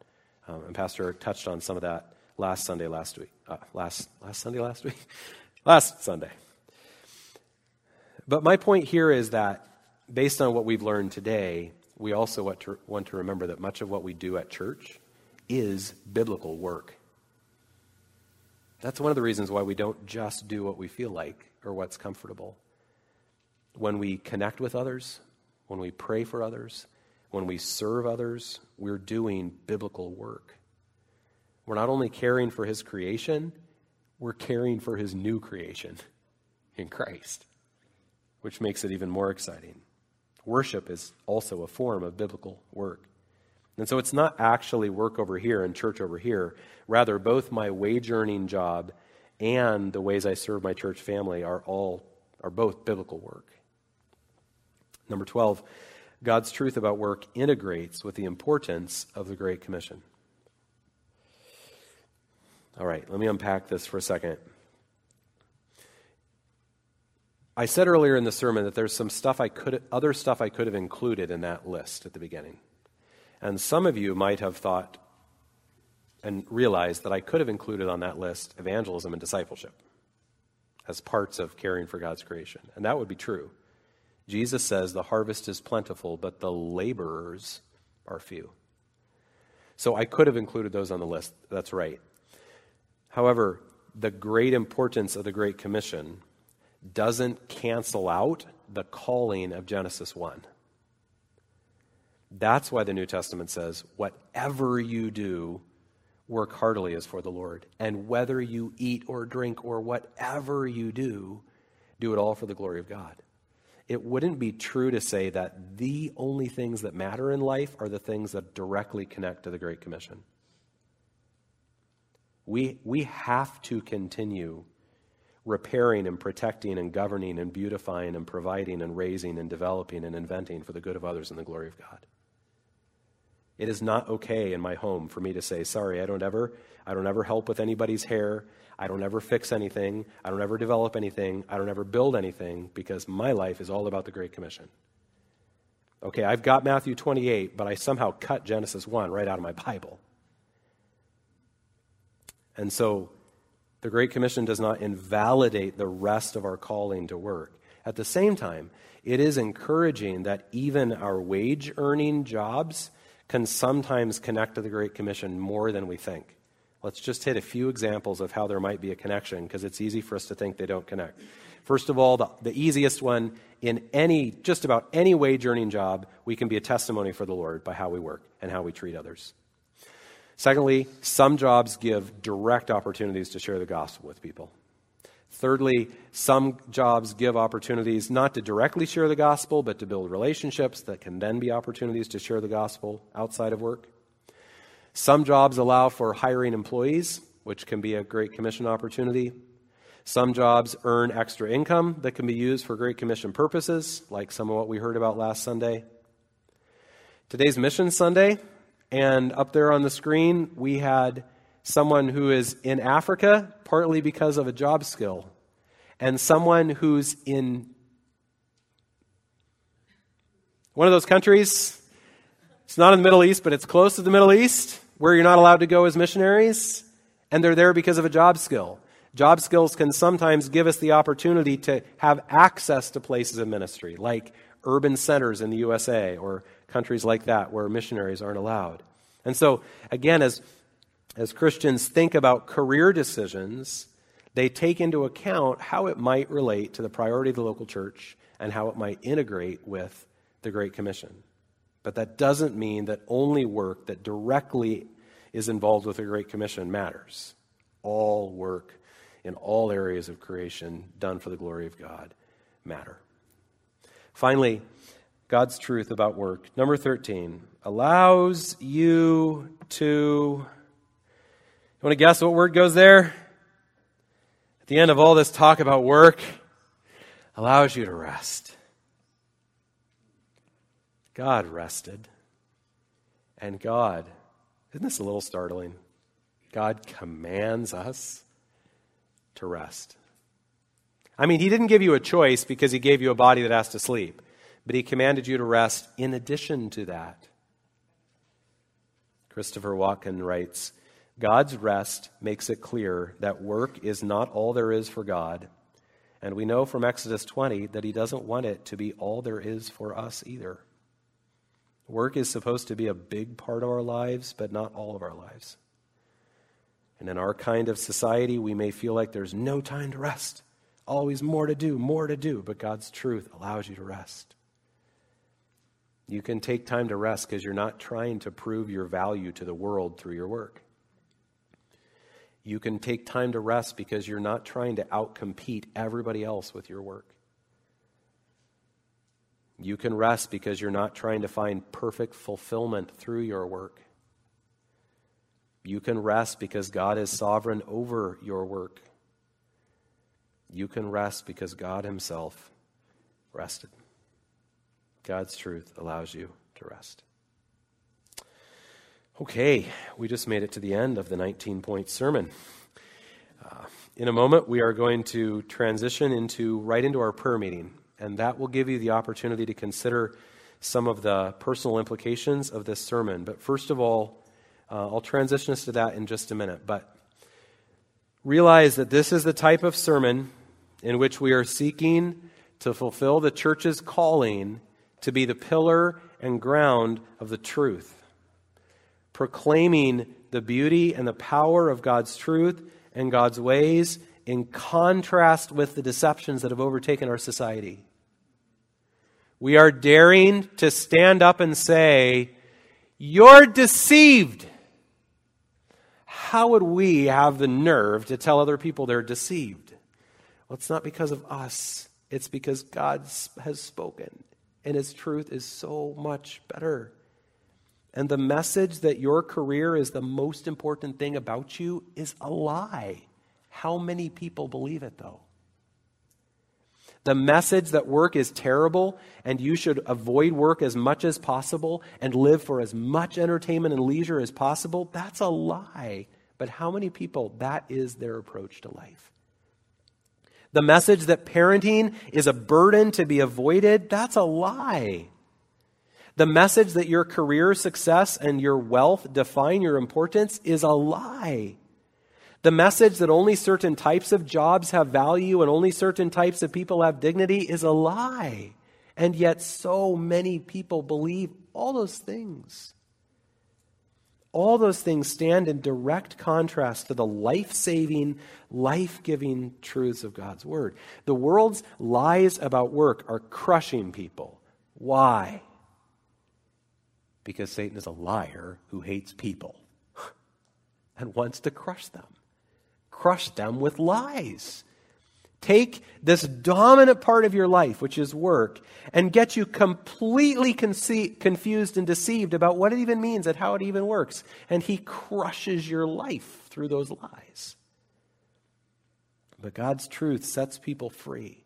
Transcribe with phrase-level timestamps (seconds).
[0.46, 3.32] Um, and Pastor touched on some of that last Sunday last week.
[3.48, 4.98] Uh, last, last Sunday last week?
[5.64, 6.30] last Sunday.
[8.28, 9.66] But my point here is that
[10.12, 13.80] based on what we've learned today, we also want to, want to remember that much
[13.80, 14.98] of what we do at church
[15.48, 16.96] is biblical work.
[18.80, 21.72] That's one of the reasons why we don't just do what we feel like or
[21.72, 22.56] what's comfortable.
[23.76, 25.20] When we connect with others,
[25.68, 26.86] when we pray for others,
[27.30, 30.56] when we serve others, we're doing biblical work.
[31.66, 33.52] We're not only caring for his creation,
[34.18, 35.96] we're caring for his new creation
[36.76, 37.46] in Christ,
[38.42, 39.80] which makes it even more exciting.
[40.46, 43.04] Worship is also a form of biblical work.
[43.76, 46.54] And so it's not actually work over here and church over here.
[46.86, 48.92] Rather, both my wage earning job
[49.40, 52.04] and the ways I serve my church family are all
[52.42, 53.46] are both biblical work.
[55.08, 55.62] Number 12,
[56.22, 60.02] God's truth about work integrates with the importance of the Great Commission.
[62.78, 64.36] All right, let me unpack this for a second.
[67.56, 70.48] I said earlier in the sermon that there's some stuff I could other stuff I
[70.48, 72.58] could have included in that list at the beginning.
[73.40, 74.98] And some of you might have thought
[76.22, 79.74] and realized that I could have included on that list evangelism and discipleship
[80.88, 82.62] as parts of caring for God's creation.
[82.74, 83.50] And that would be true.
[84.26, 87.60] Jesus says the harvest is plentiful, but the laborers
[88.06, 88.50] are few.
[89.76, 91.34] So I could have included those on the list.
[91.50, 92.00] That's right.
[93.08, 93.60] However,
[93.94, 96.22] the great importance of the Great Commission
[96.92, 100.44] doesn't cancel out the calling of Genesis 1.
[102.30, 105.60] That's why the New Testament says, whatever you do,
[106.26, 107.66] work heartily as for the Lord.
[107.78, 111.42] And whether you eat or drink or whatever you do,
[112.00, 113.16] do it all for the glory of God.
[113.86, 117.88] It wouldn't be true to say that the only things that matter in life are
[117.88, 120.22] the things that directly connect to the Great Commission.
[122.46, 124.64] We, we have to continue
[125.44, 130.62] repairing and protecting and governing and beautifying and providing and raising and developing and inventing
[130.62, 131.98] for the good of others and the glory of God.
[133.58, 136.52] It is not okay in my home for me to say, sorry, I don't ever,
[136.86, 138.46] I don't ever help with anybody's hair.
[138.78, 140.06] I don't ever fix anything.
[140.24, 141.44] I don't ever develop anything.
[141.48, 144.68] I don't ever build anything because my life is all about the Great Commission.
[146.02, 149.52] Okay, I've got Matthew 28, but I somehow cut Genesis 1 right out of my
[149.52, 150.00] Bible.
[152.56, 153.10] And so
[153.84, 157.60] the Great Commission does not invalidate the rest of our calling to work.
[157.84, 158.70] At the same time,
[159.04, 162.90] it is encouraging that even our wage earning jobs
[163.28, 166.34] can sometimes connect to the Great Commission more than we think.
[166.82, 169.82] Let's just hit a few examples of how there might be a connection because it's
[169.82, 171.20] easy for us to think they don't connect.
[171.64, 176.06] First of all, the, the easiest one in any, just about any wage earning job,
[176.24, 178.72] we can be a testimony for the Lord by how we work and how we
[178.72, 179.34] treat others.
[180.36, 184.50] Secondly, some jobs give direct opportunities to share the gospel with people.
[185.30, 190.82] Thirdly, some jobs give opportunities not to directly share the gospel, but to build relationships
[190.82, 193.88] that can then be opportunities to share the gospel outside of work.
[194.92, 199.32] Some jobs allow for hiring employees, which can be a Great Commission opportunity.
[200.04, 204.50] Some jobs earn extra income that can be used for Great Commission purposes, like some
[204.50, 205.84] of what we heard about last Sunday.
[207.28, 208.38] Today's Mission Sunday,
[208.94, 211.24] and up there on the screen, we had
[211.64, 215.28] someone who is in Africa, partly because of a job skill,
[215.98, 217.70] and someone who's in
[220.74, 221.82] one of those countries.
[222.66, 225.24] It's not in the Middle East, but it's close to the Middle East, where you're
[225.24, 226.84] not allowed to go as missionaries,
[227.32, 228.78] and they're there because of a job skill.
[229.16, 233.96] Job skills can sometimes give us the opportunity to have access to places of ministry,
[233.96, 234.32] like
[234.62, 238.82] urban centers in the USA or countries like that where missionaries aren't allowed.
[239.24, 239.62] And so,
[239.92, 240.42] again, as
[241.16, 243.86] as Christians think about career decisions,
[244.34, 248.18] they take into account how it might relate to the priority of the local church
[248.40, 250.06] and how it might integrate with
[250.42, 251.22] the Great Commission.
[251.84, 254.88] But that doesn't mean that only work that directly
[255.32, 257.34] is involved with the Great Commission matters.
[257.84, 258.74] All work
[259.22, 262.12] in all areas of creation done for the glory of God
[262.64, 262.98] matter.
[264.14, 264.62] Finally,
[265.28, 266.48] God's truth about work.
[266.56, 270.46] Number 13 allows you to You
[271.82, 273.14] want to guess what word goes there?
[274.62, 276.20] At the end of all this talk about work,
[277.36, 278.56] allows you to rest.
[281.14, 282.08] God rested.
[283.38, 284.06] And God,
[284.72, 285.74] isn't this a little startling?
[286.52, 288.22] God commands us
[289.36, 289.96] to rest.
[291.18, 293.50] I mean, He didn't give you a choice because He gave you a body that
[293.50, 294.22] has to sleep,
[294.66, 297.28] but He commanded you to rest in addition to that.
[299.28, 300.72] Christopher Watkin writes
[301.18, 305.48] God's rest makes it clear that work is not all there is for God.
[306.20, 309.40] And we know from Exodus 20 that He doesn't want it to be all there
[309.40, 310.58] is for us either.
[311.86, 315.02] Work is supposed to be a big part of our lives, but not all of
[315.02, 315.56] our lives.
[316.98, 320.42] And in our kind of society, we may feel like there's no time to rest,
[320.86, 324.33] always more to do, more to do, but God's truth allows you to rest.
[326.06, 329.44] You can take time to rest because you're not trying to prove your value to
[329.44, 330.62] the world through your work.
[332.42, 336.68] You can take time to rest because you're not trying to outcompete everybody else with
[336.68, 337.06] your work.
[339.58, 343.80] You can rest because you're not trying to find perfect fulfillment through your work.
[345.64, 348.82] You can rest because God is sovereign over your work.
[350.52, 352.50] You can rest because God Himself
[353.32, 353.70] rested.
[355.04, 357.02] God's truth allows you to rest.
[359.20, 359.66] Okay,
[359.98, 362.30] we just made it to the end of the 19 point sermon.
[363.44, 367.74] Uh, in a moment, we are going to transition into right into our prayer meeting,
[367.98, 370.16] and that will give you the opportunity to consider
[370.60, 373.24] some of the personal implications of this sermon.
[373.24, 374.24] But first of all,
[374.70, 376.66] uh, I'll transition us to that in just a minute.
[376.66, 376.96] But
[378.24, 380.30] realize that this is the type of sermon
[380.82, 382.30] in which we are seeking
[382.60, 384.60] to fulfill the church's calling
[385.04, 388.02] to be the pillar and ground of the truth,
[389.12, 395.74] proclaiming the beauty and the power of God's truth and God's ways in contrast with
[395.74, 397.84] the deceptions that have overtaken our society.
[399.38, 402.30] We are daring to stand up and say,
[402.98, 404.46] You're deceived
[406.34, 409.70] how would we have the nerve to tell other people they're deceived?
[410.48, 413.02] Well, it's not because of us, it's because God
[413.40, 414.24] has spoken,
[414.64, 416.92] and His truth is so much better.
[417.92, 422.28] And the message that your career is the most important thing about you is a
[422.28, 423.02] lie.
[423.48, 425.20] How many people believe it, though?
[427.04, 431.82] The message that work is terrible and you should avoid work as much as possible
[432.00, 436.06] and live for as much entertainment and leisure as possible, that's a lie.
[436.38, 439.13] But how many people, that is their approach to life?
[440.54, 445.08] The message that parenting is a burden to be avoided, that's a lie.
[446.14, 451.56] The message that your career success and your wealth define your importance is a lie.
[452.42, 456.52] The message that only certain types of jobs have value and only certain types of
[456.52, 458.52] people have dignity is a lie.
[458.96, 462.74] And yet, so many people believe all those things.
[464.34, 468.18] All those things stand in direct contrast to the life saving,
[468.50, 470.74] life giving truths of God's Word.
[471.04, 474.40] The world's lies about work are crushing people.
[474.74, 475.40] Why?
[477.22, 479.54] Because Satan is a liar who hates people
[480.98, 482.16] and wants to crush them.
[482.90, 484.64] Crush them with lies
[485.44, 488.60] take this dominant part of your life, which is work,
[488.94, 493.54] and get you completely conce- confused and deceived about what it even means and how
[493.54, 494.24] it even works.
[494.48, 497.56] And he crushes your life through those lies.
[499.40, 501.44] But God's truth sets people free.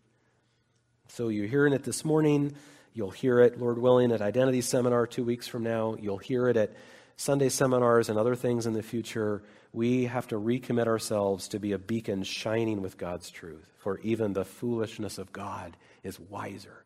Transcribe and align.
So 1.08 1.28
you're 1.28 1.48
hearing 1.48 1.72
it 1.72 1.82
this 1.82 2.04
morning. 2.04 2.54
You'll 2.94 3.10
hear 3.10 3.40
it, 3.40 3.58
Lord 3.58 3.78
willing, 3.78 4.12
at 4.12 4.22
Identity 4.22 4.60
Seminar 4.60 5.08
two 5.08 5.24
weeks 5.24 5.48
from 5.48 5.64
now. 5.64 5.96
You'll 6.00 6.18
hear 6.18 6.48
it 6.48 6.56
at 6.56 6.72
Sunday 7.20 7.48
seminars 7.48 8.08
and 8.08 8.16
other 8.16 8.36
things 8.36 8.64
in 8.64 8.74
the 8.74 8.82
future 8.82 9.42
we 9.72 10.04
have 10.04 10.28
to 10.28 10.36
recommit 10.36 10.86
ourselves 10.86 11.48
to 11.48 11.58
be 11.58 11.72
a 11.72 11.78
beacon 11.78 12.22
shining 12.22 12.80
with 12.80 12.96
God's 12.96 13.28
truth. 13.28 13.72
For 13.78 13.98
even 14.00 14.32
the 14.32 14.44
foolishness 14.44 15.18
of 15.18 15.32
God 15.32 15.76
is 16.04 16.20
wiser 16.20 16.84